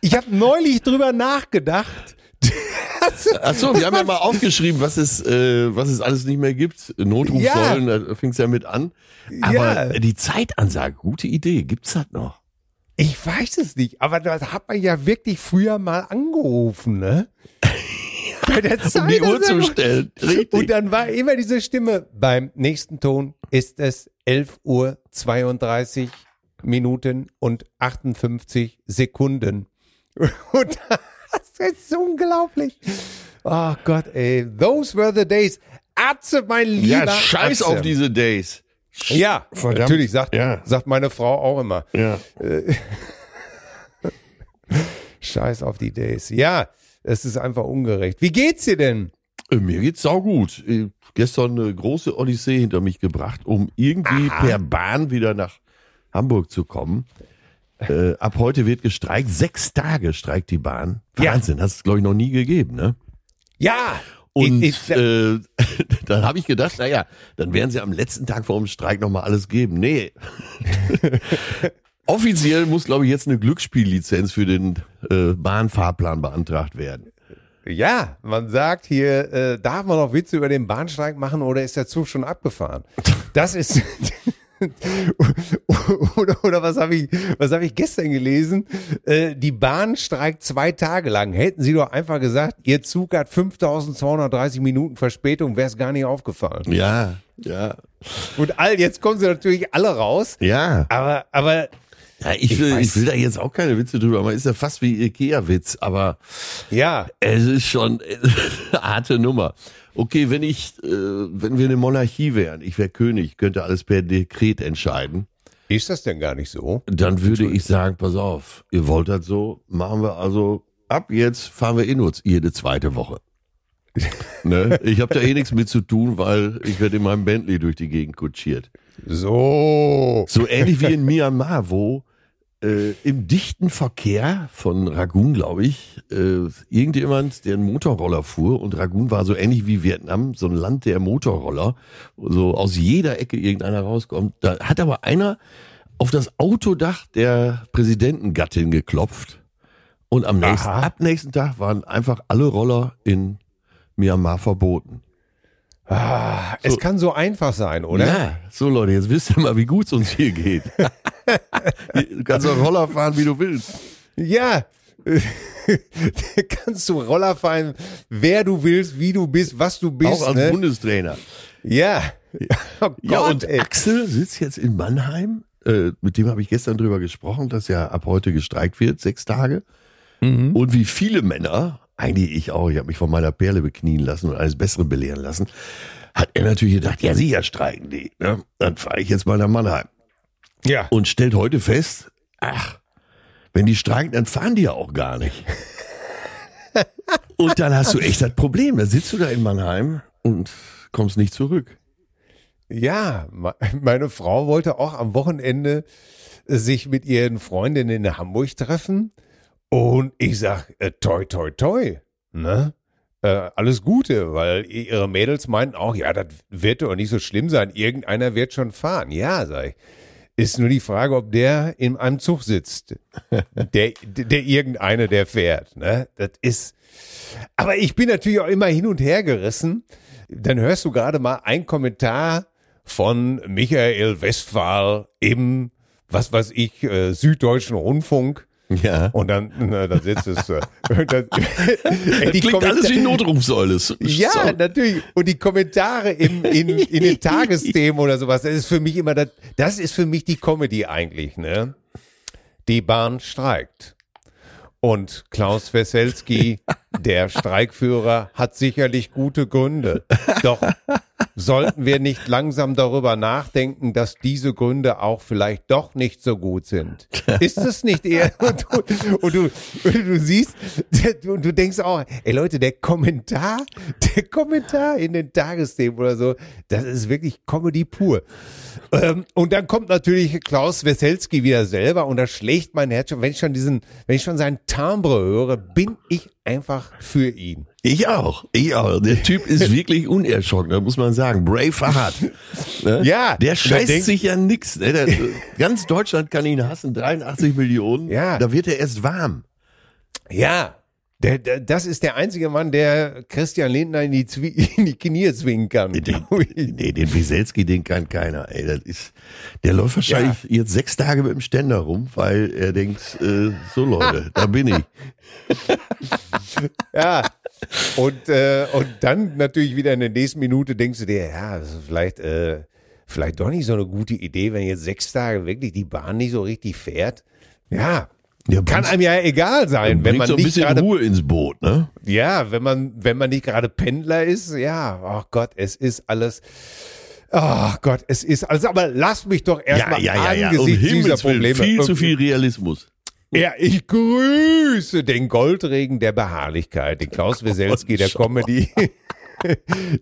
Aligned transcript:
ich 0.00 0.14
hab 0.16 0.28
neulich 0.28 0.80
drüber 0.82 1.12
nachgedacht. 1.12 2.16
Achso, 3.42 3.74
wir 3.78 3.84
haben 3.86 3.96
ja 3.96 4.04
mal 4.04 4.16
aufgeschrieben, 4.16 4.80
was 4.80 4.96
es, 4.96 5.20
äh, 5.24 5.74
was 5.76 5.88
es 5.90 6.00
alles 6.00 6.24
nicht 6.24 6.38
mehr 6.38 6.54
gibt. 6.54 6.94
Notrufsäulen, 6.98 7.86
da 7.86 8.14
fing's 8.14 8.38
ja 8.38 8.46
mit 8.46 8.64
an. 8.64 8.92
Aber 9.42 9.92
Ja. 9.92 9.98
die 9.98 10.14
Zeitansage, 10.14 10.94
gute 10.94 11.26
Idee, 11.26 11.62
gibt's 11.64 11.92
das 11.92 12.06
noch? 12.12 12.40
Ich 12.96 13.26
weiß 13.26 13.58
es 13.58 13.76
nicht, 13.76 14.00
aber 14.00 14.20
das 14.20 14.52
hat 14.52 14.68
man 14.68 14.80
ja 14.80 15.04
wirklich 15.04 15.38
früher 15.38 15.78
mal 15.78 16.00
angerufen, 16.00 17.00
ne? 17.00 17.28
Bei 18.46 18.60
der 18.60 18.78
Um 18.94 19.08
die 19.08 19.20
Uhr 19.20 19.40
zu 19.40 19.62
stellen. 19.62 20.12
Richtig. 20.20 20.52
Und 20.52 20.70
dann 20.70 20.90
war 20.90 21.08
immer 21.08 21.34
diese 21.34 21.60
Stimme. 21.60 22.06
Beim 22.12 22.50
nächsten 22.54 23.00
Ton 23.00 23.34
ist 23.50 23.80
es 23.80 24.10
11 24.26 24.60
Uhr 24.64 24.98
32 25.10 26.10
Minuten 26.62 27.28
und 27.38 27.64
58 27.78 28.78
Sekunden. 28.86 29.66
Und 30.52 30.78
das 31.32 31.72
ist 31.72 31.96
unglaublich. 31.96 32.78
Oh 33.42 33.74
Gott, 33.84 34.06
ey. 34.14 34.46
Those 34.58 34.96
were 34.96 35.12
the 35.14 35.26
days. 35.26 35.58
Atze, 35.94 36.44
mein 36.46 36.68
lieber 36.68 37.04
ja, 37.04 37.08
scheiß 37.08 37.62
Atze. 37.62 37.70
auf 37.70 37.80
diese 37.82 38.10
Days. 38.10 38.63
Ja, 39.08 39.46
Verdammt. 39.52 39.78
natürlich, 39.80 40.10
sagt, 40.10 40.34
Ja. 40.34 40.62
sagt 40.64 40.86
meine 40.86 41.10
Frau 41.10 41.34
auch 41.42 41.60
immer. 41.60 41.84
Ja. 41.92 42.18
Scheiß 45.20 45.62
auf 45.62 45.78
die 45.78 45.92
Days. 45.92 46.30
Ja, 46.30 46.68
es 47.02 47.24
ist 47.24 47.36
einfach 47.36 47.64
ungerecht. 47.64 48.20
Wie 48.20 48.32
geht's 48.32 48.64
dir 48.64 48.76
denn? 48.76 49.10
Äh, 49.50 49.56
Mir 49.56 49.80
geht's 49.80 50.02
saugut. 50.02 50.62
Äh, 50.66 50.90
Gestern 51.16 51.58
eine 51.60 51.72
große 51.72 52.16
Odyssee 52.18 52.58
hinter 52.58 52.80
mich 52.80 52.98
gebracht, 52.98 53.42
um 53.46 53.70
irgendwie 53.76 54.28
per 54.28 54.58
Bahn 54.58 55.10
wieder 55.12 55.32
nach 55.32 55.58
Hamburg 56.12 56.50
zu 56.50 56.64
kommen. 56.64 57.06
Äh, 57.78 58.14
ab 58.18 58.34
heute 58.38 58.66
wird 58.66 58.82
gestreikt. 58.82 59.28
Sechs 59.30 59.72
Tage 59.72 60.12
streikt 60.12 60.50
die 60.50 60.58
Bahn. 60.58 61.02
Ja. 61.18 61.32
Wahnsinn, 61.34 61.60
hast 61.60 61.76
es, 61.76 61.82
glaube 61.84 61.98
ich, 62.00 62.04
noch 62.04 62.14
nie 62.14 62.30
gegeben, 62.30 62.74
ne? 62.74 62.96
Ja. 63.58 64.00
Und 64.36 64.62
Ich- 64.62 64.90
ich- 64.90 64.96
äh, 64.96 65.38
dann 66.06 66.24
habe 66.24 66.38
ich 66.38 66.46
gedacht, 66.46 66.78
naja, 66.78 67.06
dann 67.36 67.52
werden 67.54 67.70
sie 67.70 67.80
am 67.80 67.92
letzten 67.92 68.26
Tag 68.26 68.44
vor 68.44 68.58
dem 68.58 68.66
Streik 68.66 69.00
nochmal 69.00 69.22
alles 69.22 69.48
geben. 69.48 69.74
Nee. 69.78 70.12
Offiziell 72.06 72.66
muss, 72.66 72.84
glaube 72.84 73.04
ich, 73.06 73.10
jetzt 73.10 73.26
eine 73.26 73.38
Glücksspiellizenz 73.38 74.32
für 74.32 74.44
den 74.44 74.74
äh, 75.10 75.32
Bahnfahrplan 75.32 76.20
beantragt 76.20 76.76
werden. 76.76 77.12
Ja, 77.66 78.18
man 78.22 78.50
sagt 78.50 78.84
hier, 78.84 79.32
äh, 79.32 79.58
darf 79.58 79.86
man 79.86 79.96
noch 79.96 80.12
Witze 80.12 80.36
über 80.36 80.50
den 80.50 80.66
Bahnstreik 80.66 81.16
machen 81.16 81.40
oder 81.40 81.62
ist 81.62 81.76
der 81.76 81.86
Zug 81.86 82.06
schon 82.08 82.22
abgefahren? 82.22 82.84
Das 83.32 83.54
ist 83.54 83.80
oder, 86.16 86.44
oder 86.44 86.62
was 86.62 86.76
habe 86.76 86.94
ich, 86.94 87.08
was 87.38 87.52
habe 87.52 87.64
ich 87.66 87.74
gestern 87.74 88.10
gelesen? 88.10 88.66
Äh, 89.04 89.34
die 89.34 89.52
Bahn 89.52 89.96
streikt 89.96 90.42
zwei 90.42 90.72
Tage 90.72 91.10
lang. 91.10 91.32
Hätten 91.32 91.62
sie 91.62 91.72
doch 91.72 91.90
einfach 91.90 92.20
gesagt, 92.20 92.56
ihr 92.62 92.82
Zug 92.82 93.14
hat 93.14 93.28
5230 93.28 94.60
Minuten 94.60 94.96
Verspätung, 94.96 95.56
wäre 95.56 95.66
es 95.68 95.76
gar 95.76 95.92
nicht 95.92 96.04
aufgefallen. 96.04 96.64
Ja, 96.72 97.14
ja, 97.36 97.74
Und 98.36 98.58
all, 98.60 98.78
jetzt 98.78 99.00
kommen 99.00 99.18
sie 99.18 99.26
natürlich 99.26 99.74
alle 99.74 99.88
raus. 99.88 100.36
ja. 100.40 100.86
Aber, 100.88 101.24
aber 101.32 101.68
Ja, 102.20 102.32
ich, 102.38 102.58
will, 102.58 102.78
ich 102.78 102.94
will 102.96 103.04
da 103.06 103.14
jetzt 103.14 103.38
auch 103.38 103.52
keine 103.52 103.76
Witze 103.76 103.98
drüber 103.98 104.22
machen. 104.22 104.36
Ist 104.36 104.46
ja 104.46 104.54
fast 104.54 104.82
wie 104.82 105.02
Ikea-Witz, 105.04 105.76
aber 105.80 106.18
ja, 106.70 107.08
es 107.20 107.44
ist 107.44 107.64
schon 107.64 108.00
eine 108.72 108.82
harte 108.82 109.18
Nummer. 109.18 109.54
Okay, 109.94 110.30
wenn 110.30 110.42
ich, 110.42 110.74
äh, 110.82 110.88
wenn 110.88 111.58
wir 111.58 111.66
eine 111.66 111.76
Monarchie 111.76 112.34
wären, 112.34 112.62
ich 112.62 112.78
wäre 112.78 112.88
König, 112.88 113.36
könnte 113.36 113.62
alles 113.62 113.84
per 113.84 114.02
Dekret 114.02 114.60
entscheiden, 114.60 115.26
ist 115.68 115.88
das 115.88 116.02
denn 116.02 116.20
gar 116.20 116.34
nicht 116.34 116.50
so? 116.50 116.82
dann 116.86 117.22
würde 117.22 117.46
ich 117.46 117.64
sagen, 117.64 117.96
pass 117.96 118.16
auf, 118.16 118.64
ihr 118.70 118.86
wollt 118.86 119.08
das 119.08 119.24
so, 119.24 119.62
machen 119.68 120.02
wir 120.02 120.16
also, 120.16 120.64
ab 120.88 121.10
jetzt 121.10 121.48
fahren 121.48 121.78
wir 121.78 121.84
in 121.84 122.00
uns 122.00 122.20
jede 122.24 122.52
zweite 122.52 122.94
Woche. 122.94 123.20
ne? 124.44 124.78
Ich 124.82 125.00
habe 125.00 125.14
da 125.14 125.20
eh 125.20 125.34
nichts 125.34 125.52
mit 125.52 125.68
zu 125.68 125.80
tun, 125.80 126.18
weil 126.18 126.60
ich 126.64 126.80
werde 126.80 126.96
in 126.96 127.02
meinem 127.02 127.24
Bentley 127.24 127.58
durch 127.58 127.76
die 127.76 127.88
Gegend 127.88 128.16
kutschiert. 128.16 128.70
So. 129.06 130.24
So 130.28 130.48
ähnlich 130.48 130.80
wie 130.80 130.92
in 130.92 131.04
Myanmar, 131.04 131.70
wo 131.70 132.04
äh, 132.64 132.92
im 133.04 133.28
dichten 133.28 133.70
Verkehr 133.70 134.48
von 134.52 134.88
Ragun, 134.88 135.34
glaube 135.34 135.64
ich, 135.64 136.02
äh, 136.10 136.48
irgendjemand, 136.70 137.44
der 137.44 137.54
einen 137.54 137.70
Motorroller 137.70 138.22
fuhr 138.22 138.60
und 138.60 138.76
Ragun 138.76 139.10
war 139.10 139.24
so 139.24 139.36
ähnlich 139.36 139.66
wie 139.66 139.82
Vietnam, 139.82 140.34
so 140.34 140.46
ein 140.46 140.54
Land 140.54 140.86
der 140.86 140.98
Motorroller, 140.98 141.76
wo 142.16 142.30
so 142.30 142.54
aus 142.54 142.76
jeder 142.76 143.20
Ecke 143.20 143.36
irgendeiner 143.36 143.82
rauskommt. 143.82 144.34
Da 144.40 144.58
hat 144.60 144.80
aber 144.80 145.04
einer 145.04 145.38
auf 145.98 146.10
das 146.10 146.38
Autodach 146.38 147.06
der 147.14 147.64
Präsidentengattin 147.72 148.70
geklopft 148.70 149.40
und 150.08 150.24
am 150.24 150.38
nächsten, 150.40 150.68
Aha. 150.68 150.80
ab 150.80 151.00
nächsten 151.00 151.32
Tag 151.32 151.58
waren 151.58 151.84
einfach 151.84 152.20
alle 152.28 152.46
Roller 152.46 152.94
in 153.04 153.38
Myanmar 153.96 154.38
verboten. 154.38 155.02
Ah, 155.86 156.56
es 156.62 156.78
kann 156.78 156.98
so 156.98 157.12
einfach 157.12 157.52
sein, 157.52 157.84
oder? 157.84 158.06
Ja, 158.06 158.38
so 158.50 158.70
Leute, 158.70 158.92
jetzt 158.92 159.10
wisst 159.10 159.36
ihr 159.36 159.42
mal, 159.42 159.56
wie 159.56 159.66
gut 159.66 159.86
es 159.86 159.92
uns 159.92 160.10
hier 160.10 160.32
geht. 160.32 160.62
du 161.94 162.24
kannst 162.24 162.46
auch 162.46 162.56
Roller 162.58 162.88
fahren, 162.88 163.16
wie 163.16 163.24
du 163.24 163.38
willst. 163.38 163.74
Ja. 164.16 164.64
kannst 166.48 166.88
du 166.88 167.00
Roller 167.02 167.36
fahren, 167.36 167.74
wer 168.08 168.44
du 168.44 168.62
willst, 168.62 168.98
wie 168.98 169.12
du 169.12 169.26
bist, 169.26 169.58
was 169.58 169.78
du 169.78 169.90
bist. 169.90 170.22
Auch 170.22 170.28
als 170.28 170.36
ne? 170.36 170.50
Bundestrainer. 170.50 171.18
Ja. 171.62 172.02
Oh 172.80 172.90
Ja, 173.02 173.18
Gott, 173.18 173.30
und 173.30 173.44
ey. 173.44 173.60
Axel 173.60 174.06
sitzt 174.06 174.40
jetzt 174.40 174.58
in 174.58 174.76
Mannheim. 174.76 175.44
Äh, 175.66 175.92
mit 176.00 176.16
dem 176.16 176.28
habe 176.28 176.40
ich 176.42 176.48
gestern 176.48 176.76
drüber 176.78 176.98
gesprochen, 176.98 177.48
dass 177.48 177.68
ja 177.68 177.88
ab 177.88 178.06
heute 178.06 178.32
gestreikt 178.32 178.80
wird, 178.80 179.00
sechs 179.00 179.24
Tage. 179.24 179.62
Mhm. 180.20 180.56
Und 180.56 180.72
wie 180.72 180.84
viele 180.84 181.22
Männer, 181.22 181.80
eigentlich 181.96 182.32
ich 182.32 182.50
auch, 182.50 182.70
ich 182.70 182.76
habe 182.78 182.86
mich 182.86 182.96
von 182.96 183.10
meiner 183.10 183.32
Perle 183.32 183.62
beknien 183.62 184.00
lassen 184.00 184.30
und 184.30 184.36
alles 184.36 184.56
Bessere 184.56 184.84
belehren 184.84 185.20
lassen, 185.20 185.46
hat 186.14 186.30
er 186.34 186.44
natürlich 186.44 186.74
gedacht, 186.74 187.02
ja 187.02 187.14
sicher 187.14 187.42
streiken 187.42 187.90
die. 187.90 188.12
Ne? 188.18 188.42
Dann 188.58 188.76
fahre 188.76 189.00
ich 189.00 189.08
jetzt 189.08 189.26
mal 189.26 189.38
nach 189.38 189.48
Mannheim. 189.48 189.86
Ja. 190.64 190.86
Und 190.90 191.08
stellt 191.08 191.34
heute 191.34 191.60
fest, 191.60 192.10
ach, 192.40 192.78
wenn 193.52 193.66
die 193.66 193.76
streiken, 193.76 194.12
dann 194.12 194.26
fahren 194.26 194.54
die 194.54 194.62
ja 194.62 194.72
auch 194.72 194.92
gar 194.92 195.18
nicht. 195.18 195.44
und 197.36 197.58
dann 197.58 197.74
hast 197.74 197.94
du 197.94 197.98
echt 198.00 198.20
das 198.22 198.34
Problem. 198.34 198.76
Da 198.78 198.86
sitzt 198.86 199.12
du 199.12 199.18
da 199.18 199.28
in 199.28 199.42
Mannheim 199.42 200.00
und 200.22 200.50
kommst 200.92 201.16
nicht 201.16 201.34
zurück. 201.34 201.78
Ja, 202.68 203.28
me- 203.30 203.54
meine 203.80 204.08
Frau 204.08 204.46
wollte 204.46 204.78
auch 204.78 204.94
am 204.94 205.14
Wochenende 205.14 205.84
sich 206.46 206.88
mit 206.88 207.04
ihren 207.04 207.38
Freundinnen 207.38 208.04
in 208.04 208.16
Hamburg 208.18 208.56
treffen. 208.56 209.12
Und 209.74 210.12
ich 210.18 210.38
sag, 210.38 210.72
äh, 210.78 210.92
toi, 211.00 211.24
toi, 211.24 211.50
toi, 211.50 211.96
ne? 212.30 212.74
Äh, 213.22 213.50
alles 213.56 213.82
Gute, 213.82 214.32
weil 214.32 214.70
ihre 214.70 215.08
Mädels 215.08 215.48
meinten 215.48 215.74
auch, 215.74 215.96
ja, 215.96 216.12
das 216.12 216.26
wird 216.48 216.82
doch 216.82 216.94
nicht 216.94 217.08
so 217.08 217.18
schlimm 217.18 217.48
sein. 217.48 217.72
Irgendeiner 217.74 218.36
wird 218.36 218.52
schon 218.52 218.70
fahren. 218.70 219.10
Ja, 219.10 219.46
sag 219.46 219.70
ich. 219.70 219.74
Ist 220.36 220.60
nur 220.60 220.68
die 220.68 220.78
Frage, 220.78 221.16
ob 221.16 221.32
der 221.32 221.74
in 221.78 221.96
einem 221.96 222.20
Zug 222.20 222.44
sitzt. 222.44 222.94
Der, 223.72 223.94
der 224.04 224.42
irgendeine, 224.44 225.08
der 225.08 225.26
fährt, 225.26 225.76
ne? 225.76 226.06
Das 226.14 226.30
ist, 226.40 226.76
aber 227.56 227.76
ich 227.76 227.96
bin 227.96 228.08
natürlich 228.08 228.38
auch 228.38 228.46
immer 228.46 228.66
hin 228.66 228.86
und 228.86 229.00
her 229.00 229.24
gerissen. 229.24 229.82
Dann 230.28 230.60
hörst 230.60 230.84
du 230.84 230.92
gerade 230.92 231.18
mal 231.18 231.40
einen 231.42 231.66
Kommentar 231.66 232.46
von 232.84 233.42
Michael 233.48 234.20
Westphal 234.20 235.08
im, 235.18 235.72
was 236.08 236.32
weiß 236.32 236.52
ich, 236.54 236.84
äh, 236.84 237.12
Süddeutschen 237.12 237.76
Rundfunk. 237.76 238.46
Ja. 238.82 239.06
Und 239.08 239.28
dann, 239.28 239.52
na, 239.58 239.86
da 239.86 240.00
sitzt 240.00 240.26
es. 240.26 240.48
Äh, 240.48 240.60
die 242.32 242.40
Klingt 242.40 242.62
alles 242.64 242.86
Kommentar- 242.86 242.90
wie 242.90 242.98
Notrufsäule. 243.00 243.78
So- 243.78 243.96
ja, 244.00 244.30
so. 244.30 244.50
natürlich. 244.56 245.02
Und 245.14 245.28
die 245.28 245.38
Kommentare 245.38 246.10
im, 246.12 246.44
in, 246.44 246.68
in 246.68 247.02
den 247.02 247.20
Tagesthemen 247.20 247.98
oder 248.00 248.18
sowas, 248.18 248.42
das 248.42 248.52
ist 248.54 248.66
für 248.66 248.80
mich 248.80 248.96
immer, 248.96 249.14
das, 249.14 249.28
das 249.56 249.78
ist 249.78 249.92
für 249.94 250.06
mich 250.06 250.24
die 250.24 250.36
Comedy 250.36 250.84
eigentlich, 250.86 251.36
ne? 251.36 251.74
Die 252.68 252.80
Bahn 252.80 253.20
streikt. 253.20 253.94
Und 254.80 255.24
Klaus 255.30 255.72
Weselski, 255.72 256.60
der 257.00 257.30
Streikführer, 257.30 258.30
hat 258.34 258.54
sicherlich 258.54 259.10
gute 259.12 259.46
Gründe. 259.46 260.04
Doch 260.42 260.60
sollten 261.36 261.86
wir 261.86 261.98
nicht 261.98 262.28
langsam 262.28 262.74
darüber 262.74 263.16
nachdenken, 263.16 263.92
dass 263.92 264.14
diese 264.14 264.54
Gründe 264.54 265.00
auch 265.00 265.20
vielleicht 265.20 265.70
doch 265.70 265.94
nicht 265.94 266.22
so 266.22 266.36
gut 266.36 266.66
sind? 266.66 267.08
Ist 267.40 267.58
es 267.58 267.84
nicht 267.84 268.04
eher? 268.04 268.32
Und 268.44 268.66
du, 268.70 269.16
und 269.20 269.34
du, 269.34 269.50
und 269.84 269.94
du 269.94 270.18
siehst, 270.18 270.54
und 271.26 271.44
du 271.44 271.52
denkst 271.52 271.80
auch, 271.80 272.04
ey 272.24 272.32
Leute, 272.32 272.58
der 272.58 272.72
Kommentar, 272.72 273.64
der 274.16 274.24
Kommentar 274.24 274.98
in 274.98 275.12
den 275.12 275.32
Tagesthemen 275.32 275.98
oder 275.98 276.16
so, 276.16 276.34
das 276.68 276.84
ist 276.84 277.08
wirklich 277.08 277.44
Comedy 277.46 277.84
pur. 277.84 278.22
Ähm, 278.92 279.24
und 279.34 279.52
dann 279.52 279.66
kommt 279.66 279.88
natürlich 279.88 280.40
Klaus 280.42 280.84
Weselski 280.84 281.42
wieder 281.42 281.64
selber 281.66 282.06
und 282.06 282.16
da 282.16 282.26
schlägt 282.26 282.74
mein 282.74 282.90
Herz 282.90 283.10
schon, 283.10 283.22
wenn 283.22 283.30
ich 283.30 283.38
schon 283.38 283.52
diesen, 283.52 283.80
wenn 284.06 284.16
ich 284.16 284.22
schon 284.22 284.38
seinen 284.38 284.58
Timbre 284.66 285.20
höre, 285.20 285.56
bin 285.56 285.96
ich 286.08 286.30
einfach 286.44 286.92
für 287.00 287.28
ihn. 287.28 287.66
Ich 287.86 288.08
auch, 288.08 288.46
ich 288.52 288.74
auch. 288.74 288.98
Der 288.98 289.22
Typ 289.22 289.46
ist 289.46 289.70
wirklich 289.70 290.08
unerschrocken, 290.08 290.70
da 290.70 290.80
muss 290.80 290.96
man 290.96 291.12
sagen. 291.12 291.44
Braveheart. 291.44 292.14
Ne? 292.82 293.02
Ja, 293.04 293.36
Der 293.36 293.54
scheißt 293.56 293.90
denk- 293.90 294.04
sich 294.04 294.22
ja 294.22 294.36
nix. 294.36 294.76
Ne? 294.76 294.94
Der, 294.94 295.06
ganz 295.58 295.84
Deutschland 295.86 296.30
kann 296.30 296.46
ihn 296.46 296.66
hassen, 296.66 296.94
83 296.94 297.54
Millionen. 297.54 298.08
Ja. 298.08 298.38
Da 298.38 298.50
wird 298.52 298.68
er 298.68 298.78
erst 298.78 299.02
warm. 299.02 299.44
Ja. 300.30 300.76
Der, 301.18 301.38
der, 301.38 301.60
das 301.60 301.84
ist 301.84 302.02
der 302.02 302.16
einzige 302.16 302.48
Mann, 302.48 302.72
der 302.72 303.22
Christian 303.28 303.70
Lindner 303.70 304.02
in 304.02 304.12
die, 304.12 304.24
Zwie 304.24 304.48
in 304.78 304.86
die 304.86 304.94
Knie 304.96 305.30
zwingen 305.34 305.68
kann. 305.68 305.92
Den, 305.92 306.24
nee, 306.56 306.92
den 306.92 307.12
Wieselski, 307.12 307.66
den 307.66 307.84
kann 307.84 308.08
keiner. 308.08 308.46
Ey, 308.50 308.64
das 308.66 308.78
ist, 308.80 309.12
der 309.62 309.74
läuft 309.74 309.96
wahrscheinlich 309.96 310.38
jetzt 310.48 310.72
sechs 310.72 310.96
Tage 310.96 311.22
mit 311.22 311.32
dem 311.32 311.40
Ständer 311.42 311.78
rum, 311.78 312.08
weil 312.14 312.50
er 312.54 312.72
denkt, 312.72 313.18
äh, 313.20 313.50
so 313.74 313.84
Leute, 313.84 314.30
da 314.32 314.46
bin 314.46 314.68
ich. 314.68 314.84
Ja. 316.94 317.22
Und, 317.96 318.28
äh, 318.28 318.66
und 318.72 318.86
dann 319.00 319.36
natürlich 319.36 319.76
wieder 319.76 319.92
in 319.92 320.00
der 320.00 320.10
nächsten 320.10 320.38
Minute 320.40 320.74
denkst 320.76 320.98
du 321.00 321.06
dir, 321.06 321.28
ja, 321.28 321.58
das 321.58 321.70
ist 321.74 321.84
vielleicht, 321.86 322.20
äh, 322.20 322.62
vielleicht 323.06 323.40
doch 323.40 323.50
nicht 323.50 323.66
so 323.66 323.74
eine 323.74 323.86
gute 323.86 324.14
Idee, 324.14 324.52
wenn 324.52 324.62
jetzt 324.66 324.82
sechs 324.84 325.12
Tage 325.12 325.46
wirklich 325.46 325.72
die 325.72 325.84
Bahn 325.84 326.16
nicht 326.16 326.32
so 326.32 326.42
richtig 326.42 326.76
fährt. 326.76 327.24
Ja. 327.70 328.08
Ja, 328.46 328.60
Kann 328.60 328.84
einem 328.84 329.00
ja 329.00 329.18
egal 329.20 329.68
sein, 329.70 330.04
wenn 330.04 330.18
man 330.18 330.26
so 330.26 330.34
ein 330.34 330.36
nicht 330.36 330.46
bisschen 330.46 330.64
gerade 330.64 330.82
Ruhe 330.82 331.00
ins 331.00 331.26
Boot, 331.26 331.62
ne? 331.62 331.88
Ja, 332.04 332.50
wenn 332.50 332.62
man, 332.62 332.92
wenn 332.96 333.16
man 333.16 333.30
nicht 333.30 333.46
gerade 333.46 333.70
Pendler 333.70 334.24
ist, 334.24 334.54
ja, 334.54 335.00
ach 335.02 335.24
Gott, 335.30 335.52
es 335.56 335.76
ist 335.76 336.04
alles. 336.08 336.42
Ach 337.30 337.80
Gott, 337.80 338.04
es 338.06 338.22
ist 338.22 338.44
alles. 338.44 338.66
Aber 338.66 338.88
lass 338.88 339.24
mich 339.24 339.44
doch 339.44 339.60
Ja, 339.60 339.64
erstmal 339.76 340.02
ja, 340.02 340.14
ja, 340.14 340.32
ja. 340.34 340.50
Um 340.50 340.56
angesichts 340.58 340.80
dieser 340.82 340.94
Himmels 340.94 341.24
Willen, 341.24 341.34
Probleme. 341.36 341.54
viel 341.54 341.80
zu 341.82 341.96
viel 341.96 342.16
Realismus. 342.16 342.88
Ja, 343.34 343.52
ich 343.58 343.86
grüße 343.86 345.02
den 345.02 345.28
Goldregen 345.28 345.98
der 345.98 346.12
Beharrlichkeit, 346.12 347.00
den 347.00 347.10
Klaus 347.10 347.42
Weselski 347.42 347.96
der 347.96 348.08
Comedy. 348.08 348.70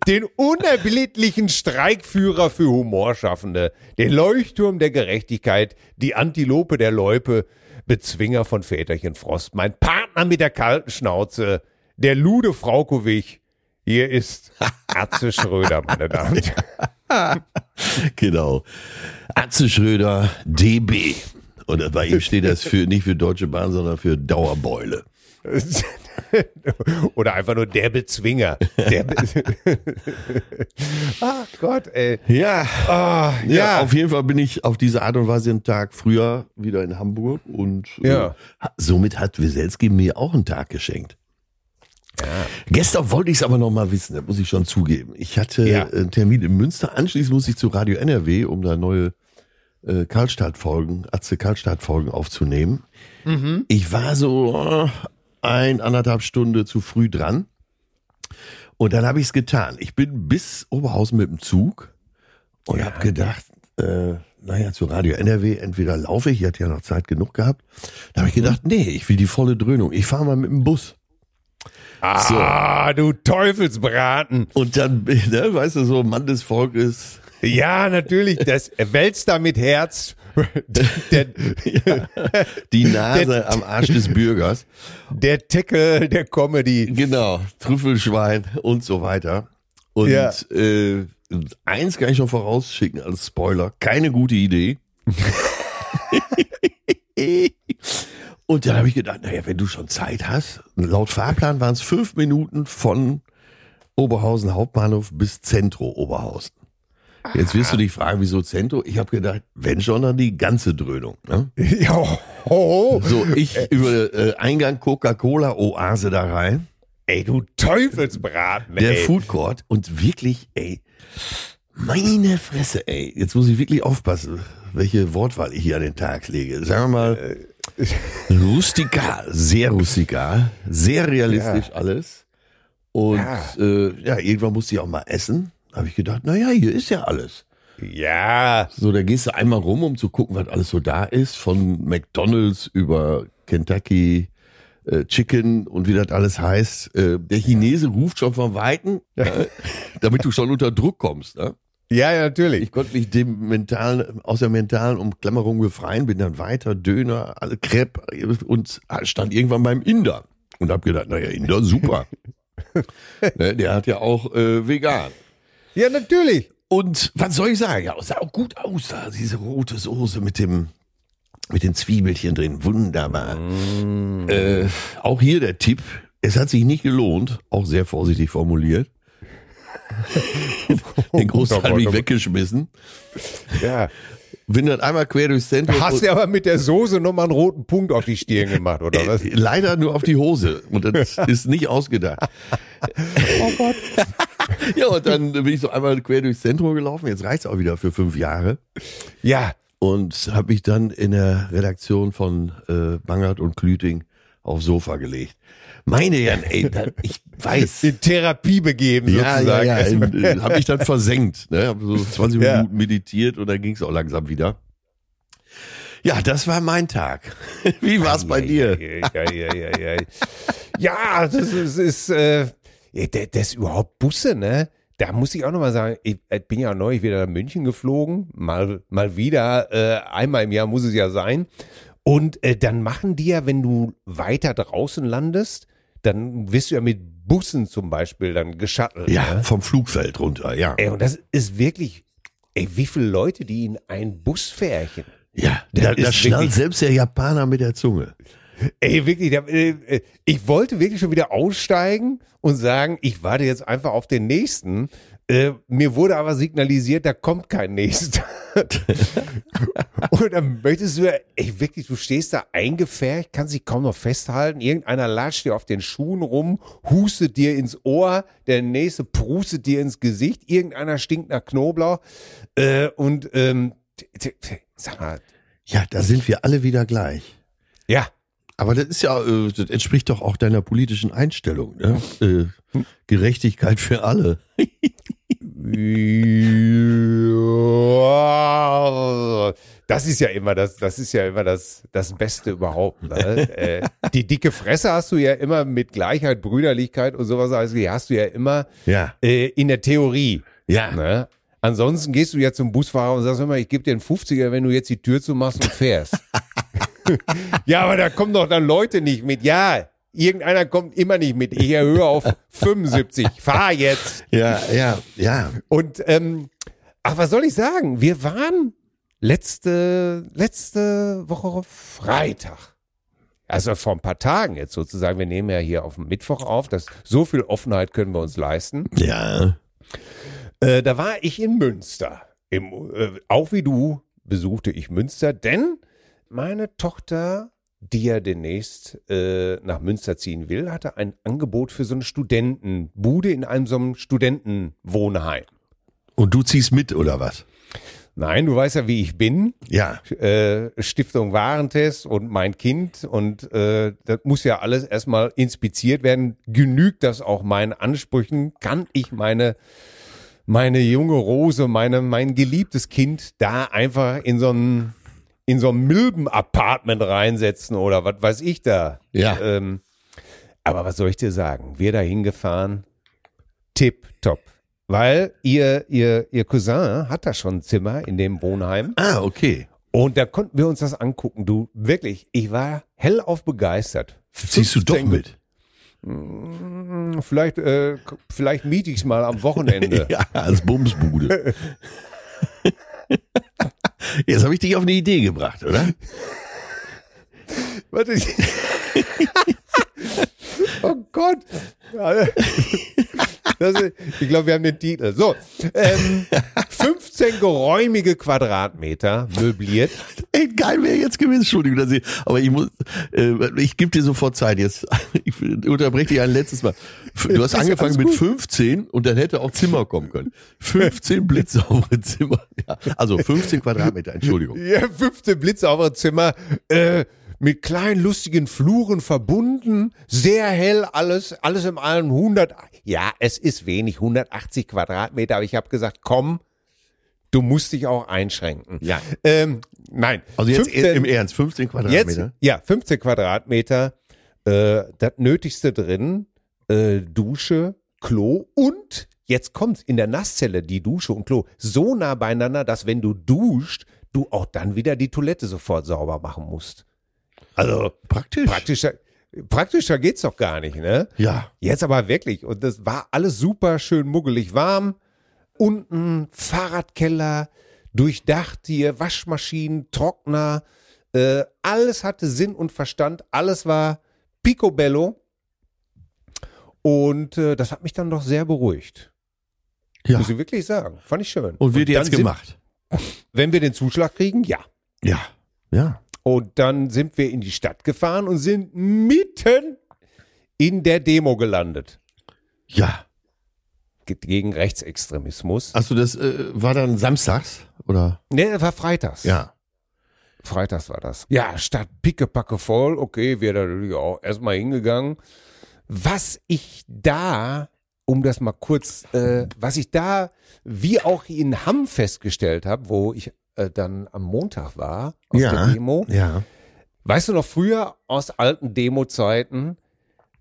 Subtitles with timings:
[0.07, 7.45] Den unerbittlichen Streikführer für Humorschaffende, den Leuchtturm der Gerechtigkeit, die Antilope der Loipe,
[7.85, 11.61] Bezwinger von Väterchen Frost, mein Partner mit der kalten Schnauze,
[11.97, 13.41] der Lude Fraukowig.
[13.83, 14.53] Hier ist
[14.87, 16.53] Atze Schröder, meine Damen und
[17.09, 17.43] Herren.
[18.15, 18.63] Genau.
[19.35, 21.15] Atze Schröder, DB.
[21.65, 25.03] Und bei ihm steht das für, nicht für Deutsche Bahn, sondern für Dauerbeule.
[27.15, 28.57] Oder einfach nur der Bezwinger.
[28.77, 29.15] Der Be
[31.21, 32.19] Ach Gott, ey.
[32.27, 32.65] Ja.
[32.87, 33.79] Ah, Ja, ja.
[33.81, 36.97] auf jeden Fall bin ich auf diese Art und Weise einen Tag früher wieder in
[36.99, 38.35] Hamburg und äh, Ja.
[38.59, 41.17] ha- somit hat Wieselski mir auch einen Tag geschenkt.
[42.67, 45.13] Gestern wollte ich es aber noch mal wissen, das muss ich schon zugeben.
[45.17, 45.87] Ich hatte Ja.
[45.87, 49.13] einen Termin in Münster, anschließend musste ich zu Radio NRW, um da neue
[49.85, 52.83] äh, Karlstadt-Folgen, Atze Karlstadt-Folgen aufzunehmen.
[53.25, 53.65] Mhm.
[53.67, 54.89] Ich war so äh,
[55.41, 57.45] ein, anderthalb Stunde zu früh dran.
[58.77, 59.75] Und dann habe ich es getan.
[59.79, 61.93] Ich bin bis Oberhausen mit dem Zug
[62.67, 62.85] und Ja.
[62.85, 63.45] habe gedacht,
[63.77, 67.63] äh, naja, zu Radio NRW, entweder laufe ich, ich hatte ja noch Zeit genug gehabt.
[68.13, 69.93] Da habe ich gedacht, nee, ich will die volle Dröhnung.
[69.93, 70.95] Ich fahre mal mit dem Bus.
[72.01, 74.47] Ah, du Teufelsbraten.
[74.53, 79.57] Und dann, ne, weißt du, so Mann des Volkes, Ja, natürlich, das wälzt da mit
[79.57, 80.15] Herz.
[81.11, 81.25] Der,
[82.73, 84.65] Die Nase am Arsch des Bürgers.
[85.11, 86.87] der Tackle der Comedy.
[86.87, 89.47] Genau, Trüffelschwein und so weiter.
[89.93, 90.31] Und Ja.
[90.49, 91.05] äh,
[91.65, 93.73] eins kann ich noch vorausschicken als Spoiler.
[93.79, 94.79] Keine gute Idee.
[98.47, 101.81] und dann habe ich gedacht, naja, wenn du schon Zeit hast, laut Fahrplan waren es
[101.81, 103.21] fünf Minuten von
[103.95, 106.51] Oberhausen Hauptbahnhof bis Zentro Oberhausen.
[107.33, 108.83] Jetzt wirst du dich fragen, wieso Zentro?
[108.85, 111.17] Ich habe gedacht, wenn schon, dann die ganze Dröhnung.
[111.27, 111.49] Ne?
[111.79, 113.01] Ja, ho, ho.
[113.03, 116.67] So, ich über äh, Eingang Coca-Cola Oase da rein.
[117.05, 119.05] Ey, du Teufelsbraten, Der ey.
[119.05, 120.81] Food Court und wirklich, ey,
[121.75, 123.13] meine Fresse, ey.
[123.15, 124.39] Jetzt muss ich wirklich aufpassen,
[124.73, 126.63] welche Wortwahl ich hier an den Tag lege.
[126.65, 127.37] Sagen wir mal,
[128.29, 132.25] rustikal, sehr rustikal, sehr realistisch alles.
[132.91, 133.39] Und Ja.
[133.57, 135.51] Äh, ja, irgendwann musste ich auch mal essen.
[135.73, 137.45] Habe ich gedacht, na ja, hier ist ja alles.
[137.81, 141.35] Ja, So, da gehst du einmal rum, um zu gucken, was alles so da ist.
[141.35, 144.29] Von McDonalds über Kentucky
[144.85, 146.95] äh, Chicken und wie das alles heißt.
[146.95, 149.45] Äh, der Chinese ruft schon von Weitem, äh,
[150.01, 151.37] damit du schon unter Druck kommst.
[151.37, 151.55] Ne?
[151.89, 152.63] ja, ja, natürlich.
[152.63, 157.57] Ich konnte mich dem mentalen, aus der mentalen Umklammerung befreien, bin dann weiter, Döner, alle
[157.57, 158.01] Crepe
[158.45, 160.25] und stand irgendwann beim Inder.
[160.59, 162.05] Und hab gedacht, naja, Inder, super.
[163.35, 165.11] ne, der hat ja auch äh, vegan.
[165.75, 166.49] Ja, natürlich.
[166.67, 167.85] Und was soll ich sagen?
[167.85, 170.69] Ja, sah auch gut aus, da, diese rote Soße mit dem
[171.49, 173.37] mit den Zwiebelchen drin, wunderbar.
[174.29, 174.67] Äh,
[175.01, 175.81] auch hier der Tipp,
[176.21, 178.89] es hat sich nicht gelohnt, auch sehr vorsichtig formuliert.
[181.13, 182.69] Den Großteil habe ich weggeschmissen.
[183.61, 183.89] Ja.
[184.47, 185.79] Bin dann einmal quer durchs Zentrum.
[185.79, 189.05] Hast du aber mit der Soße nochmal einen roten Punkt auf die Stirn gemacht, oder
[189.07, 189.23] was?
[189.23, 190.63] Äh, Leider nur auf die Hose.
[190.69, 192.19] Und das ist nicht ausgedacht.
[193.41, 193.75] Oh Gott.
[194.75, 197.07] Ja, und dann bin ich so einmal quer durchs Zentrum gelaufen.
[197.07, 198.57] Jetzt reicht's auch wieder für fünf Jahre.
[199.21, 204.03] Ja, und habe mich dann in der Redaktion von äh, Bangert und Klüting
[204.41, 205.35] aufs Sofa gelegt.
[205.85, 207.83] Meine Herren, ey, da, ich weiß.
[207.83, 210.21] in Therapie begeben, Ja, ja, sozusagen.
[210.21, 211.51] ja, äh, habe mich dann versenkt.
[211.51, 211.67] Ne?
[211.67, 212.57] Habe so 20 Ja.
[212.57, 214.55] Minuten meditiert und dann ging's auch langsam wieder.
[216.03, 217.35] Ja, das war mein Tag.
[217.81, 218.77] Wie war's bei dir?
[218.81, 219.97] Ja, ja, ja, ja, ja.
[220.79, 222.47] Ja, das ist, ist äh, ja,
[222.93, 224.69] das, das überhaupt Busse, ne?
[224.97, 228.29] Da muss ich auch nochmal sagen, ich, ich bin ja neulich wieder nach München geflogen,
[228.33, 231.47] mal, mal wieder, äh, einmal im Jahr muss es ja sein.
[232.03, 235.67] Und äh, dann machen die ja, wenn du weiter draußen landest,
[236.03, 239.09] dann wirst du ja mit Bussen zum Beispiel dann geschattelt.
[239.09, 239.43] Ja, Ne?
[239.43, 240.75] vom Flugfeld runter, ja.
[240.77, 242.03] Ey, und das ist wirklich,
[242.53, 245.05] ey, wie viele Leute, die in einen Bus färchen.
[245.33, 248.13] Ja, da, da ist schnallt selbst der Japaner mit der Zunge.
[248.79, 253.43] Ey, wirklich, da, äh, äh, ich wollte wirklich schon wieder aussteigen und sagen, ich warte
[253.45, 254.89] jetzt einfach auf den nächsten.
[255.27, 258.25] Äh, mir wurde aber signalisiert, da kommt kein nächster.
[260.11, 263.95] und dann möchtest du ja, ey, wirklich, du stehst da eingefärcht, kannst dich kaum noch
[263.95, 264.59] festhalten.
[264.59, 269.79] Irgendeiner latscht dir auf den Schuhen rum, hustet dir ins Ohr, der nächste prustet dir
[269.81, 271.99] ins Gesicht, irgendeiner stinkt nach Knoblauch.
[272.55, 273.73] Äh, und ähm,
[274.75, 275.19] sag mal,
[275.65, 277.35] Ja, da sind wir alle wieder gleich.
[277.87, 278.07] ja,
[278.57, 281.75] Aber das ist ja, äh, das entspricht doch auch deiner politischen Einstellung.
[281.77, 282.01] Ne?
[282.21, 282.45] Äh,
[283.07, 284.39] Gerechtigkeit für alle.
[288.13, 289.53] Ja,
[289.87, 293.03] Das ist ja immer das, das ist ja immer das, das Beste überhaupt.
[293.03, 293.57] Ne?
[293.57, 293.81] äh,
[294.13, 298.09] die dicke Fresse hast du ja immer mit Gleichheit, Brüderlichkeit und sowas, also die hast
[298.09, 299.13] du ja immer Ja.
[299.21, 300.41] äh, in der Theorie.
[300.67, 300.91] Ja.
[300.91, 301.27] Ne?
[301.61, 304.63] Ansonsten gehst du ja zum Busfahrer und sagst immer, ich gebe dir einen 50er, wenn
[304.63, 306.17] du jetzt die Tür zumachst und fährst.
[307.65, 309.43] ja, aber da kommen doch dann Leute nicht mit.
[309.43, 311.53] Ja, irgendeiner kommt immer nicht mit.
[311.53, 313.27] Ich erhöhe auf 75.
[313.39, 314.25] Fahr jetzt.
[314.31, 315.51] Ja, ja, ja.
[315.67, 316.49] Und ähm,
[317.01, 318.01] ach, was soll ich sagen?
[318.01, 318.73] Wir waren
[319.19, 322.73] letzte, letzte Woche Freitag.
[323.47, 325.19] Also vor ein paar Tagen jetzt sozusagen.
[325.19, 326.67] Wir nehmen ja hier auf dem Mittwoch auf.
[326.67, 328.85] Das, so viel Offenheit können wir uns leisten.
[328.95, 329.57] Ja.
[330.59, 332.21] Äh, da war ich in Münster.
[332.49, 335.77] Im, äh, auch wie du besuchte ich Münster, denn
[336.33, 341.93] meine Tochter, die ja demnächst äh, nach Münster ziehen will, hatte ein Angebot für so
[341.93, 345.43] eine Studentenbude in einem so einem Studentenwohnheim.
[346.15, 347.45] Und du ziehst mit, oder was?
[348.15, 349.53] Nein, du weißt ja, wie ich bin.
[349.69, 349.99] Ja.
[350.11, 356.37] Äh, Stiftung Warentest und mein Kind und äh, das muss ja alles erstmal inspiziert werden.
[356.45, 358.53] Genügt das auch meinen Ansprüchen?
[358.59, 359.55] Kann ich meine
[360.45, 364.93] meine junge Rose, meine mein geliebtes Kind da einfach in so ein
[365.45, 368.99] in so ein Milben-Apartment reinsetzen oder was weiß ich da?
[369.11, 369.39] Ja.
[369.41, 369.81] Ähm,
[370.63, 371.77] aber was soll ich dir sagen?
[371.77, 372.85] Wir da hingefahren,
[373.73, 374.39] tip top.
[374.87, 378.93] weil ihr, ihr, ihr Cousin hat da schon ein Zimmer in dem Wohnheim.
[378.95, 379.67] Ah, okay.
[379.91, 381.45] Und da konnten wir uns das angucken.
[381.45, 384.19] Du, wirklich, ich war hellauf begeistert.
[384.31, 385.37] Ziehst du doch 15 mit.
[386.05, 387.97] Hm, Vielleicht, äh,
[388.31, 390.07] vielleicht miete ich es mal am Wochenende.
[390.09, 391.53] Ja, als Bumsbude.
[394.25, 395.89] Jetzt habe ich dich auf eine Idee gebracht, oder?
[397.91, 398.15] Warte.
[400.81, 401.39] oh Gott.
[403.59, 405.13] Ist, ich glaube, wir haben den Titel.
[405.13, 405.35] So,
[405.73, 406.25] ähm,
[406.69, 409.91] 15 geräumige Quadratmeter möbliert.
[410.31, 412.69] Ey, geil wäre jetzt gewesen, Entschuldigung, dass ich, aber ich muss,
[413.11, 414.85] äh, ich gebe dir sofort Zeit jetzt.
[415.25, 416.73] Ich unterbreche dich ein letztes Mal.
[417.29, 418.15] Du hast angefangen mit gut.
[418.15, 420.31] 15 und dann hätte auch Zimmer kommen können.
[420.59, 422.45] 15 blitzsaubere Zimmer.
[422.67, 424.57] Ja, also 15 Quadratmeter, Entschuldigung.
[424.57, 426.33] Ja, 15 blitzsaubere Zimmer,
[426.67, 427.05] äh,
[427.43, 432.55] mit kleinen lustigen Fluren verbunden, sehr hell alles, alles im allen 100.
[432.85, 436.39] Ja, es ist wenig, 180 Quadratmeter, aber ich habe gesagt, komm,
[437.31, 438.79] du musst dich auch einschränken.
[438.81, 439.01] Ja.
[439.25, 439.59] Ähm,
[439.91, 440.21] nein.
[440.37, 442.33] Also jetzt 15 im Ernst, 15 Jetzt, Quadratmeter.
[442.39, 443.93] ja, 15 Quadratmeter,
[444.45, 446.27] äh, das Nötigste drin,
[446.69, 452.15] äh, Dusche, Klo und jetzt kommt's in der Nasszelle, die Dusche und Klo, so nah
[452.15, 456.85] beieinander, dass wenn du duscht, du auch dann wieder die Toilette sofort sauber machen musst.
[457.55, 458.49] Also Praktisch.
[458.49, 458.93] praktischer,
[459.49, 461.07] praktischer geht's doch gar nicht, ne?
[461.17, 461.51] Ja.
[461.59, 462.45] Jetzt aber wirklich.
[462.45, 464.95] Und das war alles super schön muggelig warm.
[465.57, 467.49] Unten Fahrradkeller,
[467.93, 470.63] durchdacht hier, Waschmaschinen, Trockner.
[471.13, 473.23] Äh, alles hatte Sinn und Verstand.
[473.31, 474.01] Alles war
[474.41, 475.19] picobello.
[476.81, 479.11] Und äh, das hat mich dann doch sehr beruhigt.
[480.05, 480.17] Ja.
[480.17, 480.99] Muss ich wirklich sagen.
[481.05, 481.55] Fand ich schön.
[481.57, 482.57] Und wird jetzt gemacht.
[483.31, 484.59] Wenn wir den Zuschlag kriegen, ja.
[485.03, 485.19] Ja.
[485.71, 486.01] Ja.
[486.23, 489.77] Und dann sind wir in die Stadt gefahren und sind mitten
[490.57, 491.99] in der Demo gelandet.
[492.67, 493.05] Ja.
[494.05, 495.75] Ge- Gegen Rechtsextremismus.
[495.75, 498.21] Achso, das äh, war dann samstags, oder?
[498.31, 499.23] Nee, das war freitags.
[499.23, 499.53] Ja.
[500.43, 501.25] Freitags war das.
[501.29, 502.97] Ja, Stadt pickepacke voll.
[502.97, 505.17] Okay, wir da auch erstmal hingegangen.
[505.87, 507.69] Was ich da,
[508.05, 510.31] um das mal kurz, äh, was ich da,
[510.63, 515.51] wie auch in Hamm festgestellt habe, wo ich äh, dann am Montag war, auf Ja.
[515.51, 516.05] der Demo.
[516.09, 516.43] Ja.
[517.05, 519.77] Weißt du noch früher aus alten Demo-Zeiten,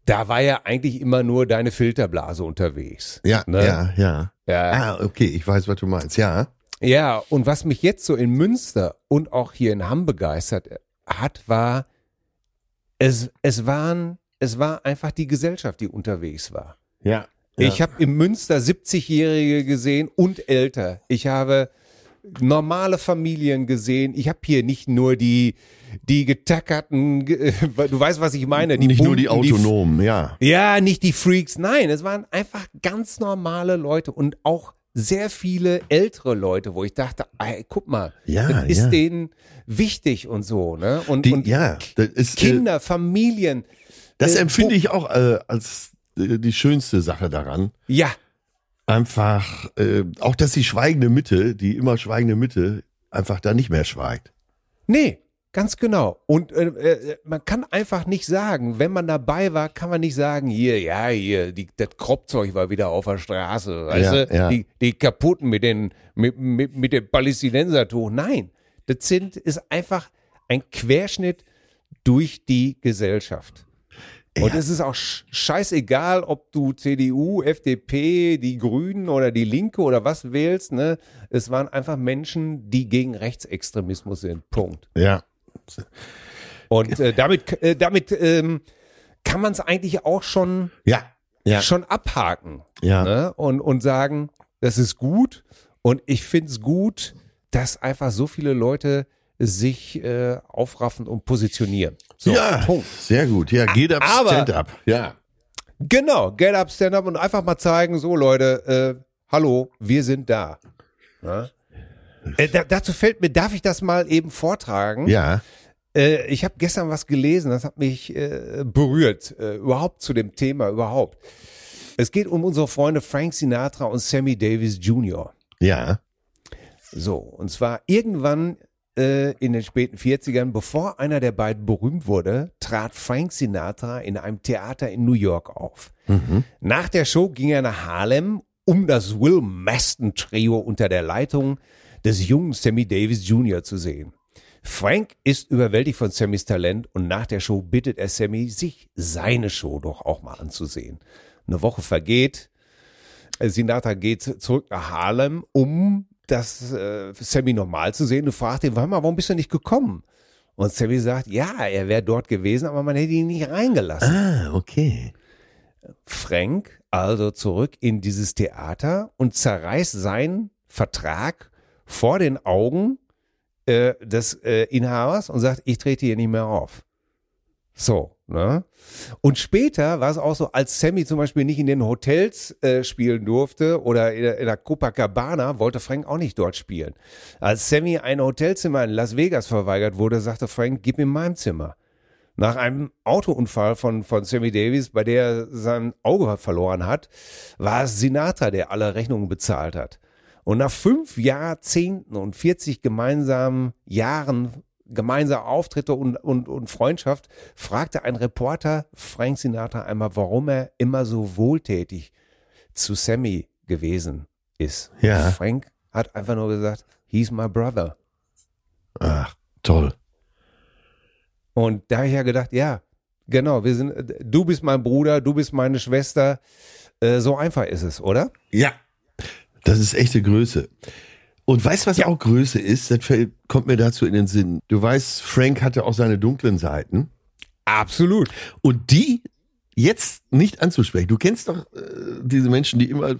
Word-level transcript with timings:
da 0.04 0.28
war 0.28 0.40
ja 0.40 0.60
eigentlich 0.64 1.00
immer 1.00 1.22
nur 1.22 1.46
deine 1.46 1.70
Filterblase 1.70 2.44
unterwegs. 2.44 3.20
Ja, 3.24 3.42
Ne? 3.46 3.64
ja, 3.66 3.92
ja. 3.96 4.32
Ja. 4.46 4.70
Ah, 4.72 5.04
okay, 5.04 5.26
ich 5.26 5.46
weiß, 5.46 5.68
was 5.68 5.76
du 5.76 5.86
meinst. 5.86 6.16
Ja. 6.16 6.48
Ja, 6.80 7.22
und 7.28 7.46
was 7.46 7.64
mich 7.64 7.82
jetzt 7.82 8.04
so 8.04 8.16
in 8.16 8.30
Münster 8.30 8.96
und 9.08 9.32
auch 9.32 9.52
hier 9.52 9.72
in 9.72 9.88
Hamm 9.88 10.04
begeistert 10.04 10.68
hat, 11.06 11.42
war, 11.46 11.86
es, 12.98 13.30
es 13.42 13.66
waren, 13.66 14.18
es 14.40 14.58
war 14.58 14.84
einfach 14.84 15.12
die 15.12 15.26
Gesellschaft, 15.28 15.80
die 15.80 15.88
unterwegs 15.88 16.52
war. 16.52 16.76
Ja. 17.02 17.26
ja. 17.56 17.68
Ich 17.68 17.80
habe 17.82 17.92
im 17.98 18.16
Münster 18.16 18.56
70-Jährige 18.56 19.64
gesehen 19.64 20.08
und 20.16 20.48
älter. 20.48 21.00
Ich 21.08 21.26
habe 21.28 21.70
normale 22.40 22.98
Familien 22.98 23.66
gesehen. 23.66 24.12
Ich 24.14 24.28
habe 24.28 24.38
hier 24.44 24.62
nicht 24.62 24.88
nur 24.88 25.16
die, 25.16 25.54
die 26.08 26.24
getackerten, 26.24 27.24
ge- 27.24 27.52
du 27.90 27.98
weißt, 28.00 28.20
was 28.20 28.34
ich 28.34 28.46
meine. 28.46 28.78
Die 28.78 28.86
nicht 28.86 29.02
nur 29.02 29.16
die 29.16 29.24
bunten, 29.26 29.52
Autonomen, 29.54 30.00
ja. 30.02 30.36
ja, 30.40 30.80
nicht 30.80 31.02
die 31.02 31.12
Freaks, 31.12 31.58
nein, 31.58 31.90
es 31.90 32.04
waren 32.04 32.26
einfach 32.30 32.66
ganz 32.82 33.18
normale 33.20 33.76
Leute 33.76 34.12
und 34.12 34.36
auch 34.44 34.72
sehr 34.94 35.30
viele 35.30 35.80
ältere 35.88 36.34
Leute, 36.34 36.74
wo 36.74 36.84
ich 36.84 36.92
dachte, 36.94 37.24
ey, 37.38 37.64
guck 37.68 37.88
mal, 37.88 38.12
Ja, 38.26 38.46
das 38.52 38.68
ist 38.68 38.78
ja. 38.78 38.86
denen 38.88 39.30
wichtig 39.66 40.28
und 40.28 40.42
so, 40.42 40.76
ne? 40.76 41.00
Und, 41.06 41.24
Die, 41.24 41.32
und 41.32 41.46
ja, 41.46 41.78
ist, 41.96 42.36
äh, 42.42 42.46
Kinder, 42.46 42.78
Familien, 42.78 43.64
das 44.18 44.36
äh, 44.36 44.40
empfinde 44.40 44.74
ich 44.74 44.90
auch 44.90 45.08
äh, 45.10 45.38
als 45.48 45.92
äh, 46.18 46.38
die 46.38 46.52
schönste 46.52 47.00
Sache 47.00 47.30
daran. 47.30 47.70
ja, 47.86 48.10
Einfach, 48.86 49.70
äh, 49.76 50.04
auch 50.20 50.34
dass 50.36 50.52
die 50.52 50.64
schweigende 50.64 51.08
Mitte, 51.08 51.54
die 51.54 51.76
immer 51.76 51.96
schweigende 51.98 52.36
Mitte, 52.36 52.82
einfach 53.10 53.40
da 53.40 53.54
nicht 53.54 53.70
mehr 53.70 53.84
schweigt. 53.84 54.32
nee, 54.86 55.18
ganz 55.54 55.76
genau. 55.76 56.18
Und 56.26 56.50
äh, 56.52 56.64
äh, 56.68 57.16
man 57.24 57.44
kann 57.44 57.64
einfach 57.70 58.06
nicht 58.06 58.24
sagen, 58.24 58.78
wenn 58.78 58.90
man 58.90 59.06
dabei 59.06 59.52
war, 59.52 59.68
kann 59.68 59.90
man 59.90 60.00
nicht 60.00 60.14
sagen, 60.14 60.48
hier, 60.48 60.80
ja, 60.80 61.08
hier, 61.08 61.52
die, 61.52 61.68
das 61.76 61.90
Kropfzeug 61.98 62.54
war 62.54 62.70
wieder 62.70 62.88
auf 62.88 63.04
der 63.04 63.18
Straße, 63.18 63.86
weißt 63.86 64.12
Ja, 64.14 64.24
du? 64.26 64.34
ja. 64.34 64.48
Die, 64.48 64.66
die 64.80 64.94
kaputten 64.94 65.48
mit 65.50 65.62
den, 65.62 65.92
mit, 66.14 66.38
mit, 66.38 66.74
mit 66.74 66.92
dem 66.94 67.06
Palästinensertuch. 67.08 68.10
Nein, 68.10 68.50
das 68.86 68.96
sind, 69.06 69.36
ist 69.36 69.60
einfach 69.70 70.08
ein 70.48 70.62
Querschnitt 70.70 71.44
durch 72.02 72.46
die 72.46 72.78
Gesellschaft. 72.80 73.66
Und 74.38 74.54
Ja. 74.54 74.58
es 74.58 74.68
ist 74.70 74.80
auch 74.80 74.94
sch- 74.94 75.24
scheißegal, 75.30 76.22
ob 76.24 76.50
du 76.52 76.72
CDU, 76.72 77.42
FDP, 77.42 78.38
die 78.38 78.56
Grünen 78.56 79.08
oder 79.10 79.30
die 79.30 79.44
Linke 79.44 79.82
oder 79.82 80.04
was 80.04 80.32
wählst, 80.32 80.72
ne? 80.72 80.96
Es 81.28 81.50
waren 81.50 81.68
einfach 81.68 81.96
Menschen, 81.96 82.70
die 82.70 82.88
gegen 82.88 83.14
Rechtsextremismus 83.14 84.22
sind. 84.22 84.48
Punkt. 84.50 84.88
Ja. 84.96 85.22
Und 86.68 86.98
äh, 86.98 87.12
damit, 87.12 87.62
äh, 87.62 87.76
damit 87.76 88.12
ähm, 88.12 88.62
kann 89.24 89.40
man 89.40 89.52
es 89.52 89.60
eigentlich 89.60 90.04
auch 90.04 90.22
schon, 90.22 90.70
Ja. 90.84 91.04
Ja. 91.44 91.60
schon 91.60 91.84
abhaken 91.84 92.62
Ja. 92.82 93.04
ne? 93.04 93.32
und, 93.34 93.60
und 93.60 93.82
sagen, 93.82 94.30
das 94.60 94.78
ist 94.78 94.96
gut. 94.96 95.44
Und 95.82 96.02
ich 96.06 96.22
finde 96.24 96.50
es 96.50 96.60
gut, 96.60 97.14
dass 97.50 97.76
einfach 97.82 98.10
so 98.10 98.26
viele 98.26 98.52
Leute 98.54 99.06
sich 99.38 100.02
äh, 100.02 100.38
aufraffen 100.48 101.06
und 101.06 101.24
positionieren. 101.24 101.96
So, 102.22 102.30
ja. 102.32 102.58
Punkt. 102.64 102.86
Sehr 103.00 103.26
gut. 103.26 103.50
Ja, 103.50 103.66
geht 103.66 103.92
up, 103.92 104.00
Aber- 104.04 104.28
stand 104.28 104.50
up. 104.50 104.68
Ja. 104.86 105.16
Genau, 105.80 106.30
get 106.30 106.54
up, 106.54 106.70
stand 106.70 106.94
up 106.94 107.04
und 107.06 107.16
einfach 107.16 107.42
mal 107.42 107.58
zeigen, 107.58 107.98
so 107.98 108.14
Leute, 108.14 108.96
äh, 109.00 109.04
hallo, 109.32 109.72
wir 109.80 110.04
sind 110.04 110.30
da. 110.30 110.60
Ja? 111.20 111.48
Äh, 112.36 112.46
da, 112.46 112.62
dazu 112.62 112.92
fällt 112.92 113.20
mir, 113.20 113.30
darf 113.30 113.52
ich 113.52 113.60
das 113.62 113.82
mal 113.82 114.08
eben 114.08 114.30
vortragen? 114.30 115.08
Ja. 115.08 115.40
Äh, 115.96 116.26
ich 116.28 116.44
habe 116.44 116.54
gestern 116.58 116.88
was 116.90 117.08
gelesen, 117.08 117.50
das 117.50 117.64
hat 117.64 117.76
mich 117.76 118.14
äh, 118.14 118.62
berührt, 118.64 119.34
äh, 119.40 119.56
überhaupt 119.56 120.00
zu 120.02 120.12
dem 120.12 120.36
Thema 120.36 120.68
überhaupt. 120.68 121.18
Es 121.96 122.12
geht 122.12 122.28
um 122.28 122.44
unsere 122.44 122.68
Freunde 122.68 123.00
Frank 123.00 123.34
Sinatra 123.34 123.86
und 123.86 123.98
Sammy 123.98 124.38
Davis 124.38 124.78
Jr. 124.80 125.34
Ja. 125.58 125.98
So, 126.92 127.16
und 127.16 127.50
zwar 127.50 127.80
irgendwann 127.86 128.58
äh, 128.98 129.32
in 129.38 129.52
den 129.52 129.62
späten 129.62 129.96
40ern, 129.96 130.52
bevor 130.52 131.00
einer 131.00 131.20
der 131.20 131.32
beiden 131.32 131.66
berühmt 131.66 132.06
wurde, 132.06 132.52
trat 132.60 132.94
Frank 132.94 133.32
Sinatra 133.32 134.00
in 134.00 134.16
einem 134.16 134.42
Theater 134.42 134.90
in 134.90 135.04
New 135.04 135.14
York 135.14 135.56
auf. 135.56 135.92
Nach 136.60 136.88
der 136.88 137.04
Show 137.04 137.28
ging 137.28 137.50
er 137.50 137.62
nach 137.62 137.86
Harlem, 137.86 138.42
um 138.64 138.86
das 138.86 139.18
Will 139.18 139.40
Maston 139.40 140.14
Trio 140.14 140.58
unter 140.58 140.88
der 140.88 141.02
Leitung 141.02 141.58
des 142.04 142.28
jungen 142.28 142.52
Sammy 142.52 142.86
Davis 142.86 143.26
Jr. 143.28 143.62
zu 143.62 143.76
sehen. 143.76 144.12
Frank 144.62 145.16
ist 145.24 145.50
überwältigt 145.50 145.98
von 145.98 146.10
Sammys 146.10 146.44
Talent 146.44 146.88
und 146.94 147.08
nach 147.08 147.26
der 147.26 147.40
Show 147.40 147.62
bittet 147.62 147.98
er 147.98 148.08
Sammy, 148.08 148.48
sich 148.48 148.88
seine 148.94 149.50
Show 149.50 149.80
doch 149.80 150.02
auch 150.02 150.22
mal 150.22 150.34
anzusehen. 150.34 151.00
Eine 151.48 151.62
Woche 151.62 151.82
vergeht, 151.82 152.50
Sinatra 153.40 153.94
geht 153.94 154.22
zurück 154.22 154.66
nach 154.70 154.90
Harlem, 154.90 155.44
um 155.52 156.06
das 156.32 156.72
äh, 156.72 157.12
Sammy 157.14 157.52
normal 157.52 157.94
zu 157.94 158.06
sehen. 158.06 158.24
Du 158.24 158.32
fragst 158.32 158.64
ihn, 158.64 158.74
warum 158.74 159.16
bist 159.16 159.28
du 159.28 159.34
nicht 159.34 159.50
gekommen? 159.50 160.02
Und 160.54 160.72
Sammy 160.72 160.98
sagt, 160.98 161.26
ja, 161.26 161.66
er 161.66 161.88
wäre 161.88 162.02
dort 162.02 162.28
gewesen, 162.28 162.66
aber 162.66 162.82
man 162.82 162.96
hätte 162.96 163.12
ihn 163.12 163.26
nicht 163.26 163.48
reingelassen. 163.48 164.14
Ah, 164.14 164.54
okay. 164.54 165.12
Frank 166.06 166.82
also 166.90 167.30
zurück 167.30 167.76
in 167.80 168.00
dieses 168.00 168.34
Theater 168.34 169.12
und 169.16 169.34
zerreißt 169.34 169.92
seinen 169.92 170.50
Vertrag 170.68 171.50
vor 171.86 172.18
den 172.18 172.44
Augen 172.44 172.98
äh, 173.66 173.94
des 174.04 174.34
äh, 174.44 174.64
Inhabers 174.64 175.30
und 175.30 175.40
sagt, 175.40 175.62
ich 175.64 175.78
trete 175.78 176.06
hier 176.06 176.16
nicht 176.16 176.28
mehr 176.28 176.44
auf. 176.44 176.84
So, 177.74 178.16
ne? 178.26 178.64
Und 179.20 179.38
später 179.38 180.00
war 180.00 180.10
es 180.10 180.18
auch 180.18 180.34
so, 180.34 180.52
als 180.52 180.78
Sammy 180.78 181.04
zum 181.04 181.18
Beispiel 181.18 181.44
nicht 181.44 181.58
in 181.58 181.66
den 181.66 181.82
Hotels 181.82 182.56
äh, 182.62 182.84
spielen 182.84 183.24
durfte 183.24 183.82
oder 183.82 184.12
in 184.12 184.22
der, 184.22 184.38
in 184.38 184.46
der 184.46 184.56
Copacabana, 184.56 185.58
wollte 185.58 185.80
Frank 185.80 186.06
auch 186.06 186.18
nicht 186.18 186.38
dort 186.38 186.56
spielen. 186.56 186.94
Als 187.40 187.68
Sammy 187.68 187.98
ein 187.98 188.20
Hotelzimmer 188.20 188.84
in 188.84 188.90
Las 188.90 189.16
Vegas 189.16 189.46
verweigert 189.46 189.96
wurde, 189.96 190.20
sagte 190.20 190.48
Frank, 190.48 190.82
gib 190.82 190.98
mir 190.98 191.06
mein 191.06 191.36
Zimmer. 191.36 191.76
Nach 192.36 192.56
einem 192.56 192.92
Autounfall 193.04 193.76
von, 193.76 194.04
von 194.04 194.24
Sammy 194.24 194.50
Davis, 194.50 194.90
bei 194.90 195.04
der 195.04 195.22
er 195.22 195.46
sein 195.48 195.92
Auge 196.02 196.36
verloren 196.38 196.86
hat, 196.86 197.08
war 197.58 197.84
es 197.84 198.00
Sinatra, 198.00 198.50
der 198.50 198.70
alle 198.70 198.94
Rechnungen 198.94 199.28
bezahlt 199.28 199.76
hat. 199.76 199.98
Und 200.44 200.58
nach 200.58 200.70
fünf 200.70 201.18
Jahrzehnten 201.18 202.16
und 202.16 202.34
40 202.34 202.82
gemeinsamen 202.82 203.74
Jahren 203.84 204.64
gemeinsame 204.94 205.44
Auftritte 205.44 205.94
und, 205.94 206.16
und, 206.16 206.48
und 206.48 206.70
Freundschaft, 206.70 207.28
fragte 207.54 208.04
ein 208.04 208.16
Reporter 208.16 208.86
Frank 208.94 209.38
Sinatra 209.38 209.82
einmal, 209.82 210.14
warum 210.16 210.48
er 210.48 210.72
immer 210.78 211.04
so 211.04 211.36
wohltätig 211.36 212.12
zu 212.74 212.94
Sammy 212.94 213.48
gewesen 213.66 214.26
ist. 214.58 214.90
Ja. 215.00 215.30
Frank 215.30 215.66
hat 215.90 216.14
einfach 216.14 216.34
nur 216.34 216.48
gesagt, 216.48 216.84
he's 217.06 217.30
my 217.30 217.48
brother. 217.48 217.96
Ach, 219.00 219.34
toll. 219.62 219.94
Und 221.54 221.82
da 221.88 221.98
habe 221.98 222.06
ich 222.06 222.14
ja 222.14 222.22
gedacht, 222.22 222.52
ja, 222.52 222.82
genau, 223.28 223.62
wir 223.64 223.74
sind, 223.74 223.92
du 224.20 224.44
bist 224.44 224.62
mein 224.62 224.82
Bruder, 224.82 225.20
du 225.20 225.34
bist 225.34 225.52
meine 225.52 225.78
Schwester. 225.78 226.40
Äh, 227.00 227.20
so 227.20 227.36
einfach 227.36 227.64
ist 227.64 227.82
es, 227.82 228.00
oder? 228.00 228.30
Ja. 228.50 228.72
Das 229.64 229.78
ist 229.78 229.94
echte 229.94 230.22
Größe. 230.22 230.68
Und 231.52 231.62
weißt 231.62 231.86
was 231.86 231.98
Ja. 231.98 232.06
auch 232.06 232.18
Größe 232.18 232.58
ist? 232.58 232.90
Das 232.90 233.00
kommt 233.46 233.66
mir 233.66 233.76
dazu 233.76 234.06
in 234.06 234.14
den 234.14 234.26
Sinn. 234.26 234.60
Du 234.68 234.80
weißt, 234.80 235.20
Frank 235.20 235.60
hatte 235.60 235.84
auch 235.84 235.92
seine 235.92 236.16
dunklen 236.18 236.56
Seiten. 236.56 237.10
Absolut. 237.66 238.30
Und 238.62 238.90
die 238.90 239.20
jetzt 239.76 240.22
nicht 240.30 240.62
anzusprechen. 240.62 241.08
Du 241.08 241.18
kennst 241.18 241.48
doch 241.48 241.58
äh, 241.74 241.80
diese 242.22 242.48
Menschen, 242.48 242.78
die 242.78 242.88
immer, 242.88 243.10
äh, 243.10 243.16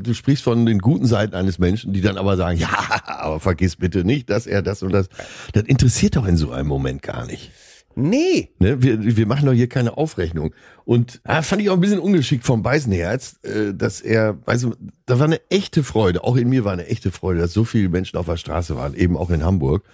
du 0.00 0.14
sprichst 0.14 0.44
von 0.44 0.64
den 0.64 0.78
guten 0.78 1.06
Seiten 1.06 1.34
eines 1.34 1.58
Menschen, 1.58 1.92
die 1.92 2.02
dann 2.02 2.18
aber 2.18 2.36
sagen, 2.36 2.56
ja, 2.60 3.02
aber 3.04 3.40
vergiss 3.40 3.74
bitte 3.74 4.04
nicht, 4.04 4.30
dass 4.30 4.46
er 4.46 4.62
das 4.62 4.84
und 4.84 4.92
das. 4.92 5.08
Das 5.52 5.64
interessiert 5.64 6.14
doch 6.14 6.26
in 6.26 6.36
so 6.36 6.52
einem 6.52 6.68
Moment 6.68 7.02
gar 7.02 7.26
nicht. 7.26 7.50
Nee. 7.98 8.50
Ne? 8.58 8.82
Wir, 8.82 9.16
wir 9.16 9.26
machen 9.26 9.46
doch 9.46 9.52
hier 9.54 9.68
keine 9.70 9.96
Aufrechnung. 9.96 10.54
Und 10.84 11.20
ah, 11.24 11.40
fand 11.40 11.62
ich 11.62 11.70
auch 11.70 11.74
ein 11.74 11.80
bisschen 11.80 11.98
ungeschickt 11.98 12.44
vom 12.44 12.62
Beisenherz, 12.62 13.38
äh, 13.42 13.72
dass 13.74 14.02
er, 14.02 14.38
weißt 14.46 14.64
du, 14.64 14.74
da 15.06 15.18
war 15.18 15.24
eine 15.26 15.40
echte 15.50 15.82
Freude, 15.82 16.22
auch 16.22 16.36
in 16.36 16.48
mir 16.50 16.64
war 16.64 16.72
eine 16.74 16.86
echte 16.88 17.10
Freude, 17.10 17.40
dass 17.40 17.54
so 17.54 17.64
viele 17.64 17.88
Menschen 17.88 18.18
auf 18.18 18.26
der 18.26 18.36
Straße 18.36 18.76
waren, 18.76 18.94
eben 18.94 19.16
auch 19.16 19.30
in 19.30 19.42
Hamburg. 19.42 19.84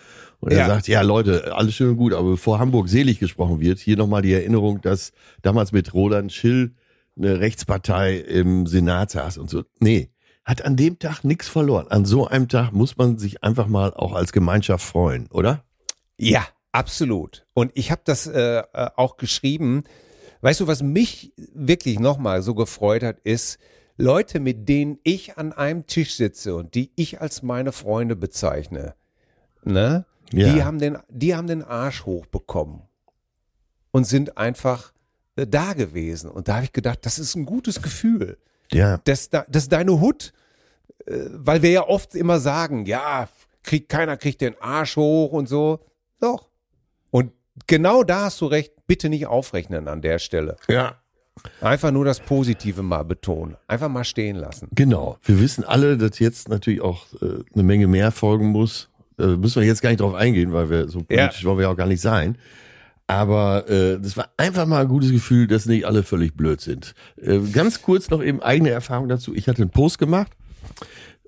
Und 0.40 0.50
er 0.50 0.58
Ja. 0.58 0.66
sagt, 0.66 0.88
ja 0.88 1.02
Leute, 1.02 1.54
alles 1.54 1.74
schön 1.74 1.90
und 1.90 1.96
gut, 1.96 2.12
aber 2.12 2.30
bevor 2.30 2.58
Hamburg 2.58 2.88
selig 2.88 3.20
gesprochen 3.20 3.60
wird, 3.60 3.78
hier 3.78 3.96
nochmal 3.96 4.22
die 4.22 4.32
Erinnerung, 4.32 4.80
dass 4.80 5.12
damals 5.42 5.70
mit 5.70 5.94
Roland 5.94 6.32
Schill 6.32 6.72
eine 7.16 7.38
Rechtspartei 7.38 8.16
im 8.16 8.66
Senat 8.66 9.12
saß 9.12 9.38
und 9.38 9.48
so. 9.48 9.62
Nee, 9.78 10.10
hat 10.44 10.64
an 10.64 10.74
dem 10.74 10.98
Tag 10.98 11.22
nichts 11.22 11.48
verloren. 11.48 11.86
An 11.88 12.04
so 12.04 12.26
einem 12.26 12.48
Tag 12.48 12.72
muss 12.72 12.96
man 12.96 13.16
sich 13.18 13.44
einfach 13.44 13.68
mal 13.68 13.94
auch 13.94 14.12
als 14.14 14.32
Gemeinschaft 14.32 14.84
freuen, 14.84 15.28
oder? 15.30 15.62
Ja, 16.18 16.44
absolut. 16.72 17.46
Und 17.54 17.72
ich 17.74 17.90
habe 17.90 18.02
das 18.04 18.26
äh, 18.26 18.58
äh, 18.58 18.90
auch 18.96 19.16
geschrieben. 19.16 19.84
Weißt 20.40 20.60
du, 20.60 20.66
was 20.66 20.82
mich 20.82 21.32
wirklich 21.54 22.00
nochmal 22.00 22.42
so 22.42 22.54
gefreut 22.54 23.02
hat, 23.02 23.20
ist, 23.20 23.58
Leute, 23.96 24.40
mit 24.40 24.68
denen 24.68 24.98
ich 25.04 25.38
an 25.38 25.52
einem 25.52 25.86
Tisch 25.86 26.16
sitze 26.16 26.56
und 26.56 26.74
die 26.74 26.90
ich 26.96 27.20
als 27.20 27.42
meine 27.42 27.72
Freunde 27.72 28.16
bezeichne, 28.16 28.94
ne? 29.64 30.06
Ja. 30.32 30.52
Die 30.52 30.64
haben 30.64 30.78
den, 30.78 30.98
die 31.10 31.34
haben 31.34 31.46
den 31.46 31.62
Arsch 31.62 32.06
hochbekommen 32.06 32.82
und 33.90 34.04
sind 34.04 34.38
einfach 34.38 34.92
äh, 35.36 35.46
da 35.46 35.74
gewesen. 35.74 36.30
Und 36.30 36.48
da 36.48 36.56
habe 36.56 36.64
ich 36.64 36.72
gedacht, 36.72 37.00
das 37.02 37.18
ist 37.18 37.36
ein 37.36 37.44
gutes 37.44 37.82
Gefühl. 37.82 38.38
Ja. 38.72 38.96
dass, 39.04 39.28
da, 39.28 39.44
dass 39.50 39.68
deine 39.68 40.00
Hut, 40.00 40.32
äh, 41.04 41.26
weil 41.30 41.60
wir 41.60 41.70
ja 41.70 41.86
oft 41.86 42.14
immer 42.14 42.40
sagen, 42.40 42.86
ja, 42.86 43.28
kriegt, 43.62 43.90
keiner 43.90 44.16
kriegt 44.16 44.40
den 44.40 44.58
Arsch 44.60 44.96
hoch 44.96 45.32
und 45.32 45.46
so. 45.48 45.80
Doch. 46.20 46.48
Und 47.12 47.30
genau 47.68 48.02
da 48.02 48.24
hast 48.24 48.40
du 48.40 48.46
recht, 48.46 48.72
bitte 48.88 49.08
nicht 49.08 49.26
aufrechnen 49.26 49.86
an 49.86 50.02
der 50.02 50.18
Stelle. 50.18 50.56
Ja. 50.68 50.96
Einfach 51.60 51.90
nur 51.92 52.04
das 52.04 52.20
Positive 52.20 52.82
mal 52.82 53.04
betonen. 53.04 53.56
Einfach 53.68 53.88
mal 53.88 54.04
stehen 54.04 54.36
lassen. 54.36 54.68
Genau. 54.74 55.18
Wir 55.22 55.40
wissen 55.40 55.64
alle, 55.64 55.96
dass 55.96 56.18
jetzt 56.18 56.48
natürlich 56.48 56.80
auch 56.80 57.06
äh, 57.22 57.42
eine 57.54 57.62
Menge 57.62 57.86
mehr 57.86 58.10
folgen 58.10 58.48
muss. 58.48 58.90
Äh, 59.18 59.36
müssen 59.36 59.60
wir 59.60 59.66
jetzt 59.66 59.82
gar 59.82 59.90
nicht 59.90 60.00
drauf 60.00 60.14
eingehen, 60.14 60.52
weil 60.52 60.68
wir 60.68 60.88
so 60.88 61.02
politisch 61.02 61.44
wollen 61.44 61.58
wir 61.58 61.70
auch 61.70 61.76
gar 61.76 61.86
nicht 61.86 62.00
sein. 62.00 62.36
Aber 63.06 63.68
äh, 63.68 63.98
das 64.00 64.16
war 64.16 64.30
einfach 64.36 64.66
mal 64.66 64.82
ein 64.82 64.88
gutes 64.88 65.10
Gefühl, 65.10 65.46
dass 65.46 65.66
nicht 65.66 65.86
alle 65.86 66.02
völlig 66.02 66.36
blöd 66.36 66.60
sind. 66.60 66.94
Äh, 67.16 67.40
ganz 67.52 67.82
kurz 67.82 68.10
noch 68.10 68.22
eben 68.22 68.42
eigene 68.42 68.70
Erfahrung 68.70 69.08
dazu. 69.08 69.34
Ich 69.34 69.48
hatte 69.48 69.62
einen 69.62 69.70
Post 69.70 69.98
gemacht 69.98 70.32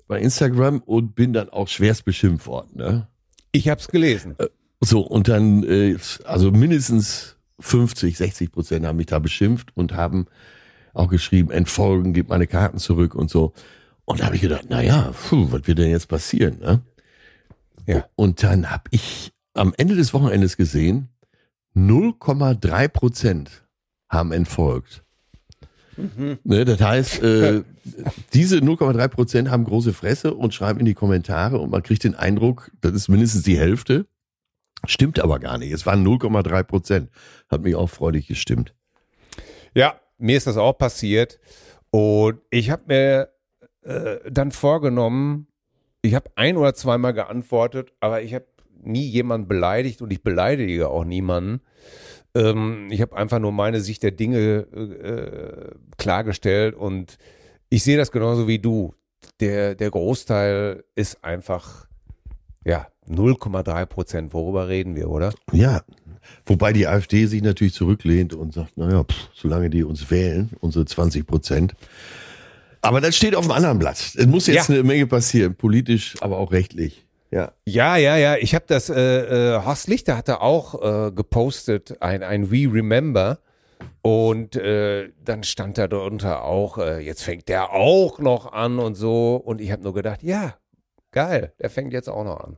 bei 0.07 0.19
Instagram 0.19 0.79
und 0.79 1.15
bin 1.15 1.33
dann 1.33 1.49
auch 1.49 1.67
schwerst 1.67 2.05
beschimpft 2.05 2.47
worden. 2.47 2.71
Ne? 2.75 3.07
Ich 3.51 3.69
hab's 3.69 3.87
gelesen. 3.87 4.35
So, 4.81 5.01
und 5.01 5.27
dann, 5.27 5.63
äh, 5.63 5.97
also 6.25 6.51
mindestens 6.51 7.37
50, 7.59 8.17
60 8.17 8.51
Prozent 8.51 8.85
haben 8.85 8.97
mich 8.97 9.07
da 9.07 9.19
beschimpft 9.19 9.75
und 9.75 9.93
haben 9.93 10.27
auch 10.93 11.09
geschrieben, 11.09 11.51
entfolgen, 11.51 12.13
gib 12.13 12.29
meine 12.29 12.47
Karten 12.47 12.77
zurück 12.77 13.15
und 13.15 13.29
so. 13.29 13.53
Und 14.05 14.19
da 14.19 14.25
habe 14.25 14.35
ich 14.35 14.41
gedacht, 14.41 14.65
na 14.69 14.81
ja, 14.81 15.11
puh, 15.27 15.47
was 15.51 15.67
wird 15.67 15.79
denn 15.79 15.89
jetzt 15.89 16.07
passieren? 16.07 16.59
Ne? 16.59 16.81
Ja. 17.87 18.05
Und 18.15 18.43
dann 18.43 18.69
habe 18.69 18.83
ich 18.91 19.31
am 19.53 19.73
Ende 19.77 19.95
des 19.95 20.13
Wochenendes 20.13 20.57
gesehen, 20.57 21.09
0,3 21.75 22.87
Prozent 22.87 23.63
haben 24.09 24.31
entfolgt. 24.31 25.03
Ne, 26.43 26.65
das 26.65 26.81
heißt, 26.81 27.23
äh, 27.23 27.63
diese 28.33 28.57
0,3 28.57 29.07
Prozent 29.07 29.49
haben 29.49 29.63
große 29.63 29.93
Fresse 29.93 30.33
und 30.33 30.53
schreiben 30.53 30.79
in 30.79 30.85
die 30.85 30.93
Kommentare 30.93 31.57
und 31.57 31.71
man 31.71 31.83
kriegt 31.83 32.03
den 32.03 32.15
Eindruck, 32.15 32.71
das 32.81 32.93
ist 32.93 33.07
mindestens 33.07 33.43
die 33.43 33.57
Hälfte. 33.57 34.05
Stimmt 34.87 35.19
aber 35.19 35.39
gar 35.39 35.57
nicht. 35.57 35.71
Es 35.71 35.85
waren 35.85 36.05
0,3 36.05 36.63
Prozent. 36.63 37.09
Hat 37.49 37.61
mich 37.61 37.75
auch 37.75 37.89
freudig 37.89 38.27
gestimmt. 38.27 38.73
Ja, 39.73 39.99
mir 40.17 40.37
ist 40.37 40.47
das 40.47 40.57
auch 40.57 40.77
passiert. 40.77 41.39
Und 41.91 42.39
ich 42.49 42.69
habe 42.71 42.83
mir 42.87 43.29
äh, 43.83 44.17
dann 44.29 44.51
vorgenommen, 44.51 45.47
ich 46.01 46.15
habe 46.15 46.29
ein 46.35 46.57
oder 46.57 46.73
zweimal 46.73 47.13
geantwortet, 47.13 47.93
aber 47.99 48.21
ich 48.21 48.33
habe 48.33 48.45
nie 48.81 49.05
jemanden 49.05 49.47
beleidigt 49.47 50.01
und 50.01 50.11
ich 50.11 50.23
beleidige 50.23 50.89
auch 50.89 51.03
niemanden. 51.03 51.61
Ähm, 52.35 52.87
ich 52.91 53.01
habe 53.01 53.15
einfach 53.15 53.39
nur 53.39 53.51
meine 53.51 53.81
Sicht 53.81 54.03
der 54.03 54.11
Dinge 54.11 54.67
äh, 54.71 55.75
klargestellt 55.97 56.75
und 56.75 57.17
ich 57.69 57.83
sehe 57.83 57.97
das 57.97 58.11
genauso 58.11 58.47
wie 58.47 58.59
du. 58.59 58.93
Der, 59.39 59.75
der 59.75 59.89
Großteil 59.89 60.83
ist 60.93 61.23
einfach, 61.23 61.87
ja, 62.63 62.87
0,3 63.09 63.85
Prozent. 63.85 64.33
Worüber 64.33 64.67
reden 64.67 64.95
wir, 64.95 65.09
oder? 65.09 65.33
Ja. 65.51 65.81
Wobei 66.45 66.73
die 66.73 66.87
AfD 66.87 67.25
sich 67.27 67.41
natürlich 67.43 67.73
zurücklehnt 67.73 68.33
und 68.33 68.53
sagt, 68.53 68.77
naja, 68.77 69.03
pff, 69.03 69.29
solange 69.35 69.69
die 69.69 69.83
uns 69.83 70.09
wählen, 70.09 70.49
unsere 70.59 70.85
20 70.85 71.25
Prozent. 71.27 71.75
Aber 72.81 73.01
das 73.01 73.15
steht 73.15 73.35
auf 73.35 73.45
dem 73.45 73.51
anderen 73.51 73.79
Blatt. 73.79 73.97
Es 74.15 74.25
muss 74.25 74.47
jetzt 74.47 74.69
Ja. 74.69 74.75
eine 74.75 74.83
Menge 74.83 75.07
passieren, 75.07 75.55
politisch, 75.55 76.15
aber 76.21 76.37
auch 76.37 76.51
rechtlich. 76.51 77.05
Ja. 77.31 77.51
Ja, 77.65 77.97
ja, 77.97 78.17
ja. 78.17 78.35
Ich 78.37 78.55
habe 78.55 78.65
das, 78.67 78.89
äh, 78.89 79.55
äh, 79.55 79.63
Horst 79.65 79.87
Lichter 79.87 80.15
hatte 80.17 80.41
auch 80.41 81.07
äh, 81.07 81.11
gepostet, 81.11 82.01
ein, 82.01 82.23
ein 82.23 82.51
We 82.51 82.71
Remember. 82.71 83.39
Und 84.01 84.55
äh, 84.55 85.09
dann 85.23 85.43
stand 85.43 85.77
da 85.77 85.87
drunter 85.87 86.43
auch, 86.43 86.77
äh, 86.77 86.99
jetzt 86.99 87.23
fängt 87.23 87.49
der 87.49 87.73
auch 87.73 88.19
noch 88.19 88.53
an 88.53 88.79
und 88.79 88.95
so. 88.95 89.35
Und 89.35 89.61
ich 89.61 89.71
habe 89.71 89.83
nur 89.83 89.93
gedacht, 89.93 90.23
ja, 90.23 90.55
geil, 91.11 91.53
der 91.59 91.69
fängt 91.69 91.91
jetzt 91.91 92.07
auch 92.09 92.23
noch 92.23 92.39
an. 92.39 92.57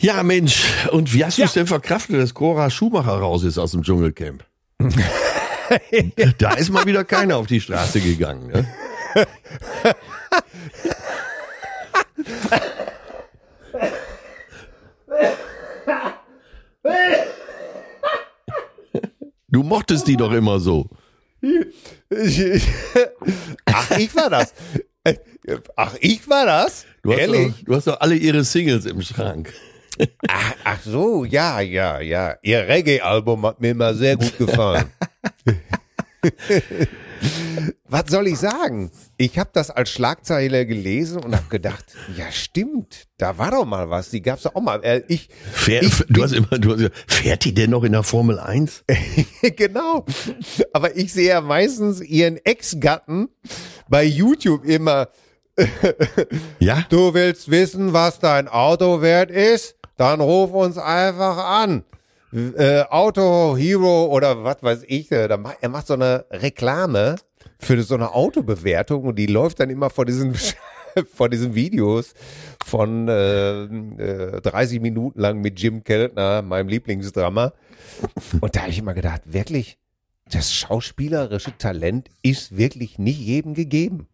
Ja, 0.00 0.22
Mensch, 0.22 0.64
und 0.92 1.12
wie 1.12 1.24
hast 1.24 1.38
du 1.38 1.42
es 1.42 1.54
denn 1.54 1.66
verkraftet, 1.66 2.20
dass 2.20 2.32
Cora 2.32 2.70
Schumacher 2.70 3.18
raus 3.18 3.42
ist 3.42 3.58
aus 3.58 3.72
dem 3.72 3.82
Dschungelcamp? 3.82 4.44
da 6.38 6.52
ist 6.52 6.70
mal 6.70 6.86
wieder 6.86 7.02
keiner 7.04 7.36
auf 7.36 7.48
die 7.48 7.60
Straße 7.60 8.00
gegangen. 8.00 8.46
Ne? 8.46 8.66
Du 19.48 19.64
mochtest 19.64 20.06
die 20.06 20.16
doch 20.16 20.30
immer 20.30 20.60
so. 20.60 20.88
Ach, 23.64 23.90
ich 23.98 24.14
war 24.14 24.30
das. 24.30 24.54
Ach, 25.74 25.94
ich 26.00 26.28
war 26.28 26.46
das? 26.46 26.84
Du 27.02 27.12
hast, 27.12 27.18
Ehrlich? 27.18 27.56
doch, 27.56 27.64
du 27.64 27.74
hast 27.74 27.86
doch 27.88 28.00
alle 28.00 28.14
ihre 28.14 28.44
Singles 28.44 28.84
im 28.84 29.02
Schrank. 29.02 29.52
Ach, 30.28 30.54
ach 30.64 30.80
so, 30.84 31.24
ja, 31.24 31.60
ja, 31.60 32.00
ja. 32.00 32.36
Ihr 32.42 32.66
Reggae-Album 32.68 33.46
hat 33.46 33.60
mir 33.60 33.70
immer 33.70 33.94
sehr 33.94 34.16
gut 34.16 34.36
gefallen. 34.38 34.90
Was 37.88 38.04
soll 38.08 38.28
ich 38.28 38.38
sagen? 38.38 38.90
Ich 39.16 39.38
habe 39.38 39.50
das 39.52 39.70
als 39.70 39.90
Schlagzeile 39.90 40.66
gelesen 40.66 41.22
und 41.24 41.34
habe 41.34 41.48
gedacht, 41.48 41.84
ja 42.16 42.30
stimmt, 42.30 43.06
da 43.16 43.38
war 43.38 43.50
doch 43.50 43.64
mal 43.64 43.90
was. 43.90 44.10
Die 44.10 44.20
gab's 44.22 44.42
doch 44.42 44.54
auch 44.54 44.60
mal. 44.60 44.84
Äh, 44.84 45.02
Ich, 45.08 45.28
Fähr, 45.52 45.82
ich 45.82 46.04
du 46.08 46.22
hast 46.22 46.32
immer, 46.32 46.46
du 46.58 46.70
hast, 46.70 46.76
gesagt, 46.78 47.04
fährt 47.12 47.44
die 47.44 47.54
denn 47.54 47.70
noch 47.70 47.82
in 47.84 47.92
der 47.92 48.02
Formel 48.02 48.38
1? 48.38 48.84
genau. 49.56 50.04
Aber 50.72 50.96
ich 50.96 51.12
sehe 51.12 51.28
ja 51.30 51.40
meistens 51.40 52.00
ihren 52.00 52.36
Ex-Gatten 52.44 53.28
bei 53.88 54.04
YouTube 54.04 54.64
immer. 54.64 55.08
Ja? 56.60 56.84
Du 56.88 57.14
willst 57.14 57.50
wissen, 57.50 57.92
was 57.92 58.20
dein 58.20 58.46
Auto 58.48 59.00
wert 59.02 59.30
ist? 59.30 59.74
Dann 59.98 60.20
ruf 60.22 60.52
uns 60.52 60.78
einfach 60.78 61.36
an. 61.36 61.84
Äh, 62.32 62.82
Auto 62.88 63.56
Hero 63.56 64.06
oder 64.06 64.44
was 64.44 64.62
weiß 64.62 64.84
ich. 64.86 65.12
äh, 65.12 65.28
Er 65.60 65.68
macht 65.68 65.86
so 65.86 65.94
eine 65.94 66.24
Reklame 66.30 67.16
für 67.58 67.82
so 67.82 67.94
eine 67.94 68.14
Autobewertung 68.14 69.04
und 69.04 69.16
die 69.16 69.26
läuft 69.26 69.60
dann 69.60 69.70
immer 69.70 69.90
vor 69.90 70.04
diesen 70.06 70.34
vor 71.14 71.28
diesen 71.28 71.54
Videos 71.54 72.14
von 72.64 73.08
äh, 73.08 73.62
äh, 73.64 74.40
30 74.40 74.80
Minuten 74.80 75.20
lang 75.20 75.40
mit 75.40 75.60
Jim 75.60 75.84
Keltner, 75.84 76.42
meinem 76.42 76.68
Lieblingsdrama. 76.68 77.52
Und 78.40 78.54
da 78.56 78.60
habe 78.60 78.70
ich 78.70 78.78
immer 78.78 78.94
gedacht, 78.94 79.22
wirklich, 79.26 79.78
das 80.30 80.52
schauspielerische 80.52 81.56
Talent 81.58 82.08
ist 82.22 82.56
wirklich 82.56 82.98
nicht 82.98 83.18
jedem 83.18 83.54
gegeben. 83.54 84.06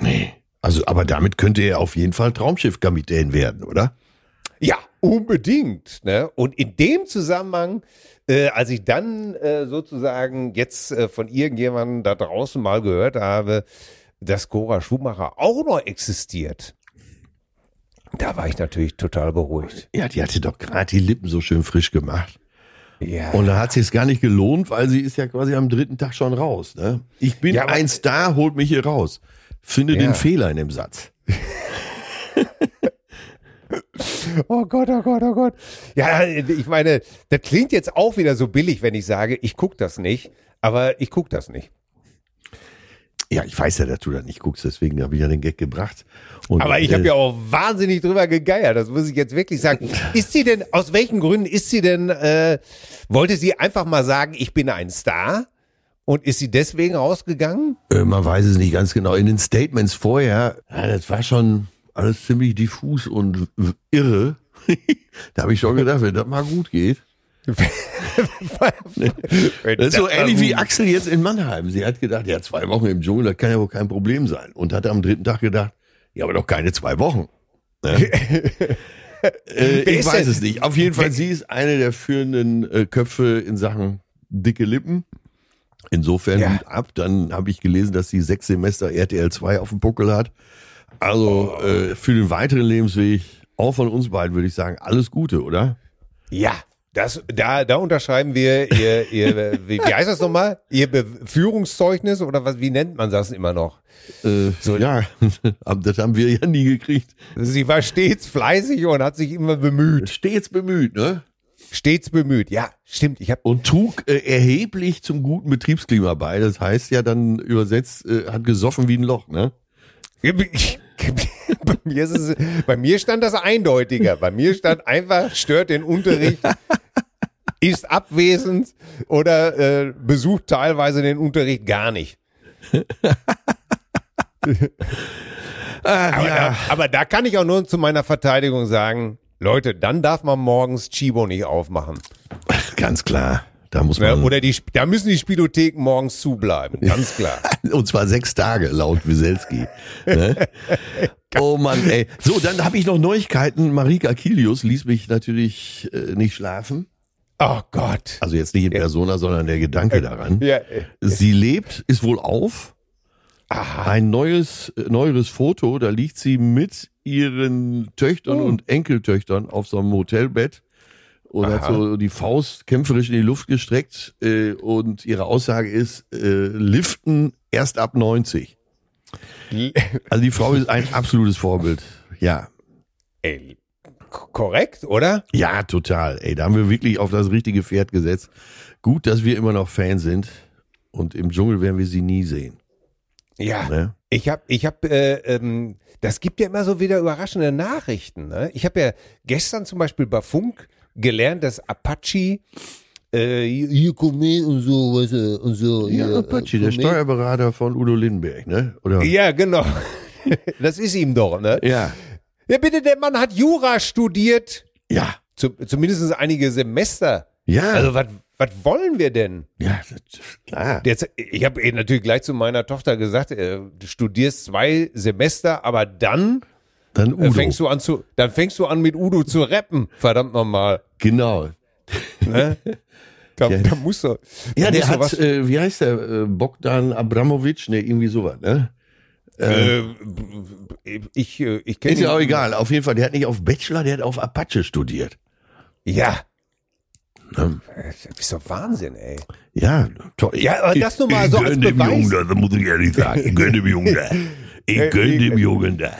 Nee. 0.00 0.32
Also, 0.62 0.84
aber 0.86 1.04
damit 1.04 1.38
könnte 1.38 1.62
er 1.62 1.78
auf 1.78 1.96
jeden 1.96 2.12
Fall 2.12 2.32
Traumschiffkapitän 2.32 3.32
werden, 3.32 3.62
oder? 3.64 3.94
Ja, 4.60 4.76
unbedingt. 5.00 6.00
Ne? 6.04 6.30
Und 6.34 6.54
in 6.58 6.76
dem 6.76 7.06
Zusammenhang, 7.06 7.82
äh, 8.28 8.48
als 8.48 8.70
ich 8.70 8.84
dann 8.84 9.34
äh, 9.34 9.66
sozusagen 9.66 10.54
jetzt 10.54 10.92
äh, 10.92 11.08
von 11.08 11.28
irgendjemandem 11.28 12.02
da 12.02 12.14
draußen 12.14 12.60
mal 12.60 12.80
gehört 12.82 13.16
habe, 13.16 13.64
dass 14.20 14.48
Cora 14.48 14.80
Schumacher 14.80 15.38
auch 15.38 15.64
noch 15.64 15.80
existiert, 15.84 16.74
da 18.18 18.36
war 18.36 18.48
ich 18.48 18.58
natürlich 18.58 18.96
total 18.96 19.32
beruhigt. 19.32 19.88
Ja, 19.94 20.08
die 20.08 20.22
hatte 20.22 20.40
doch 20.40 20.58
gerade 20.58 20.86
die 20.90 20.98
Lippen 20.98 21.28
so 21.28 21.40
schön 21.40 21.62
frisch 21.62 21.90
gemacht. 21.90 22.38
Ja. 22.98 23.30
Und 23.30 23.46
da 23.46 23.58
hat 23.58 23.72
sie 23.72 23.80
es 23.80 23.92
gar 23.92 24.04
nicht 24.04 24.20
gelohnt, 24.20 24.68
weil 24.68 24.88
sie 24.88 25.00
ist 25.00 25.16
ja 25.16 25.26
quasi 25.26 25.54
am 25.54 25.68
dritten 25.70 25.96
Tag 25.96 26.14
schon 26.14 26.34
raus. 26.34 26.74
Ne? 26.74 27.00
Ich 27.18 27.38
bin 27.38 27.54
Ja, 27.54 27.66
ein 27.66 27.88
Star, 27.88 28.36
holt 28.36 28.56
mich 28.56 28.68
hier 28.68 28.84
raus. 28.84 29.20
Finde 29.62 29.94
Ja. 29.94 30.00
den 30.00 30.14
Fehler 30.14 30.50
in 30.50 30.56
dem 30.58 30.70
Satz. 30.70 31.10
Oh 34.48 34.64
Gott, 34.64 34.88
oh 34.88 35.02
Gott, 35.02 35.22
oh 35.22 35.34
Gott. 35.34 35.54
Ja, 35.94 36.24
ich 36.24 36.66
meine, 36.66 37.00
das 37.28 37.40
klingt 37.42 37.72
jetzt 37.72 37.96
auch 37.96 38.16
wieder 38.16 38.36
so 38.36 38.48
billig, 38.48 38.82
wenn 38.82 38.94
ich 38.94 39.06
sage, 39.06 39.38
ich 39.40 39.56
gucke 39.56 39.76
das 39.76 39.98
nicht. 39.98 40.30
Aber 40.60 41.00
ich 41.00 41.10
gucke 41.10 41.28
das 41.30 41.48
nicht. 41.48 41.70
Ja, 43.32 43.44
ich 43.44 43.56
weiß 43.56 43.78
ja, 43.78 43.86
dass 43.86 44.00
du 44.00 44.10
da 44.10 44.22
nicht 44.22 44.40
guckst, 44.40 44.64
deswegen 44.64 45.00
habe 45.02 45.14
ich 45.14 45.20
ja 45.20 45.28
den 45.28 45.40
Gag 45.40 45.56
gebracht. 45.56 46.04
Und, 46.48 46.62
Aber 46.62 46.80
ich 46.80 46.90
äh, 46.90 46.94
habe 46.94 47.04
ja 47.04 47.12
auch 47.12 47.36
wahnsinnig 47.48 48.00
drüber 48.00 48.26
gegeiert, 48.26 48.76
das 48.76 48.88
muss 48.88 49.08
ich 49.08 49.14
jetzt 49.14 49.36
wirklich 49.36 49.60
sagen. 49.60 49.88
Ist 50.14 50.32
sie 50.32 50.42
denn, 50.42 50.64
aus 50.72 50.92
welchen 50.92 51.20
Gründen 51.20 51.46
ist 51.46 51.70
sie 51.70 51.80
denn, 51.80 52.08
äh, 52.08 52.58
wollte 53.08 53.36
sie 53.36 53.56
einfach 53.56 53.84
mal 53.84 54.04
sagen, 54.04 54.34
ich 54.36 54.52
bin 54.52 54.68
ein 54.68 54.90
Star? 54.90 55.46
Und 56.06 56.24
ist 56.24 56.40
sie 56.40 56.50
deswegen 56.50 56.96
rausgegangen? 56.96 57.76
Äh, 57.92 58.04
man 58.04 58.24
weiß 58.24 58.44
es 58.44 58.58
nicht 58.58 58.72
ganz 58.72 58.94
genau. 58.94 59.14
In 59.14 59.26
den 59.26 59.38
Statements 59.38 59.94
vorher, 59.94 60.56
ja, 60.68 60.88
das 60.88 61.08
war 61.08 61.22
schon 61.22 61.68
alles 62.00 62.26
ziemlich 62.26 62.54
diffus 62.54 63.06
und 63.06 63.48
irre. 63.90 64.36
da 65.34 65.42
habe 65.42 65.52
ich 65.52 65.60
schon 65.60 65.76
gedacht, 65.76 66.00
wenn 66.00 66.14
das 66.14 66.26
mal 66.26 66.44
gut 66.44 66.70
geht. 66.70 67.02
Das 69.64 69.86
ist 69.88 69.96
so 69.96 70.08
ähnlich 70.08 70.40
wie 70.40 70.54
Axel 70.54 70.86
jetzt 70.86 71.06
in 71.06 71.22
Mannheim. 71.22 71.70
Sie 71.70 71.86
hat 71.86 72.00
gedacht, 72.00 72.26
ja, 72.26 72.42
zwei 72.42 72.68
Wochen 72.68 72.86
im 72.86 73.00
Dschungel, 73.00 73.24
das 73.24 73.36
kann 73.36 73.50
ja 73.50 73.58
wohl 73.58 73.68
kein 73.68 73.88
Problem 73.88 74.26
sein. 74.26 74.52
Und 74.52 74.72
hat 74.72 74.86
am 74.86 75.00
dritten 75.00 75.24
Tag 75.24 75.40
gedacht, 75.40 75.72
ja, 76.12 76.24
aber 76.24 76.34
doch 76.34 76.46
keine 76.46 76.72
zwei 76.72 76.98
Wochen. 76.98 77.28
Ne? 77.82 77.96
äh, 79.46 79.80
ich 79.82 80.04
weiß 80.04 80.26
es 80.26 80.40
nicht. 80.40 80.62
Auf 80.62 80.76
jeden 80.76 80.94
Fall, 80.94 81.12
sie 81.12 81.28
ist 81.28 81.48
eine 81.50 81.78
der 81.78 81.92
führenden 81.92 82.70
äh, 82.70 82.84
Köpfe 82.84 83.38
in 83.38 83.56
Sachen 83.56 84.00
dicke 84.28 84.64
Lippen. 84.64 85.04
Insofern 85.90 86.40
Ja. 86.40 86.60
Ab. 86.66 86.88
Dann 86.94 87.32
habe 87.32 87.50
ich 87.50 87.60
gelesen, 87.60 87.92
dass 87.92 88.08
sie 88.10 88.20
sechs 88.20 88.46
Semester 88.46 88.92
RTL 88.92 89.30
2 89.30 89.60
auf 89.60 89.70
dem 89.70 89.80
Buckel 89.80 90.12
hat. 90.12 90.30
Also 91.00 91.56
äh, 91.62 91.94
für 91.96 92.14
den 92.14 92.30
weiteren 92.30 92.62
Lebensweg, 92.62 93.22
auch 93.56 93.72
von 93.72 93.88
uns 93.88 94.10
beiden 94.10 94.34
würde 94.34 94.48
ich 94.48 94.54
sagen, 94.54 94.76
alles 94.80 95.10
Gute, 95.10 95.42
oder? 95.42 95.76
Ja, 96.30 96.52
das, 96.92 97.22
da, 97.28 97.64
da 97.64 97.76
unterschreiben 97.76 98.34
wir 98.34 98.70
ihr, 98.72 99.10
ihr 99.10 99.58
wie, 99.66 99.78
wie 99.78 99.94
heißt 99.94 100.08
das 100.08 100.20
nochmal? 100.20 100.60
Ihr 100.70 100.88
Führungszeugnis 101.24 102.20
oder 102.20 102.44
was, 102.44 102.60
wie 102.60 102.70
nennt 102.70 102.96
man 102.96 103.10
das 103.10 103.30
immer 103.30 103.52
noch? 103.52 103.80
Äh, 104.24 104.50
so, 104.60 104.76
ja, 104.76 105.02
das 105.82 105.98
haben 105.98 106.16
wir 106.16 106.30
ja 106.30 106.46
nie 106.46 106.64
gekriegt. 106.64 107.14
Sie 107.36 107.66
war 107.68 107.80
stets 107.80 108.26
fleißig 108.26 108.84
und 108.86 109.02
hat 109.02 109.16
sich 109.16 109.32
immer 109.32 109.56
bemüht. 109.56 110.10
Stets 110.10 110.48
bemüht, 110.48 110.96
ne? 110.96 111.22
Stets 111.70 112.10
bemüht. 112.10 112.50
Ja, 112.50 112.70
stimmt. 112.84 113.20
Ich 113.20 113.30
habe 113.30 113.40
Und 113.44 113.64
trug 113.64 114.02
äh, 114.06 114.18
erheblich 114.18 115.02
zum 115.02 115.22
guten 115.22 115.50
Betriebsklima 115.50 116.14
bei. 116.14 116.40
Das 116.40 116.58
heißt 116.60 116.90
ja 116.90 117.02
dann 117.02 117.38
übersetzt, 117.38 118.04
äh, 118.06 118.26
hat 118.26 118.44
gesoffen 118.44 118.88
wie 118.88 118.98
ein 118.98 119.04
Loch, 119.04 119.28
ne? 119.28 119.52
bei, 121.64 121.76
mir 121.84 122.04
ist 122.04 122.16
es, 122.16 122.36
bei 122.66 122.76
mir 122.76 122.98
stand 122.98 123.22
das 123.22 123.34
eindeutiger. 123.34 124.16
Bei 124.16 124.30
mir 124.30 124.54
stand 124.54 124.86
einfach, 124.86 125.34
stört 125.34 125.70
den 125.70 125.82
Unterricht, 125.82 126.38
ist 127.60 127.90
abwesend 127.90 128.74
oder 129.08 129.58
äh, 129.58 129.92
besucht 129.92 130.46
teilweise 130.46 131.02
den 131.02 131.18
Unterricht 131.18 131.66
gar 131.66 131.92
nicht. 131.92 132.18
aber, 135.82 136.26
da, 136.26 136.56
aber 136.68 136.88
da 136.88 137.04
kann 137.04 137.24
ich 137.24 137.36
auch 137.38 137.44
nur 137.44 137.66
zu 137.66 137.78
meiner 137.78 138.04
Verteidigung 138.04 138.66
sagen, 138.66 139.18
Leute, 139.38 139.74
dann 139.74 140.02
darf 140.02 140.22
man 140.22 140.38
morgens 140.38 140.90
Chibo 140.90 141.26
nicht 141.26 141.44
aufmachen. 141.44 141.98
Ganz 142.76 143.04
klar. 143.04 143.44
Da 143.70 143.84
muss 143.84 144.00
man. 144.00 144.22
Oder 144.24 144.40
die, 144.40 144.54
da 144.72 144.84
müssen 144.84 145.08
die 145.08 145.18
Spielotheken 145.18 145.80
morgens 145.80 146.20
zubleiben, 146.20 146.80
ganz 146.86 147.14
klar. 147.16 147.38
Und 147.70 147.86
zwar 147.86 148.06
sechs 148.08 148.34
Tage, 148.34 148.68
laut 148.68 149.00
Wieselski. 149.06 149.66
ne? 150.06 150.36
Oh 151.38 151.56
Mann, 151.56 151.88
ey. 151.88 152.08
So, 152.18 152.40
dann 152.40 152.64
habe 152.64 152.76
ich 152.76 152.86
noch 152.86 152.98
Neuigkeiten. 152.98 153.70
Marika 153.72 154.14
Kilius 154.14 154.64
ließ 154.64 154.84
mich 154.86 155.06
natürlich 155.06 155.88
äh, 155.92 156.16
nicht 156.16 156.34
schlafen. 156.34 156.86
Oh 157.38 157.60
Gott. 157.70 158.16
Also 158.18 158.34
jetzt 158.34 158.52
nicht 158.52 158.64
in 158.64 158.72
Persona, 158.72 159.16
sondern 159.16 159.46
der 159.46 159.60
Gedanke 159.60 160.00
daran. 160.02 160.40
Ja, 160.42 160.56
äh, 160.56 160.82
Sie 161.00 161.30
lebt, 161.30 161.84
ist 161.86 162.02
wohl 162.02 162.18
auf. 162.18 162.74
Ein 163.48 164.10
neues, 164.10 164.70
äh, 164.76 164.82
neueres 164.90 165.28
Foto, 165.28 165.78
da 165.78 165.90
liegt 165.90 166.18
sie 166.18 166.36
mit 166.36 166.90
ihren 167.04 167.88
Töchtern 167.94 168.40
Oh. 168.40 168.44
und 168.46 168.68
Enkeltöchtern 168.68 169.48
auf 169.48 169.68
so 169.68 169.78
einem 169.78 169.92
Hotelbett 169.92 170.62
und 171.30 171.46
hat 171.46 171.62
Aha. 171.62 171.72
so 171.72 171.96
die 171.96 172.08
Faust 172.08 172.66
kämpferisch 172.66 173.08
in 173.08 173.14
die 173.14 173.22
Luft 173.22 173.46
gestreckt 173.46 174.14
äh, 174.20 174.52
und 174.52 175.06
ihre 175.06 175.24
Aussage 175.24 175.70
ist, 175.70 176.04
äh, 176.12 176.48
liften 176.48 177.32
erst 177.50 177.78
ab 177.78 177.94
90. 177.94 178.56
Also 180.08 180.22
die 180.22 180.30
Frau 180.30 180.54
ist 180.54 180.68
ein 180.68 180.86
absolutes 180.92 181.36
Vorbild. 181.36 181.82
Ja, 182.20 182.48
ey, 183.22 183.56
korrekt, 184.08 184.84
oder? 184.84 185.24
ja, 185.32 185.64
total. 185.64 186.18
Ey, 186.22 186.36
da 186.36 186.44
haben 186.44 186.54
wir 186.54 186.70
wirklich 186.70 187.00
auf 187.00 187.10
das 187.10 187.30
richtige 187.32 187.64
Pferd 187.64 187.90
gesetzt. 187.90 188.30
Gut, 188.82 189.08
dass 189.08 189.24
wir 189.24 189.36
immer 189.36 189.52
noch 189.52 189.68
Fans 189.68 190.02
sind 190.02 190.28
und 190.92 191.16
im 191.16 191.30
Dschungel 191.30 191.60
werden 191.60 191.78
wir 191.78 191.86
sie 191.86 192.02
nie 192.02 192.22
sehen. 192.22 192.58
Ja. 193.38 193.68
Ne? 193.68 193.94
Ich 194.10 194.28
habe, 194.28 194.42
ich 194.46 194.66
habe, 194.66 194.88
äh, 194.88 195.34
ähm, 195.34 195.76
das 196.00 196.20
gibt 196.20 196.38
ja 196.38 196.46
immer 196.46 196.64
so 196.64 196.78
wieder 196.78 196.98
überraschende 196.98 197.50
Nachrichten. 197.50 198.28
Ne? 198.28 198.50
Ich 198.54 198.64
habe 198.64 198.80
ja 198.80 198.92
gestern 199.24 199.66
zum 199.66 199.78
Beispiel 199.78 200.06
bei 200.06 200.22
Funk 200.22 200.68
gelernt, 200.94 201.44
dass 201.44 201.60
Apache 201.68 202.40
äh, 203.12 203.44
hier 203.44 203.92
komm 203.94 204.18
mit 204.18 204.44
und 204.44 204.60
so, 204.60 204.94
weißt 204.94 205.12
du, 205.12 205.40
und 205.40 205.54
so. 205.54 205.88
Ja, 205.88 206.06
hier, 206.06 206.16
Apache, 206.18 206.56
äh, 206.56 206.60
der. 206.60 206.70
Steuerberater 206.72 207.52
von 207.52 207.76
Udo 207.76 207.94
Lindenberg, 207.94 208.46
ne? 208.46 208.76
Oder? 208.84 209.02
Ja, 209.02 209.32
genau. 209.32 209.64
Das 210.60 210.78
ist 210.78 210.94
ihm 210.94 211.14
doch, 211.14 211.40
ne? 211.40 211.58
Ja. 211.62 211.94
Ja, 212.46 212.58
bitte, 212.58 212.82
der 212.82 212.98
Mann 212.98 213.18
hat 213.18 213.32
Jura 213.32 213.80
studiert. 213.80 214.66
Ja. 214.90 215.14
Zu, 215.34 215.48
zumindest 215.64 216.12
einige 216.14 216.50
Semester. 216.50 217.26
Ja. 217.46 217.72
Also, 217.72 217.94
was 217.94 218.06
was 218.40 218.50
wollen 218.62 218.98
wir 218.98 219.10
denn? 219.10 219.44
ja, 219.58 219.82
klar. 220.46 220.82
Jetzt, 220.86 221.10
ich 221.16 221.44
habe 221.44 221.60
eh 221.60 221.72
natürlich 221.72 222.02
gleich 222.02 222.22
zu 222.22 222.32
meiner 222.32 222.64
Tochter 222.64 222.96
gesagt, 222.96 223.32
äh, 223.32 223.58
du 223.58 223.86
studierst 223.86 224.46
zwei 224.46 224.90
Semester, 224.94 225.62
aber 225.62 225.84
dann 225.84 226.40
Dann 226.94 227.10
äh, 227.10 227.14
Udo. 227.26 227.32
fängst 227.32 227.60
du 227.60 227.68
an 227.68 227.80
zu, 227.80 228.04
dann 228.16 228.30
fängst 228.30 228.58
du 228.58 228.66
an 228.66 228.80
mit 228.82 228.96
Udo 228.96 229.22
zu 229.24 229.42
rappen. 229.42 229.88
Verdammt 229.98 230.32
nochmal. 230.34 230.82
genau. 230.98 231.50
Ne? 232.26 232.56
Da, 233.36 233.48
Ja. 233.48 233.58
da 233.58 233.74
musst 233.74 234.04
du. 234.04 234.18
Ja, 234.56 234.70
der 234.70 234.86
hat, 234.86 235.00
was, 235.00 235.14
äh, 235.18 235.48
wie 235.48 235.58
heißt 235.58 235.80
der, 235.80 235.92
äh, 235.98 236.24
Bogdan 236.26 236.92
Abramowitsch, 236.92 237.68
ne, 237.68 237.80
irgendwie 237.80 238.06
sowas, 238.08 238.38
ne? 238.40 238.70
äh, 239.38 239.80
ich, 241.14 241.40
äh, 241.40 241.62
ich 241.64 241.80
kenne 241.80 241.94
Ist 241.94 242.00
ja 242.00 242.14
auch 242.14 242.20
egal. 242.20 242.52
Auf 242.54 242.70
jeden 242.70 242.84
Fall, 242.84 242.94
der 242.94 243.06
hat 243.06 243.12
nicht 243.12 243.24
auf 243.26 243.42
Bachelor, 243.42 243.82
der 243.84 243.94
hat 243.94 244.02
auf 244.02 244.18
Apache 244.18 244.62
studiert. 244.62 245.16
Ja. 245.84 246.20
Ne? 247.36 247.60
Das 247.76 248.18
ist 248.18 248.32
doch 248.32 248.42
Wahnsinn, 248.48 248.94
ey. 248.96 249.16
Ja, 249.54 249.88
toll. 250.16 250.32
Ja, 250.34 250.62
aber 250.62 250.78
das 250.78 250.98
nur 250.98 251.08
mal 251.10 251.24
ich 251.26 251.30
so 251.32 251.38
als 251.38 251.58
Beweis. 251.58 251.88
Jungen 251.88 252.10
da, 252.10 252.24
das 252.24 252.36
muss 252.36 252.52
ich 252.54 252.66
ehrlich 252.66 252.94
sagen. 252.94 253.22
Ich 253.24 253.34
gönn 253.34 253.52
dem 253.54 253.66
Jungen 253.66 253.94
da. 253.94 254.10
Ich 254.66 254.90
gönn 254.90 255.18
dem 255.18 255.36
Jungen 255.38 255.78
da. 255.78 255.90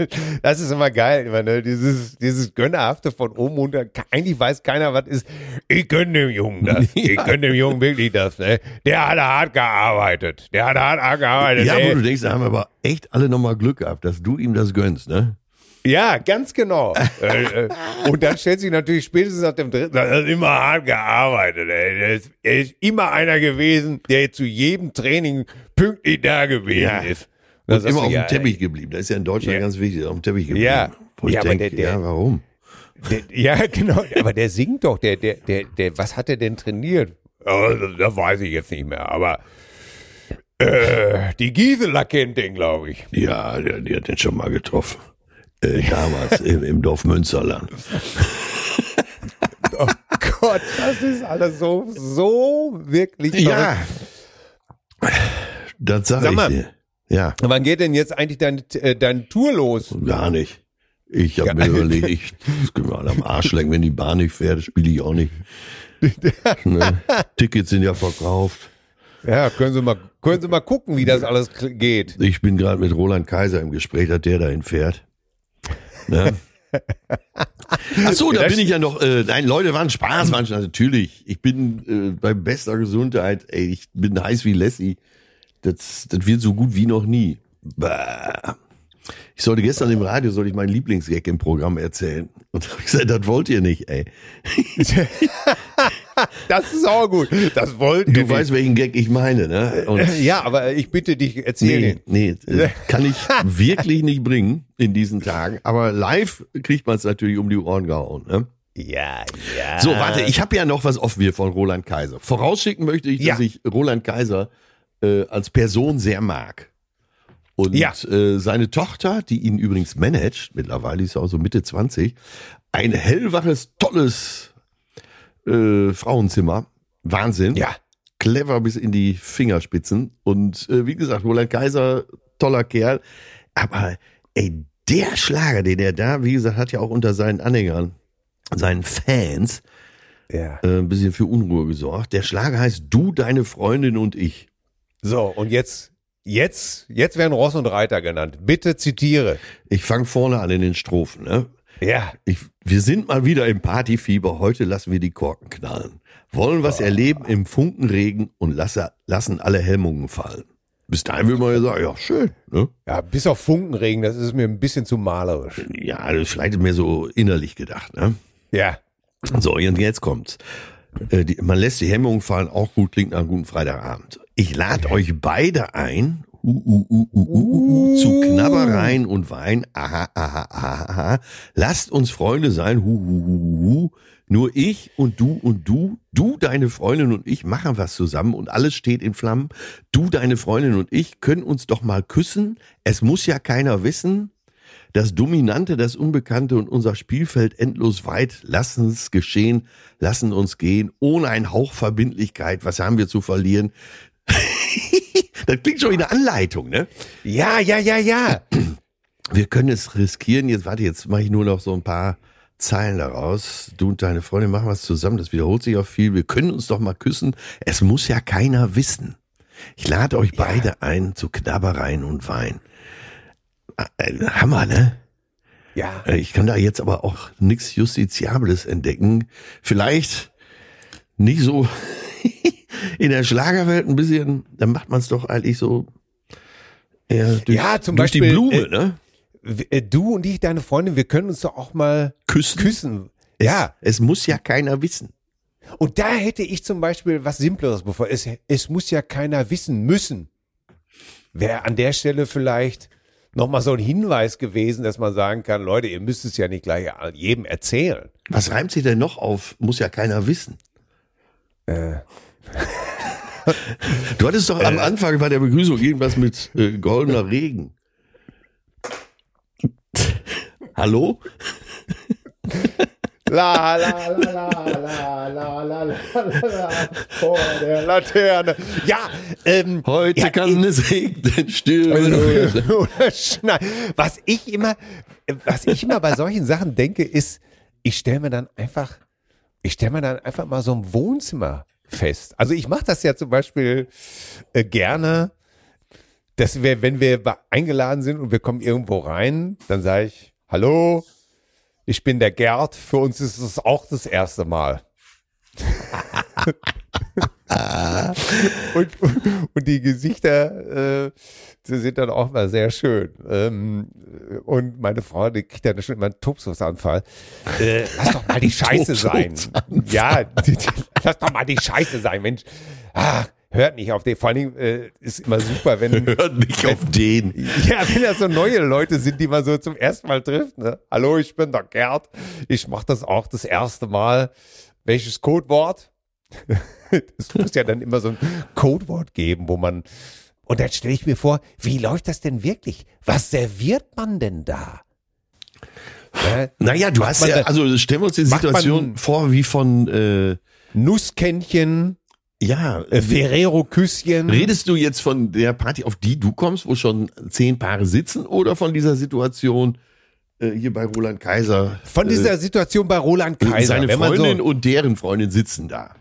Das 0.42 0.60
ist 0.60 0.70
immer 0.70 0.90
geil, 0.90 1.26
immer, 1.26 1.42
ne? 1.42 1.62
dieses, 1.62 2.16
dieses 2.16 2.54
Gönnerhafte 2.54 3.10
von 3.12 3.32
oben 3.32 3.56
runter. 3.56 3.84
Eigentlich 4.10 4.38
weiß 4.38 4.62
keiner, 4.62 4.92
was 4.94 5.06
ist. 5.06 5.26
Ich 5.68 5.88
gönn 5.88 6.12
dem 6.14 6.30
Jungen 6.30 6.64
das. 6.64 6.86
Ich 6.94 7.16
gönn 7.24 7.42
dem 7.42 7.54
Jungen 7.54 7.80
wirklich 7.80 8.12
das. 8.12 8.38
Ne? 8.38 8.60
Der 8.84 9.08
hat 9.08 9.18
hart 9.18 9.52
gearbeitet. 9.54 10.48
Der 10.52 10.66
hat 10.66 10.76
hart 10.76 11.20
gearbeitet. 11.20 11.66
Ja, 11.66 11.74
ey. 11.76 11.90
wo 11.90 11.94
du 11.94 12.02
denkst, 12.02 12.22
da 12.22 12.32
haben 12.32 12.40
wir 12.42 12.46
aber 12.46 12.68
echt 12.82 13.12
alle 13.12 13.28
nochmal 13.28 13.56
Glück 13.56 13.78
gehabt, 13.78 14.04
dass 14.04 14.22
du 14.22 14.38
ihm 14.38 14.54
das 14.54 14.72
gönnst, 14.74 15.08
ne? 15.08 15.36
Ja, 15.86 16.18
ganz 16.18 16.52
genau. 16.52 16.94
äh, 17.22 17.44
äh, 17.66 17.68
und 18.08 18.20
dann 18.20 18.36
stellt 18.36 18.58
sich 18.58 18.72
natürlich 18.72 19.04
spätestens 19.04 19.42
nach 19.42 19.52
dem 19.52 19.70
dritten, 19.70 19.96
er 19.96 20.10
hat 20.10 20.26
immer 20.26 20.48
hart 20.48 20.84
gearbeitet. 20.86 21.68
Er, 21.68 22.14
ist, 22.14 22.30
ist 22.42 22.74
immer 22.80 23.12
einer 23.12 23.38
gewesen, 23.38 24.00
der 24.08 24.32
zu 24.32 24.42
jedem 24.44 24.92
Training 24.92 25.44
pünktlich 25.76 26.20
da 26.22 26.46
gewesen 26.46 26.80
Ja. 26.82 26.98
ist. 27.02 27.28
Und 27.68 27.74
Das 27.74 27.84
immer 27.84 28.00
ist 28.00 28.06
auf 28.06 28.12
ja, 28.12 28.22
dem 28.24 28.28
Teppich 28.28 28.58
geblieben. 28.58 28.90
Das 28.92 29.00
ist 29.02 29.08
ja 29.10 29.16
in 29.16 29.24
Deutschland 29.24 29.54
Ja. 29.54 29.60
ganz 29.60 29.78
wichtig, 29.78 30.04
auf 30.04 30.12
dem 30.12 30.22
Teppich 30.22 30.46
geblieben. 30.46 30.64
Ja. 30.66 30.92
Wo 31.18 31.28
ich 31.28 31.34
Ja, 31.34 31.40
denke, 31.42 31.70
der- 31.70 31.70
der- 31.70 31.90
ja, 31.94 32.02
warum? 32.02 32.40
Der, 33.10 33.20
ja, 33.32 33.66
genau. 33.72 34.04
Aber 34.18 34.32
der 34.32 34.48
singt 34.50 34.84
doch. 34.84 34.98
Der, 34.98 35.16
der, 35.16 35.34
der, 35.34 35.64
der, 35.64 35.98
was 35.98 36.16
hat 36.16 36.28
er 36.28 36.36
denn 36.36 36.56
trainiert? 36.56 37.12
Oh, 37.44 37.68
das, 37.80 37.90
das 37.98 38.16
weiß 38.16 38.40
ich 38.42 38.52
jetzt 38.52 38.70
nicht 38.70 38.86
mehr. 38.86 39.10
Aber 39.10 39.40
äh, 40.58 41.34
die 41.38 41.52
Gisela 41.52 42.04
kennt 42.04 42.36
den, 42.38 42.54
glaube 42.54 42.90
ich. 42.90 43.04
Ja, 43.10 43.60
der, 43.60 43.80
der 43.80 43.96
hat 43.96 44.08
den 44.08 44.16
schon 44.16 44.36
mal 44.36 44.50
getroffen. 44.50 44.98
Äh, 45.60 45.82
damals 45.82 46.40
im, 46.40 46.62
im 46.62 46.82
Dorf 46.82 47.04
Münsterland. 47.04 47.70
Oh 49.78 49.86
Gott, 50.40 50.62
das 50.78 51.02
ist 51.02 51.22
alles 51.22 51.58
so, 51.58 51.84
so 51.94 52.80
wirklich 52.84 53.34
Ja. 53.34 53.76
verrückt. 54.98 55.20
Das 55.78 56.08
sag, 56.08 56.22
Sag 56.22 56.30
ich 56.30 56.36
mal. 56.36 56.48
dir. 56.48 56.70
Ja, 57.08 57.34
Wann 57.40 57.62
geht 57.62 57.80
denn 57.80 57.94
jetzt 57.94 58.16
eigentlich 58.16 58.38
deine, 58.38 58.64
äh, 58.74 58.96
deine 58.96 59.28
Tour 59.28 59.52
los? 59.52 59.94
gar 60.04 60.30
nicht. 60.30 60.60
Ich 61.08 61.38
habe 61.38 61.54
mir 61.54 61.66
überlegt, 61.66 62.08
ich 62.08 62.34
das 62.62 62.74
können 62.74 62.90
wir 62.90 62.98
alle 62.98 63.10
am 63.10 63.22
Arsch 63.22 63.52
lecken, 63.52 63.70
wenn 63.70 63.82
die 63.82 63.90
Bahn 63.90 64.18
nicht 64.18 64.34
fährt, 64.34 64.62
spiele 64.62 64.90
ich 64.90 65.00
auch 65.00 65.14
nicht. 65.14 65.30
ne? 66.64 67.00
Tickets 67.36 67.70
sind 67.70 67.84
ja 67.84 67.94
verkauft. 67.94 68.58
Ja, 69.24 69.50
können 69.50 69.72
Sie 69.72 69.82
mal, 69.82 69.96
können 70.20 70.42
Sie 70.42 70.48
mal 70.48 70.60
gucken, 70.60 70.96
wie 70.96 71.04
das 71.04 71.22
alles 71.22 71.50
geht. 71.60 72.16
Ich 72.20 72.40
bin 72.40 72.56
gerade 72.56 72.80
mit 72.80 72.92
Roland 72.92 73.26
Kaiser 73.26 73.60
im 73.60 73.70
Gespräch, 73.70 74.08
dass 74.08 74.20
der 74.20 74.38
dahin 74.38 74.62
fährt. 74.62 75.04
Ne? 76.08 76.34
Ach 77.34 78.12
so, 78.12 78.32
da 78.32 78.46
bin 78.46 78.58
ich 78.58 78.68
ja 78.68 78.78
noch. 78.78 79.00
Äh, 79.00 79.24
nein, 79.24 79.46
Leute, 79.46 79.72
war 79.72 79.80
ein 79.80 79.90
Spaß, 79.90 80.30
war 80.30 80.40
ein 80.40 80.46
Spaß. 80.46 80.62
Natürlich. 80.62 81.24
Ich 81.26 81.40
bin 81.40 82.12
äh, 82.14 82.20
bei 82.20 82.34
bester 82.34 82.76
Gesundheit. 82.78 83.46
Ey, 83.48 83.66
ich 83.66 83.88
bin 83.94 84.20
heiß 84.20 84.44
wie 84.44 84.52
Lassie. 84.52 84.96
Das, 85.66 86.06
das 86.08 86.26
wird 86.26 86.40
so 86.40 86.54
gut 86.54 86.74
wie 86.74 86.86
noch 86.86 87.04
nie. 87.06 87.38
Bah. 87.76 88.56
Ich 89.34 89.42
sollte 89.44 89.62
gestern 89.62 89.90
im 89.90 90.00
Radio, 90.02 90.30
sollte 90.30 90.48
ich 90.50 90.56
meinen 90.56 90.68
Lieblingsgag 90.70 91.26
im 91.28 91.38
Programm 91.38 91.76
erzählen. 91.78 92.28
Und 92.52 92.64
da 92.64 92.70
habe 92.70 92.80
ich 92.80 92.86
gesagt, 92.90 93.10
das 93.10 93.26
wollt 93.26 93.48
ihr 93.48 93.60
nicht, 93.60 93.88
ey. 93.90 94.04
Das 96.48 96.72
ist 96.72 96.88
auch 96.88 97.08
gut. 97.08 97.28
Das 97.54 97.78
wollten 97.78 98.14
Du 98.14 98.20
wir 98.20 98.28
weißt, 98.30 98.50
welchen 98.50 98.74
Gag 98.74 98.96
ich 98.96 99.10
meine, 99.10 99.48
ne? 99.48 99.84
Und 99.86 99.96
nicht. 99.98 100.22
Ja, 100.22 100.42
aber 100.44 100.72
ich 100.72 100.90
bitte 100.90 101.16
dich, 101.16 101.46
erzähl 101.46 102.00
Nee, 102.06 102.34
den. 102.36 102.56
nee, 102.56 102.68
kann 102.88 103.04
ich 103.04 103.14
wirklich 103.44 104.02
nicht 104.02 104.24
bringen 104.24 104.64
in 104.78 104.94
diesen 104.94 105.20
Tagen. 105.20 105.58
Aber 105.62 105.92
live 105.92 106.44
kriegt 106.62 106.86
man 106.86 106.96
es 106.96 107.04
natürlich 107.04 107.36
um 107.38 107.50
die 107.50 107.58
Ohren 107.58 107.86
gehauen. 107.86 108.24
Ne? 108.26 108.46
Ja, 108.76 109.24
ja. 109.58 109.78
So, 109.80 109.90
warte, 109.90 110.22
ich 110.22 110.40
habe 110.40 110.56
ja 110.56 110.64
noch 110.64 110.84
was 110.84 110.96
offen 110.98 111.20
hier 111.22 111.34
von 111.34 111.50
Roland 111.50 111.84
Kaiser. 111.84 112.18
Vorausschicken 112.20 112.86
möchte 112.86 113.10
ich, 113.10 113.18
dass 113.18 113.38
Ja. 113.38 113.44
ich 113.44 113.60
Roland 113.70 114.02
Kaiser 114.04 114.48
äh, 115.02 115.26
als 115.28 115.50
Person 115.50 115.98
sehr 115.98 116.20
mag. 116.20 116.70
Und 117.54 117.74
Ja. 117.74 117.92
äh, 118.08 118.38
seine 118.38 118.70
Tochter, 118.70 119.22
die 119.22 119.40
ihn 119.46 119.58
übrigens 119.58 119.96
managt, 119.96 120.54
mittlerweile 120.54 121.02
ist 121.02 121.16
er 121.16 121.22
auch 121.22 121.28
so 121.28 121.38
Mitte 121.38 121.62
20, 121.62 122.14
ein 122.72 122.92
hellwaches, 122.92 123.72
tolles 123.78 124.52
äh, 125.46 125.92
Frauenzimmer. 125.92 126.66
Wahnsinn 127.02 127.54
Ja. 127.56 127.74
clever 128.18 128.60
bis 128.60 128.76
in 128.76 128.90
die 128.92 129.14
Fingerspitzen. 129.14 130.10
Und 130.24 130.68
äh, 130.68 130.86
wie 130.86 130.96
gesagt, 130.96 131.24
Roland 131.24 131.50
Kaiser, 131.50 132.04
toller 132.38 132.64
Kerl. 132.64 133.00
Aber 133.54 133.96
ey, 134.34 134.64
der 134.88 135.16
Schlager, 135.16 135.62
den 135.62 135.78
er 135.78 135.92
da, 135.92 136.22
wie 136.24 136.32
gesagt, 136.32 136.56
hat 136.56 136.72
ja 136.72 136.80
auch 136.80 136.90
unter 136.90 137.14
seinen 137.14 137.40
Anhängern, 137.40 137.92
seinen 138.54 138.82
Fans, 138.82 139.62
Ja. 140.30 140.58
äh, 140.62 140.78
ein 140.80 140.88
bisschen 140.88 141.12
für 141.12 141.24
Unruhe 141.26 141.66
gesorgt. 141.66 142.12
Der 142.12 142.22
Schlager 142.22 142.58
heißt 142.58 142.84
Du, 142.90 143.12
deine 143.12 143.44
Freundin 143.44 143.96
und 143.96 144.14
ich. 144.14 144.48
So, 145.02 145.26
und 145.26 145.50
jetzt, 145.50 145.92
jetzt, 146.24 146.86
jetzt 146.88 147.16
werden 147.16 147.32
Ross 147.32 147.54
und 147.54 147.66
Reiter 147.66 148.00
genannt. 148.02 148.38
Bitte 148.42 148.76
zitiere. 148.76 149.38
Ich 149.68 149.84
fange 149.84 150.04
vorne 150.04 150.40
an 150.40 150.50
in 150.50 150.60
den 150.60 150.74
Strophen. 150.74 151.24
Ne? 151.24 151.46
Ja. 151.80 152.12
Ich, 152.24 152.38
wir 152.64 152.80
sind 152.80 153.08
mal 153.08 153.24
wieder 153.24 153.46
im 153.46 153.60
Partyfieber. 153.60 154.38
Heute 154.38 154.64
lassen 154.64 154.92
wir 154.92 155.00
die 155.00 155.10
Korken 155.10 155.50
knallen. 155.50 156.00
Wollen 156.32 156.62
was 156.62 156.80
erleben 156.80 157.24
im 157.24 157.46
Funkenregen 157.46 158.30
und 158.38 158.52
lasse, 158.52 158.92
lassen 159.06 159.40
alle 159.40 159.58
Hemmungen 159.58 160.08
fallen. 160.08 160.44
Bis 160.88 161.02
dahin 161.02 161.26
will 161.26 161.36
man 161.36 161.52
ja 161.52 161.60
sagen, 161.60 161.82
ja, 161.82 161.96
schön. 161.96 162.30
Ne? 162.50 162.68
Ja, 162.86 163.00
bis 163.00 163.26
auf 163.26 163.40
Funkenregen, 163.40 164.02
das 164.02 164.16
ist 164.16 164.34
mir 164.34 164.44
ein 164.44 164.60
bisschen 164.60 164.86
zu 164.86 164.96
malerisch. 164.96 165.66
Ja, 165.72 166.12
das 166.12 166.22
ist 166.22 166.30
vielleicht 166.30 166.58
mehr 166.58 166.74
so 166.74 167.06
innerlich 167.08 167.56
gedacht. 167.56 167.96
Ne? 167.96 168.14
Ja. 168.52 168.78
So, 169.40 169.54
und 169.54 169.78
jetzt 169.78 170.00
kommt's. 170.00 170.38
Äh, 171.10 171.24
die, 171.24 171.38
man 171.42 171.58
lässt 171.58 171.80
die 171.80 171.90
Hemmungen 171.90 172.20
fallen, 172.20 172.48
auch 172.48 172.72
gut 172.74 172.92
klingt 172.92 173.10
nach 173.10 173.20
einem 173.20 173.28
guten 173.28 173.44
Freitagabend. 173.44 174.20
Ich 174.38 174.54
lade 174.54 174.90
euch 174.90 175.18
beide 175.18 175.74
ein, 175.74 176.24
uh, 176.44 176.50
uh, 176.50 176.86
uh, 176.90 177.08
uh, 177.10 177.28
uh, 177.30 177.94
uh, 177.94 177.96
zu 177.96 178.20
Knabbereien 178.20 179.06
und 179.06 179.30
Wein. 179.30 179.66
Aha, 179.72 180.10
aha, 180.14 180.46
aha, 180.50 180.84
aha. 180.88 181.18
Lasst 181.54 181.90
uns 181.90 182.10
Freunde 182.10 182.50
sein. 182.50 182.84
Hu, 182.84 182.98
hu, 182.98 183.24
hu, 183.24 183.60
hu. 183.62 183.90
Nur 184.28 184.50
ich 184.52 184.90
und 184.96 185.20
du 185.20 185.40
und 185.42 185.66
du, 185.66 186.00
du, 186.12 186.36
deine 186.36 186.68
Freundin 186.68 187.14
und 187.14 187.26
ich 187.26 187.44
machen 187.44 187.78
was 187.78 187.94
zusammen 187.94 188.34
und 188.34 188.50
alles 188.50 188.74
steht 188.74 189.02
in 189.02 189.14
Flammen. 189.14 189.48
Du, 189.90 190.10
deine 190.10 190.36
Freundin 190.36 190.74
und 190.74 190.88
ich 190.90 191.22
können 191.22 191.42
uns 191.42 191.66
doch 191.66 191.80
mal 191.80 192.02
küssen. 192.02 192.58
Es 192.84 193.00
muss 193.00 193.24
ja 193.24 193.38
keiner 193.38 193.84
wissen. 193.84 194.32
Das 194.92 195.14
Dominante, 195.14 195.78
das 195.78 195.96
Unbekannte 195.96 196.56
und 196.56 196.68
unser 196.68 196.94
Spielfeld 196.94 197.58
endlos 197.58 198.04
weit. 198.04 198.40
Lassen 198.42 198.88
es 198.88 199.10
geschehen, 199.10 199.66
lassen 199.98 200.34
uns 200.34 200.58
gehen, 200.58 200.90
ohne 200.98 201.28
einen 201.28 201.52
Hauch 201.52 201.72
Verbindlichkeit. 201.72 202.66
Was 202.66 202.80
haben 202.80 202.98
wir 202.98 203.08
zu 203.08 203.22
verlieren? 203.22 203.72
das 205.46 205.56
klingt 205.62 205.80
schon 205.80 205.90
wie 205.90 205.94
eine 205.94 206.10
Anleitung, 206.10 206.68
ne? 206.68 206.86
Ja, 207.24 207.58
ja, 207.60 207.78
ja, 207.78 207.96
ja. 207.98 208.42
Wir 209.32 209.46
können 209.46 209.68
es 209.70 209.96
riskieren. 209.96 210.48
Jetzt 210.48 210.66
warte, 210.66 210.82
jetzt 210.82 211.08
mache 211.08 211.22
ich 211.22 211.30
nur 211.30 211.44
noch 211.44 211.60
so 211.60 211.74
ein 211.74 211.82
paar 211.82 212.16
Zeilen 212.58 212.98
daraus. 212.98 213.72
Du 213.76 213.88
und 213.88 214.00
deine 214.02 214.22
Freundin 214.22 214.50
machen 214.50 214.68
was 214.68 214.82
zusammen. 214.82 215.16
Das 215.16 215.32
wiederholt 215.32 215.62
sich 215.62 215.76
auch 215.76 215.86
viel. 215.86 216.14
Wir 216.14 216.22
können 216.22 216.50
uns 216.52 216.68
doch 216.68 216.78
mal 216.78 216.94
küssen. 216.94 217.34
Es 217.60 217.80
muss 217.80 218.06
ja 218.08 218.20
keiner 218.20 218.76
wissen. 218.76 219.16
Ich 219.74 219.88
lade 219.88 220.18
euch 220.18 220.32
beide 220.32 220.80
ein 220.82 221.16
zu 221.16 221.28
Knabbereien 221.28 222.04
und 222.04 222.28
Wein. 222.28 222.60
Äh, 223.98 224.14
Hammer, 224.26 224.64
ne? 224.66 224.96
Ja. 225.74 226.04
Äh, 226.06 226.18
Ich 226.18 226.32
kann 226.32 226.46
da 226.46 226.56
jetzt 226.56 226.80
aber 226.80 227.04
auch 227.04 227.30
nichts 227.38 227.74
Justiziables 227.74 228.64
entdecken. 228.64 229.28
Vielleicht 229.60 230.32
nicht 231.16 231.40
so 231.40 231.68
in 232.98 233.10
der 233.10 233.24
Schlagerwelt 233.24 233.88
ein 233.88 233.96
bisschen, 233.96 234.44
dann 234.52 234.72
macht 234.72 234.88
man 234.88 235.00
es 235.00 235.08
doch 235.08 235.24
eigentlich 235.26 235.58
so 235.58 235.86
eher 237.08 237.36
durch, 237.36 237.56
Ja, 237.56 237.80
zum 237.80 237.96
durch 237.96 238.12
Beispiel, 238.12 238.22
die 238.22 238.28
Blume, 238.30 238.56
äh, 238.56 238.68
ne? 238.68 238.98
Äh, 239.70 239.82
Du 239.82 240.14
und 240.14 240.26
ich, 240.26 240.40
deine 240.40 240.60
Freundin, 240.60 240.96
wir 240.96 241.04
können 241.04 241.28
uns 241.28 241.40
doch 241.40 241.56
auch 241.56 241.74
mal 241.74 242.14
Küssen. 242.26 242.60
küssen. 242.60 243.10
Es, 243.38 243.46
Ja. 243.46 243.74
Es 243.80 244.00
muss 244.00 244.26
ja 244.26 244.38
keiner 244.38 244.82
wissen. 244.82 245.10
Und 245.78 245.98
da 245.98 246.08
hätte 246.08 246.42
ich 246.42 246.64
zum 246.64 246.80
Beispiel 246.80 247.24
was 247.24 247.38
Simpleres 247.38 247.82
bevor. 247.82 248.08
Es, 248.08 248.28
es 248.46 248.68
muss 248.68 248.90
ja 248.90 249.02
keiner 249.02 249.50
wissen 249.50 249.82
müssen. 249.82 250.28
Wäre 251.32 251.64
an 251.64 251.76
der 251.76 251.92
Stelle 251.92 252.26
vielleicht 252.26 252.88
nochmal 253.34 253.60
so 253.60 253.72
ein 253.72 253.78
Hinweis 253.78 254.38
gewesen, 254.38 254.84
dass 254.84 254.98
man 254.98 255.12
sagen 255.12 255.42
kann, 255.42 255.62
Leute, 255.62 255.88
ihr 255.88 256.00
müsst 256.00 256.24
es 256.24 256.36
ja 256.36 256.48
nicht 256.48 256.62
gleich 256.62 256.88
jedem 257.14 257.44
erzählen. 257.44 258.08
Was 258.30 258.50
reimt 258.50 258.70
sich 258.70 258.82
denn 258.82 258.98
noch 258.98 259.18
auf? 259.18 259.56
Muss 259.58 259.78
ja 259.78 259.88
keiner 259.88 260.26
wissen. 260.26 260.56
Äh. 261.66 261.96
Du 264.18 264.26
hattest 264.26 264.50
doch 264.50 264.60
am 264.60 264.78
äh. 264.78 264.80
Anfang 264.80 265.20
bei 265.20 265.28
der 265.28 265.38
Begrüßung 265.38 265.78
irgendwas 265.78 266.16
mit 266.16 266.50
äh, 266.56 266.78
goldener 266.78 267.30
Regen. 267.30 267.74
Hallo? 270.74 271.20
La 273.30 273.76
la 273.76 274.08
la 274.08 274.50
la 274.50 275.28
la 275.28 275.62
la 275.62 275.82
la 275.82 275.94
vor 277.08 277.38
der 277.60 277.82
Laterne. 277.82 278.56
Ja, 278.84 279.10
ähm, 279.44 279.82
heute 279.86 280.20
ja, 280.20 280.30
kann 280.30 280.62
es 280.64 280.90
regnen, 280.90 281.48
stürmen 281.48 282.14
oder, 282.14 282.80
oder 282.80 283.10
schneien. 283.10 283.60
Was 283.96 284.20
ich 284.24 284.52
immer, 284.52 284.76
äh, 285.26 285.34
was 285.44 285.66
ich 285.66 285.82
immer 285.82 286.00
bei 286.00 286.14
solchen 286.14 286.46
Sachen 286.46 286.74
denke, 286.74 287.02
ist, 287.02 287.40
ich 287.82 287.98
stelle 287.98 288.20
mir 288.20 288.30
dann 288.30 288.48
einfach 288.56 288.96
ich 289.66 289.72
stelle 289.72 289.90
mir 289.90 290.00
dann 290.00 290.20
einfach 290.20 290.46
mal 290.46 290.62
so 290.62 290.72
ein 290.72 290.92
Wohnzimmer 290.92 291.66
fest. 291.88 292.38
Also 292.38 292.54
ich 292.54 292.68
mache 292.68 292.84
das 292.84 293.02
ja 293.02 293.16
zum 293.16 293.30
Beispiel 293.30 293.88
äh, 294.52 294.64
gerne, 294.64 295.32
dass 296.36 296.62
wir, 296.62 296.82
wenn 296.82 297.00
wir 297.00 297.20
eingeladen 297.50 298.02
sind 298.02 298.20
und 298.20 298.30
wir 298.30 298.38
kommen 298.38 298.60
irgendwo 298.60 298.98
rein, 298.98 299.58
dann 299.68 299.82
sage 299.82 300.06
ich, 300.06 300.32
hallo, 300.48 301.04
ich 301.84 302.04
bin 302.04 302.20
der 302.20 302.30
Gerd, 302.30 302.74
für 302.74 302.98
uns 302.98 303.20
ist 303.20 303.38
es 303.38 303.58
auch 303.58 303.86
das 303.86 304.06
erste 304.06 304.44
Mal. 304.44 304.82
und, 308.74 308.88
und, 309.54 309.68
die 309.68 309.80
Gesichter 309.80 311.06
äh, 311.06 311.10
sind 311.64 311.98
dann 311.98 312.10
auch 312.10 312.30
mal 312.30 312.48
sehr 312.48 312.70
schön. 312.70 313.10
Ähm, 313.28 313.88
und 314.44 314.80
meine 314.80 315.02
Frau, 315.02 315.30
die 315.30 315.42
kriegt 315.42 315.64
dann 315.64 315.80
schon 315.82 315.96
immer 315.96 316.06
einen 316.06 316.20
Tobsuchtsanfall. 316.20 317.02
Äh, 317.60 317.84
lass 317.96 318.12
doch 318.12 318.28
mal 318.28 318.40
die 318.40 318.50
Scheiße 318.50 318.94
sein. 318.94 319.34
Ja, 319.86 320.24
die, 320.24 320.56
die, 320.56 320.66
lass 321.02 321.18
doch 321.18 321.32
mal 321.32 321.44
die 321.44 321.58
Scheiße 321.58 322.00
sein, 322.00 322.22
Mensch. 322.22 322.42
Ah, 322.94 323.24
hört 323.50 323.76
nicht 323.76 323.92
auf 323.92 324.02
den. 324.02 324.16
Vor 324.16 324.28
allen 324.28 324.36
Dingen 324.36 324.56
äh, 324.56 324.90
ist 325.00 325.20
immer 325.20 325.40
super, 325.40 325.80
wenn 325.80 326.06
Hört 326.06 326.36
nicht 326.36 326.64
auf 326.66 326.78
den. 326.90 327.32
ja, 327.64 327.88
wenn 327.88 328.02
das 328.02 328.18
so 328.18 328.28
neue 328.28 328.58
Leute 328.58 328.98
sind, 328.98 329.20
die 329.20 329.28
man 329.28 329.44
so 329.44 329.56
zum 329.58 329.76
ersten 329.76 330.08
Mal 330.08 330.22
trifft. 330.22 330.58
Ne? 330.58 330.78
Hallo, 330.90 331.18
ich 331.18 331.34
bin 331.34 331.52
der 331.52 331.64
Gerd. 331.64 332.08
Ich 332.48 332.68
mache 332.68 332.86
das 332.86 333.02
auch 333.02 333.26
das 333.26 333.44
erste 333.44 333.86
Mal. 333.86 334.30
Welches 334.84 335.20
Codewort? 335.20 335.90
Es 337.18 337.34
muss 337.34 337.54
ja 337.54 337.64
dann 337.64 337.82
immer 337.82 338.00
so 338.00 338.08
ein 338.10 338.18
Codewort 338.54 339.14
geben, 339.14 339.48
wo 339.48 339.56
man. 339.56 339.82
Und 340.44 340.60
dann 340.60 340.70
stelle 340.70 340.94
ich 340.94 341.06
mir 341.06 341.16
vor, 341.16 341.40
wie 341.60 341.78
läuft 341.78 342.08
das 342.08 342.20
denn 342.20 342.42
wirklich? 342.42 342.86
Was 343.04 343.30
serviert 343.30 343.96
man 343.96 344.20
denn 344.20 344.44
da? 344.44 344.80
Ja, 346.14 346.48
Naja, 346.58 346.90
du 346.90 347.04
hast 347.04 347.26
ja, 347.26 347.42
also 347.42 347.76
stellen 347.76 348.00
wir 348.00 348.06
uns 348.06 348.16
die 348.16 348.24
Situation 348.24 348.96
vor 348.96 349.32
wie 349.32 349.42
von, 349.42 349.88
äh, 349.88 350.36
Nusskännchen, 350.72 351.96
ja, 352.40 352.82
äh, 352.90 353.02
Ferrero-Küsschen. 353.02 354.30
redest 354.30 354.68
du 354.68 354.76
jetzt 354.76 355.00
von 355.00 355.32
der 355.32 355.52
Party, 355.52 355.84
auf 355.84 355.96
die 355.96 356.18
du 356.20 356.32
kommst, 356.32 356.66
wo 356.66 356.74
schon 356.74 357.10
zehn 357.28 357.58
Paare 357.58 357.86
sitzen 357.86 358.24
oder 358.26 358.54
von 358.56 358.72
dieser 358.72 358.94
Situation 358.94 359.78
äh, 360.38 360.50
hier 360.52 360.72
bei 360.72 360.84
Roland 360.86 361.18
Kaiser? 361.18 361.80
Von 361.84 362.08
dieser 362.08 362.36
Situation 362.38 362.86
bei 362.86 362.98
Roland 362.98 363.42
äh, 363.42 363.46
Kaiser. 363.46 363.66
seine 363.66 363.88
wenn 363.88 363.98
man 363.98 364.10
so- 364.16 364.22
Freundin 364.22 364.40
und 364.40 364.64
deren 364.64 364.96
Freundin 364.96 365.30
sitzen 365.30 365.66
da. 365.68 365.94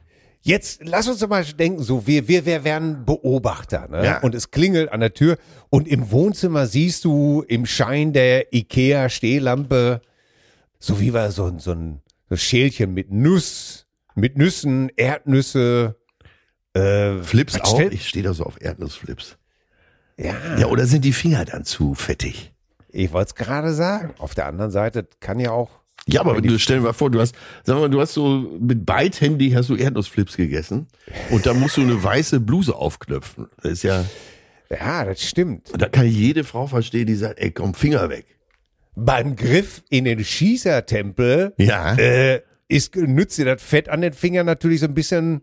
Jetzt 0.47 0.81
lass 0.83 1.07
uns 1.07 1.19
doch 1.19 1.27
mal 1.27 1.43
denken, 1.43 1.81
so 1.81 2.05
wir, 2.05 2.27
wir, 2.27 2.45
wir 2.45 2.63
werden 2.63 3.03
Beobachter, 3.03 3.87
ne? 3.87 4.05
Ja. 4.05 4.19
Und 4.21 4.35
es 4.35 4.51
klingelt 4.51 4.91
an 4.91 4.99
der 4.99 5.13
Tür 5.13 5.37
und 5.69 5.87
im 5.87 6.11
Wohnzimmer 6.11 6.67
siehst 6.67 7.03
du 7.03 7.43
im 7.47 7.65
Schein 7.65 8.13
der 8.13 8.53
Ikea 8.53 9.09
Stehlampe 9.09 10.01
so 10.85 10.99
wie 10.99 11.13
war 11.13 11.31
so 11.31 11.45
ein, 11.45 11.57
so 11.59 11.71
ein 11.71 12.01
so 12.29 12.35
Schälchen 12.35 12.93
mit 12.93 13.11
Nuss, 13.11 13.87
mit 14.13 14.37
Nüssen, 14.37 14.91
Erdnüsse, 14.95 15.95
äh, 16.73 17.23
Flips 17.23 17.59
auch? 17.61 17.79
Ich 17.79 18.07
stehe 18.07 18.23
da 18.23 18.33
so 18.33 18.43
auf 18.43 18.61
Erdnussflips. 18.61 19.37
ja, 20.17 20.35
Ja, 20.57 20.67
oder 20.67 20.85
sind 20.85 21.03
die 21.05 21.13
Finger 21.13 21.43
dann 21.45 21.65
zu 21.65 21.95
fettig? 21.95 22.51
ich 22.89 23.11
wollte 23.11 23.29
es 23.29 23.35
gerade 23.35 23.73
sagen. 23.73 24.13
Auf 24.19 24.35
der 24.35 24.45
anderen 24.45 24.71
Seite 24.71 25.07
kann 25.19 25.39
ja 25.39 25.51
auch 25.51 25.81
Ja, 26.07 26.21
aber 26.21 26.39
du 26.39 26.59
stell 26.59 26.77
dir 26.77 26.83
mal 26.83 26.93
vor, 26.93 27.09
du 27.09 27.19
hast, 27.19 27.35
sag 27.63 27.79
mal, 27.79 27.89
du 27.89 27.99
hast 27.99 28.13
so 28.13 28.57
mit 28.59 28.85
beidhändig 28.85 29.55
hast 29.55 29.69
du 29.69 29.75
Erdnussflips 29.75 30.37
gegessen 30.37 30.87
und 31.31 31.45
da 31.47 31.53
musst 31.55 31.77
du 31.77 31.81
eine 31.81 32.01
weiße 32.03 32.39
Bluse 32.41 32.75
aufknöpfen. 32.75 33.47
Das 33.63 33.71
ist 33.71 33.83
ja, 33.83 34.05
ja, 34.69 35.03
das 35.05 35.23
stimmt. 35.23 35.71
da 35.75 35.87
kann 35.89 36.05
jede 36.05 36.43
Frau 36.43 36.67
verstehen, 36.67 37.07
die 37.07 37.15
sagt, 37.15 37.39
ey, 37.39 37.51
komm, 37.51 37.73
Finger 37.73 38.09
weg. 38.09 38.25
Beim 38.95 39.35
Griff 39.35 39.83
in 39.89 40.05
den 40.05 40.23
Schießertempel 40.23 41.53
Ja. 41.57 41.95
äh, 41.95 42.41
ist, 42.67 42.95
nützt 42.95 43.37
dir 43.39 43.45
das 43.45 43.61
Fett 43.63 43.89
an 43.89 44.01
den 44.01 44.13
Fingern 44.13 44.45
natürlich 44.45 44.81
so 44.81 44.85
ein 44.85 44.93
bisschen, 44.93 45.41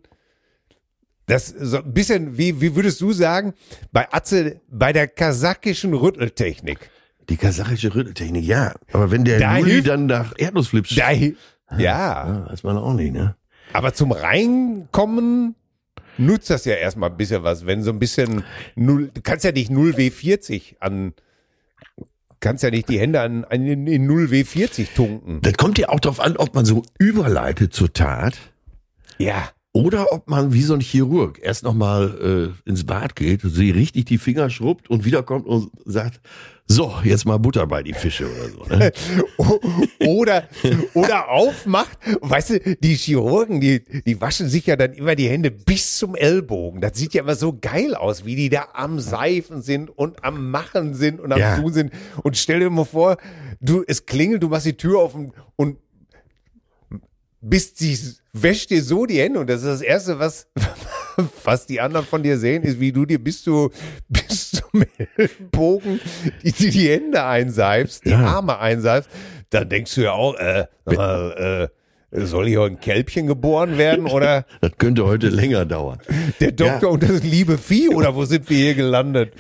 das 1.27 1.49
so 1.49 1.79
ein 1.79 1.93
bisschen, 1.93 2.39
wie, 2.39 2.61
wie 2.61 2.75
würdest 2.77 3.01
du 3.01 3.13
sagen, 3.13 3.53
bei 3.93 4.13
Atze, 4.13 4.61
bei 4.69 4.93
der 4.93 5.09
kasachischen 5.09 5.93
Rütteltechnik. 5.95 6.91
Die 7.29 7.37
kasachische 7.37 7.95
Rütteltechnik, 7.95 8.45
ja. 8.45 8.75
Aber 8.93 9.11
wenn 9.11 9.25
der 9.25 9.39
Da 9.39 9.55
hilft- 9.57 9.89
dann 9.89 10.07
nach 10.07 10.33
Erdnussflips 10.37 10.95
Da, 10.95 11.15
schmeckt, 11.15 11.39
ja, 11.71 11.79
ja, 11.79 12.47
weiß 12.51 12.63
man 12.65 12.77
auch 12.79 12.95
nicht, 12.95 13.13
ne? 13.13 13.37
aber 13.73 13.95
zum 13.95 14.13
Reinkommen 14.13 15.55
nutzt 16.19 16.51
das 16.51 16.65
ja 16.67 16.75
erstmal 16.75 17.11
ein 17.11 17.17
bisschen 17.17 17.43
was, 17.43 17.65
wenn 17.67 17.83
so 17.83 17.91
ein 17.91 17.99
bisschen 17.99 18.45
null, 18.77 19.11
du 19.15 19.23
kannst 19.23 19.45
ja 19.45 19.53
nicht 19.53 19.71
0 19.71 19.93
W40 19.95 20.77
an, 20.81 21.15
kannst 22.41 22.63
ja 22.65 22.71
nicht 22.71 22.89
die 22.89 22.99
Hände 22.99 23.21
an, 23.21 23.45
an 23.45 23.65
in, 23.67 23.87
in 23.87 24.07
0 24.07 24.27
W40 24.27 24.89
tunken. 24.95 25.41
Das 25.43 25.55
kommt 25.55 25.79
ja 25.79 25.89
auch 25.89 26.01
darauf 26.01 26.21
an, 26.21 26.37
ob 26.37 26.55
man 26.55 26.65
so 26.65 26.83
überleitet 26.99 27.73
zur 27.73 27.93
Tat 27.93 28.37
Ja. 29.19 29.49
oder 29.73 30.13
ob 30.13 30.29
man 30.29 30.53
wie 30.53 30.63
so 30.63 30.75
ein 30.75 30.81
Chirurg 30.81 31.39
erst 31.43 31.63
nochmal 31.63 32.53
äh, 32.67 32.69
ins 32.69 32.85
Bad 32.85 33.17
geht, 33.17 33.41
sie 33.43 33.71
richtig 33.71 34.05
die 34.07 34.19
Finger 34.19 34.51
schrubbt 34.51 34.91
und 34.91 35.05
wiederkommt 35.07 35.47
und 35.47 35.71
sagt, 35.87 36.21
so, 36.67 36.95
jetzt 37.05 37.27
mal 37.27 37.39
Butter 37.39 37.67
bei 37.67 37.83
die 37.83 37.93
Fische 37.93 38.27
oder 38.27 38.49
so. 38.49 38.65
Ne? 38.65 38.93
Oder, 40.07 40.49
oder 40.95 41.29
aufmacht. 41.29 41.99
Weißt 42.21 42.51
du, 42.51 42.77
die 42.77 42.95
Chirurgen, 42.95 43.61
die, 43.61 43.85
die 43.85 44.21
waschen 44.21 44.49
sich 44.49 44.67
ja 44.67 44.77
dann 44.77 44.93
immer 44.95 45.15
die 45.15 45.29
Hände 45.29 45.51
bis 45.51 45.99
zum 45.99 46.15
Ellbogen. 46.15 46.81
Das 46.81 46.97
sieht 46.97 47.15
ja 47.15 47.23
immer 47.23 47.35
so 47.35 47.57
geil 47.61 47.95
aus, 47.95 48.25
wie 48.25 48.37
die 48.37 48.49
da 48.49 48.69
am 48.73 49.01
Seifen 49.01 49.63
sind 49.63 49.91
und 49.91 50.25
am 50.25 50.51
Machen 50.51 50.95
sind 50.95 51.21
und 51.21 51.33
am 51.33 51.39
Ja. 51.39 51.57
Tun 51.57 51.73
sind. 51.73 51.93
Und 52.23 52.37
stell 52.37 52.61
dir 52.61 52.71
mal 52.71 52.85
vor, 52.85 53.17
du, 53.61 53.85
es 53.87 54.07
klingelt, 54.07 54.43
du 54.43 54.49
machst 54.49 54.67
die 54.67 54.77
Tür 54.77 55.01
offen 55.01 55.33
und 55.57 55.79
bist 57.41 57.81
die, 57.81 57.99
wäscht 58.33 58.71
dir 58.71 58.83
so 58.83 59.05
die 59.05 59.19
Hände 59.21 59.41
und 59.41 59.51
das 59.51 59.63
ist 59.63 59.69
das 59.69 59.81
Erste, 59.83 60.19
was, 60.19 60.47
was 61.45 61.67
die 61.67 61.81
anderen 61.81 62.07
von 62.07 62.23
dir 62.23 62.39
sehen, 62.39 62.63
ist, 62.63 62.81
wie 62.81 62.93
du 62.93 63.05
dir 63.05 63.23
bis 63.23 63.43
zu, 63.43 63.71
bis 64.09 64.52
Ellbogen 65.17 66.01
die, 66.43 66.53
die, 66.53 66.71
die 66.71 66.89
Hände 66.89 67.25
einseifst, 67.25 68.05
die 68.05 68.11
Ja. 68.11 68.19
Arme 68.21 68.59
einseifst. 68.59 69.11
Dann 69.51 69.69
denkst 69.69 69.95
du 69.95 70.03
ja 70.03 70.13
auch, 70.13 70.35
äh, 70.37 70.67
mal, 70.87 71.69
äh, 72.11 72.27
soll 72.27 72.47
hier 72.47 72.63
ein 72.63 72.81
Kälbchen 72.81 73.27
geboren 73.27 73.79
werden 73.79 74.07
oder 74.07 74.45
Das 74.61 74.73
könnte 74.79 75.05
heute 75.07 75.29
länger 75.29 75.65
dauern. 75.65 75.99
der 76.41 76.53
Doktor 76.53 76.91
und 76.91 77.03
das 77.03 77.23
liebe 77.23 77.59
Vieh 77.59 77.89
oder 77.89 78.15
wo 78.15 78.25
sind 78.25 78.49
wir 78.51 78.57
hier 78.57 78.75
gelandet? 78.75 79.35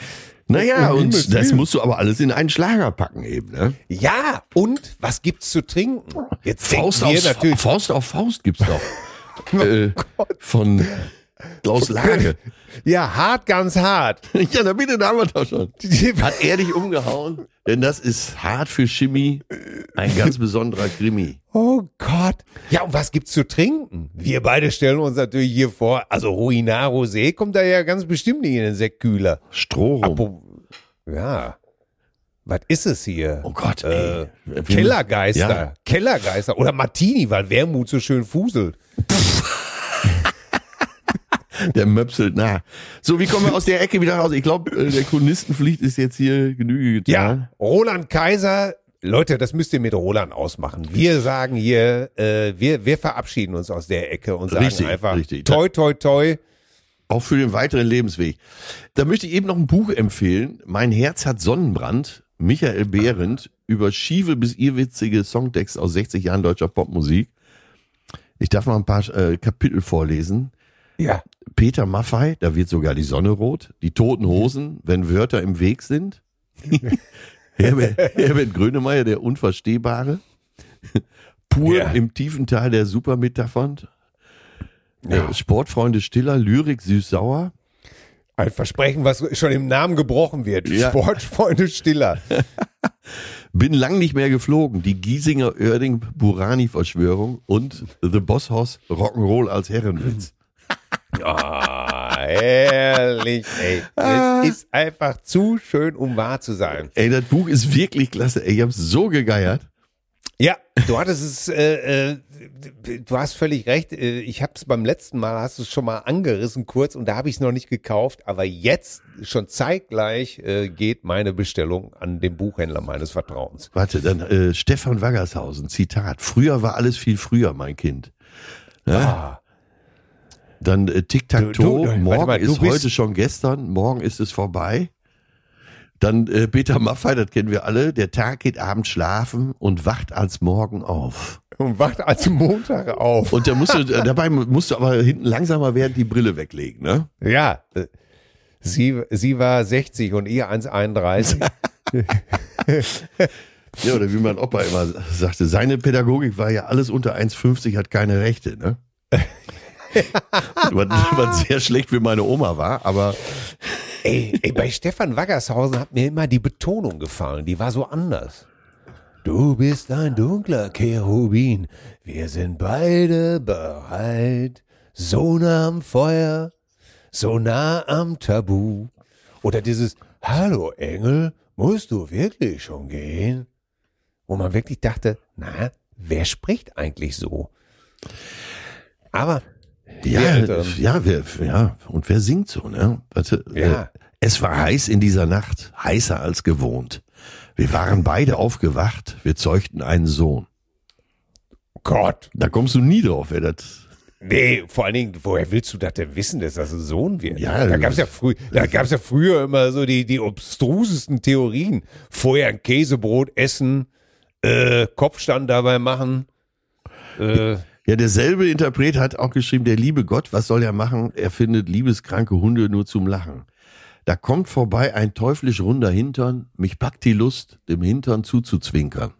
Naja, 0.48 0.90
und 0.90 1.32
das 1.34 1.52
musst 1.52 1.72
du 1.72 1.80
aber 1.80 1.98
alles 1.98 2.20
in 2.20 2.30
einen 2.30 2.50
Schlager 2.50 2.90
packen 2.90 3.24
eben. 3.24 3.52
Ne? 3.52 3.72
Ja, 3.88 4.42
und 4.54 4.96
was 5.00 5.22
gibt's 5.22 5.50
zu 5.50 5.64
trinken? 5.64 6.02
Jetzt 6.42 6.66
Faust, 6.66 7.00
wir 7.00 7.08
auf, 7.08 7.24
natürlich, 7.24 7.54
Oh 7.54 7.58
Faust 7.58 7.90
auf 7.90 8.04
Faust 8.04 8.44
gibt's 8.44 8.62
doch. 8.66 9.54
äh, 9.64 9.92
von 10.38 10.86
Klaus 11.62 11.88
Lage. 11.88 12.36
ja, 12.84 13.14
hart, 13.14 13.46
ganz 13.46 13.76
hart. 13.76 14.20
ja, 14.34 14.60
na 14.64 14.72
bitte, 14.72 14.98
da 14.98 15.08
haben 15.08 15.18
wir 15.18 15.26
doch 15.26 15.46
schon. 15.46 15.72
Hat 16.22 16.34
er 16.42 16.56
dich 16.56 16.74
umgehauen? 16.74 17.46
Denn 17.66 17.80
das 17.80 18.00
ist 18.00 18.42
hart 18.42 18.68
für 18.68 18.86
Chemie, 18.88 19.42
ein 19.94 20.16
ganz 20.16 20.36
besonderer 20.38 20.88
Krimi. 20.88 21.38
Oh 21.52 21.82
Gott. 21.98 22.36
Ja, 22.70 22.82
und 22.82 22.92
was 22.92 23.12
gibt's 23.12 23.30
zu 23.32 23.46
trinken? 23.46 24.10
Wir 24.14 24.42
beide 24.42 24.70
stellen 24.72 24.98
uns 24.98 25.16
natürlich 25.16 25.52
hier 25.52 25.70
vor, 25.70 26.04
also 26.08 26.30
Ruinar 26.32 26.90
Rosé 26.90 27.32
kommt 27.34 27.54
da 27.54 27.62
ja 27.62 27.82
ganz 27.82 28.04
bestimmt 28.04 28.40
nicht 28.40 28.54
in 28.56 28.62
den 28.62 28.74
Sektkühler. 28.74 29.40
Apo, 30.02 30.42
ja. 31.06 31.56
Was 32.44 32.60
ist 32.66 32.86
es 32.86 33.04
hier? 33.04 33.40
Oh 33.44 33.52
Gott, 33.52 33.84
Äh, 33.84 34.22
ey. 34.22 34.26
Wir- 34.46 34.62
Kellergeister. 34.64 35.48
Ja. 35.48 35.74
Kellergeister. 35.84 36.58
Oder 36.58 36.72
Martini, 36.72 37.30
weil 37.30 37.48
Wermut 37.48 37.88
so 37.88 38.00
schön 38.00 38.24
fuselt. 38.24 38.76
Der 41.74 41.86
möpselt 41.86 42.36
nach. 42.36 42.60
So, 43.00 43.18
wie 43.18 43.26
kommen 43.26 43.46
wir 43.46 43.54
aus 43.54 43.64
der 43.64 43.80
Ecke 43.80 44.00
wieder 44.00 44.16
raus? 44.16 44.32
Ich 44.32 44.42
glaube, 44.42 44.70
der 44.70 45.02
Chronistenpflicht 45.04 45.80
ist 45.80 45.98
jetzt 45.98 46.16
hier 46.16 46.54
Genüge 46.54 47.02
Ja, 47.10 47.32
getan. 47.32 47.48
Roland 47.60 48.10
Kaiser 48.10 48.74
Leute, 49.04 49.36
das 49.36 49.52
müsst 49.52 49.72
ihr 49.72 49.80
mit 49.80 49.94
Roland 49.94 50.32
ausmachen. 50.32 50.86
Wir 50.92 51.20
sagen 51.20 51.56
hier, 51.56 52.10
äh, 52.16 52.54
wir, 52.56 52.84
wir 52.86 52.96
verabschieden 52.96 53.56
uns 53.56 53.68
aus 53.68 53.88
der 53.88 54.12
Ecke 54.12 54.36
und 54.36 54.50
sagen 54.50 54.64
Richtig, 54.64 54.86
einfach 54.86 55.16
richtig. 55.16 55.44
toi, 55.44 55.68
toi, 55.68 55.92
toi. 55.92 56.36
Auch 57.08 57.22
für 57.22 57.36
den 57.36 57.52
weiteren 57.52 57.86
Lebensweg. 57.86 58.38
Da 58.94 59.04
möchte 59.04 59.26
ich 59.26 59.32
eben 59.32 59.48
noch 59.48 59.56
ein 59.56 59.66
Buch 59.66 59.90
empfehlen. 59.90 60.62
Mein 60.64 60.92
Herz 60.92 61.26
hat 61.26 61.40
Sonnenbrand. 61.40 62.22
Michael 62.38 62.84
Behrendt 62.86 63.50
über 63.66 63.92
schiefe 63.92 64.36
bis 64.36 64.54
irrwitzige 64.54 65.24
Songtexte 65.24 65.80
aus 65.80 65.92
60 65.92 66.24
Jahren 66.24 66.42
deutscher 66.42 66.68
Popmusik. 66.68 67.28
Ich 68.38 68.48
darf 68.48 68.66
mal 68.66 68.76
ein 68.76 68.84
paar 68.84 69.08
äh, 69.16 69.36
Kapitel 69.36 69.80
vorlesen. 69.80 70.52
Ja. 70.98 71.22
Peter 71.56 71.86
Maffei, 71.86 72.36
da 72.40 72.54
wird 72.54 72.68
sogar 72.68 72.94
die 72.94 73.02
Sonne 73.02 73.30
rot. 73.30 73.74
Die 73.82 73.90
toten 73.92 74.26
Hosen, 74.26 74.80
wenn 74.84 75.08
Wörter 75.10 75.42
im 75.42 75.58
Weg 75.60 75.82
sind. 75.82 76.22
Herbert, 77.54 77.98
Herbert 78.16 78.54
Grönemeyer, 78.54 79.04
der 79.04 79.22
Unverstehbare. 79.22 80.18
Pur 81.48 81.76
Ja. 81.76 81.90
im 81.92 82.14
tiefen 82.14 82.46
Tal 82.46 82.70
der 82.70 82.86
Supermetaphern. 82.86 83.76
Ja. 85.08 85.28
Äh, 85.28 85.34
Sportfreunde 85.34 86.00
Stiller, 86.00 86.38
Lyrik 86.38 86.80
süß-sauer. 86.80 87.52
Ein 88.36 88.50
Versprechen, 88.50 89.04
was 89.04 89.22
schon 89.38 89.52
im 89.52 89.66
Namen 89.66 89.94
gebrochen 89.94 90.46
wird. 90.46 90.68
Ja. 90.68 90.88
Sportfreunde 90.88 91.68
Stiller. 91.68 92.18
Bin 93.52 93.74
lang 93.74 93.98
nicht 93.98 94.14
mehr 94.14 94.30
geflogen. 94.30 94.82
Die 94.82 94.98
Giesinger 94.98 95.54
Oerding 95.60 96.00
Burani 96.16 96.68
Verschwörung 96.68 97.42
und 97.44 97.84
The 98.00 98.20
Boss 98.20 98.48
Hoss 98.48 98.78
Rock'n'Roll 98.88 99.48
als 99.48 99.68
Herrenwitz. 99.68 100.32
Ah, 101.22 102.16
herrlich, 102.26 103.46
ey. 103.62 103.82
Es 104.44 104.48
ist 104.48 104.68
einfach 104.72 105.20
zu 105.22 105.58
schön, 105.58 105.96
um 105.96 106.16
wahr 106.16 106.40
zu 106.40 106.52
sein. 106.54 106.90
Ey, 106.94 107.10
das 107.10 107.24
Buch 107.24 107.48
ist 107.48 107.74
wirklich 107.74 108.10
klasse. 108.10 108.44
Ey, 108.44 108.54
ich 108.54 108.60
hab's 108.60 108.76
so 108.76 109.08
gegeiert. 109.08 109.62
Ja, 110.38 110.56
du 110.88 110.98
hattest 110.98 111.22
es, 111.22 111.48
äh, 111.48 112.10
äh, 112.14 112.16
du 113.04 113.16
hast 113.16 113.34
völlig 113.34 113.66
recht. 113.66 113.92
Äh, 113.92 114.20
Ich 114.22 114.42
habe 114.42 114.52
es 114.56 114.64
beim 114.64 114.84
letzten 114.84 115.18
Mal, 115.20 115.40
hast 115.40 115.58
du 115.58 115.62
es 115.62 115.70
schon 115.70 115.84
mal 115.84 115.98
angerissen 115.98 116.66
kurz 116.66 116.96
und 116.96 117.04
da 117.06 117.14
habe 117.14 117.28
ich 117.28 117.36
es 117.36 117.40
noch 117.40 117.52
nicht 117.52 117.68
gekauft. 117.70 118.26
Aber 118.26 118.42
jetzt 118.42 119.02
schon 119.22 119.46
zeitgleich 119.46 120.40
äh, 120.40 120.68
geht 120.68 121.04
meine 121.04 121.32
Bestellung 121.32 121.94
an 121.94 122.18
den 122.18 122.36
Buchhändler 122.36 122.80
meines 122.80 123.12
Vertrauens. 123.12 123.70
Warte, 123.72 124.00
dann 124.00 124.20
äh, 124.20 124.52
Stefan 124.54 125.00
Waggershausen, 125.00 125.68
Zitat. 125.68 126.20
Früher 126.20 126.60
war 126.62 126.74
alles 126.74 126.96
viel 126.96 127.18
früher, 127.18 127.52
mein 127.52 127.76
Kind. 127.76 128.10
Ja? 128.84 128.98
Ah, 128.98 129.41
Dann 130.62 130.88
äh, 130.88 131.02
Tic-Tac-Toe, 131.02 131.98
morgen 131.98 132.26
mal, 132.26 132.40
ist 132.40 132.60
heute 132.60 132.90
schon 132.90 133.14
gestern, 133.14 133.70
morgen 133.70 134.00
ist 134.00 134.20
es 134.20 134.30
vorbei. 134.30 134.90
Dann 135.98 136.26
äh, 136.26 136.48
Peter 136.48 136.78
Maffei, 136.78 137.14
das 137.14 137.30
kennen 137.30 137.50
wir 137.50 137.64
alle, 137.64 137.92
der 137.92 138.10
Tag 138.10 138.40
geht 138.40 138.58
abends 138.58 138.88
schlafen 138.88 139.52
und 139.58 139.86
wacht 139.86 140.12
als 140.12 140.40
morgen 140.40 140.82
auf. 140.82 141.40
und 141.58 141.78
wacht 141.78 142.00
als 142.00 142.28
Montag 142.28 142.88
auf. 142.88 143.32
Und 143.32 143.46
da 143.46 143.54
musst 143.54 143.74
du, 143.74 143.84
dabei 144.04 144.28
musst 144.28 144.70
du 144.70 144.76
aber 144.76 144.94
hinten 145.02 145.24
langsamer 145.24 145.74
werden, 145.74 145.94
die 145.94 146.04
Brille 146.04 146.36
weglegen, 146.36 146.82
ne? 146.82 147.08
Ja, 147.20 147.62
äh, 147.74 147.86
sie, 148.60 149.02
sie 149.10 149.38
war 149.38 149.64
60 149.64 150.12
und 150.14 150.26
ihr 150.26 150.50
1,31. 150.50 151.48
Ja, 153.82 153.94
oder 153.94 154.12
wie 154.12 154.18
mein 154.18 154.38
Opa 154.38 154.60
immer 154.60 154.86
sagte, 155.10 155.46
seine 155.46 155.78
Pädagogik 155.78 156.36
war 156.36 156.50
ja 156.50 156.66
alles 156.66 156.90
unter 156.90 157.16
1,50 157.16 157.76
hat 157.78 157.90
keine 157.90 158.20
Rechte, 158.20 158.58
ne? 158.58 158.76
was, 160.72 161.40
sehr 161.46 161.60
schlecht 161.60 161.90
für 161.90 162.00
meine 162.00 162.22
Oma 162.22 162.56
war, 162.56 162.84
aber 162.84 163.14
ey, 164.04 164.38
ey, 164.42 164.52
bei 164.52 164.70
Stefan 164.70 165.16
Waggershausen 165.16 165.78
hat 165.78 165.92
mir 165.92 166.06
immer 166.06 166.26
die 166.26 166.38
Betonung 166.38 166.98
gefallen. 166.98 167.44
Die 167.44 167.58
war 167.58 167.70
so 167.70 167.84
anders. 167.86 168.46
Du 169.24 169.54
bist 169.56 169.90
ein 169.92 170.16
dunkler 170.16 170.70
Cherubin. 170.70 171.68
Wir 172.02 172.28
sind 172.28 172.58
beide 172.58 173.38
bereit. 173.38 174.64
So 174.94 175.38
nah 175.38 175.68
am 175.68 175.80
Feuer, 175.80 176.52
so 177.10 177.38
nah 177.38 177.84
am 177.88 178.18
Tabu. 178.18 178.88
Oder 179.42 179.62
dieses 179.62 179.96
Hallo 180.20 180.70
Engel, 180.72 181.32
musst 181.56 181.90
du 181.90 182.10
wirklich 182.10 182.62
schon 182.64 182.88
gehen? 182.88 183.46
Wo 184.26 184.36
man 184.36 184.52
wirklich 184.52 184.80
dachte, 184.80 185.18
na, 185.36 185.70
wer 185.96 186.24
spricht 186.24 186.76
eigentlich 186.76 187.16
so? 187.16 187.48
Aber 189.12 189.42
ja, 190.04 190.20
Älteren. 190.20 190.66
ja, 190.78 191.04
wer, 191.04 191.22
ja, 191.44 191.76
und 191.88 192.08
wer 192.08 192.20
singt 192.20 192.48
so, 192.48 192.68
ne? 192.68 193.00
Warte, 193.12 193.44
Ja. 193.54 193.82
äh, 193.82 193.86
es 194.20 194.40
war 194.42 194.56
heiß 194.56 194.88
in 194.88 195.00
dieser 195.00 195.26
Nacht, 195.26 195.72
heißer 195.82 196.20
als 196.20 196.42
gewohnt. 196.44 197.02
Wir 197.56 197.72
waren 197.72 198.02
beide 198.04 198.36
aufgewacht, 198.36 199.16
wir 199.24 199.34
zeugten 199.36 199.82
einen 199.82 200.06
Sohn. 200.06 200.46
Gott, 201.84 202.30
Da 202.34 202.48
kommst 202.48 202.74
du 202.76 202.80
nie 202.80 203.02
drauf, 203.02 203.28
wer 203.30 203.40
das. 203.40 203.80
Nee, 204.20 204.62
vor 204.68 204.84
allen 204.84 204.94
Dingen, 204.94 205.12
woher 205.24 205.50
willst 205.50 205.72
du 205.74 205.78
das 205.78 205.94
denn 205.94 206.14
wissen, 206.14 206.38
dass 206.38 206.54
das 206.54 206.72
ein 206.72 206.78
Sohn 206.80 207.20
wird? 207.22 207.40
Ja, 207.40 207.66
da 207.66 207.76
gab's 207.76 207.96
ja 207.96 208.06
früh, 208.06 208.34
da 208.52 208.66
gab's 208.66 208.90
ja 208.92 208.98
früher 208.98 209.42
immer 209.42 209.72
so 209.72 209.84
die, 209.84 210.04
die 210.06 210.20
obstrusesten 210.20 211.22
Theorien. 211.22 211.82
Vorher 212.08 212.46
ein 212.46 212.62
Käsebrot 212.62 213.32
essen, 213.34 213.86
äh, 214.42 214.86
Kopfstand 214.94 215.50
dabei 215.50 215.80
machen. 215.80 216.26
Äh, 217.18 217.56
Ja, 217.86 217.96
derselbe 217.96 218.48
Interpret 218.48 218.96
hat 218.96 219.16
auch 219.18 219.30
geschrieben, 219.30 219.64
der 219.64 219.76
liebe 219.76 220.04
Gott, 220.04 220.32
was 220.32 220.46
soll 220.46 220.62
er 220.62 220.72
machen? 220.72 221.12
Er 221.16 221.30
findet 221.30 221.68
liebeskranke 221.68 222.36
Hunde 222.36 222.68
nur 222.68 222.86
zum 222.86 223.06
Lachen. 223.08 223.44
Da 224.04 224.14
kommt 224.16 224.48
vorbei 224.48 224.94
ein 224.94 225.14
teuflisch 225.14 225.60
runder 225.60 225.90
Hintern, 225.90 226.46
mich 226.56 226.78
packt 226.78 227.04
die 227.04 227.12
Lust, 227.12 227.58
dem 227.68 227.82
Hintern 227.82 228.24
zuzuzwinkern. 228.24 229.12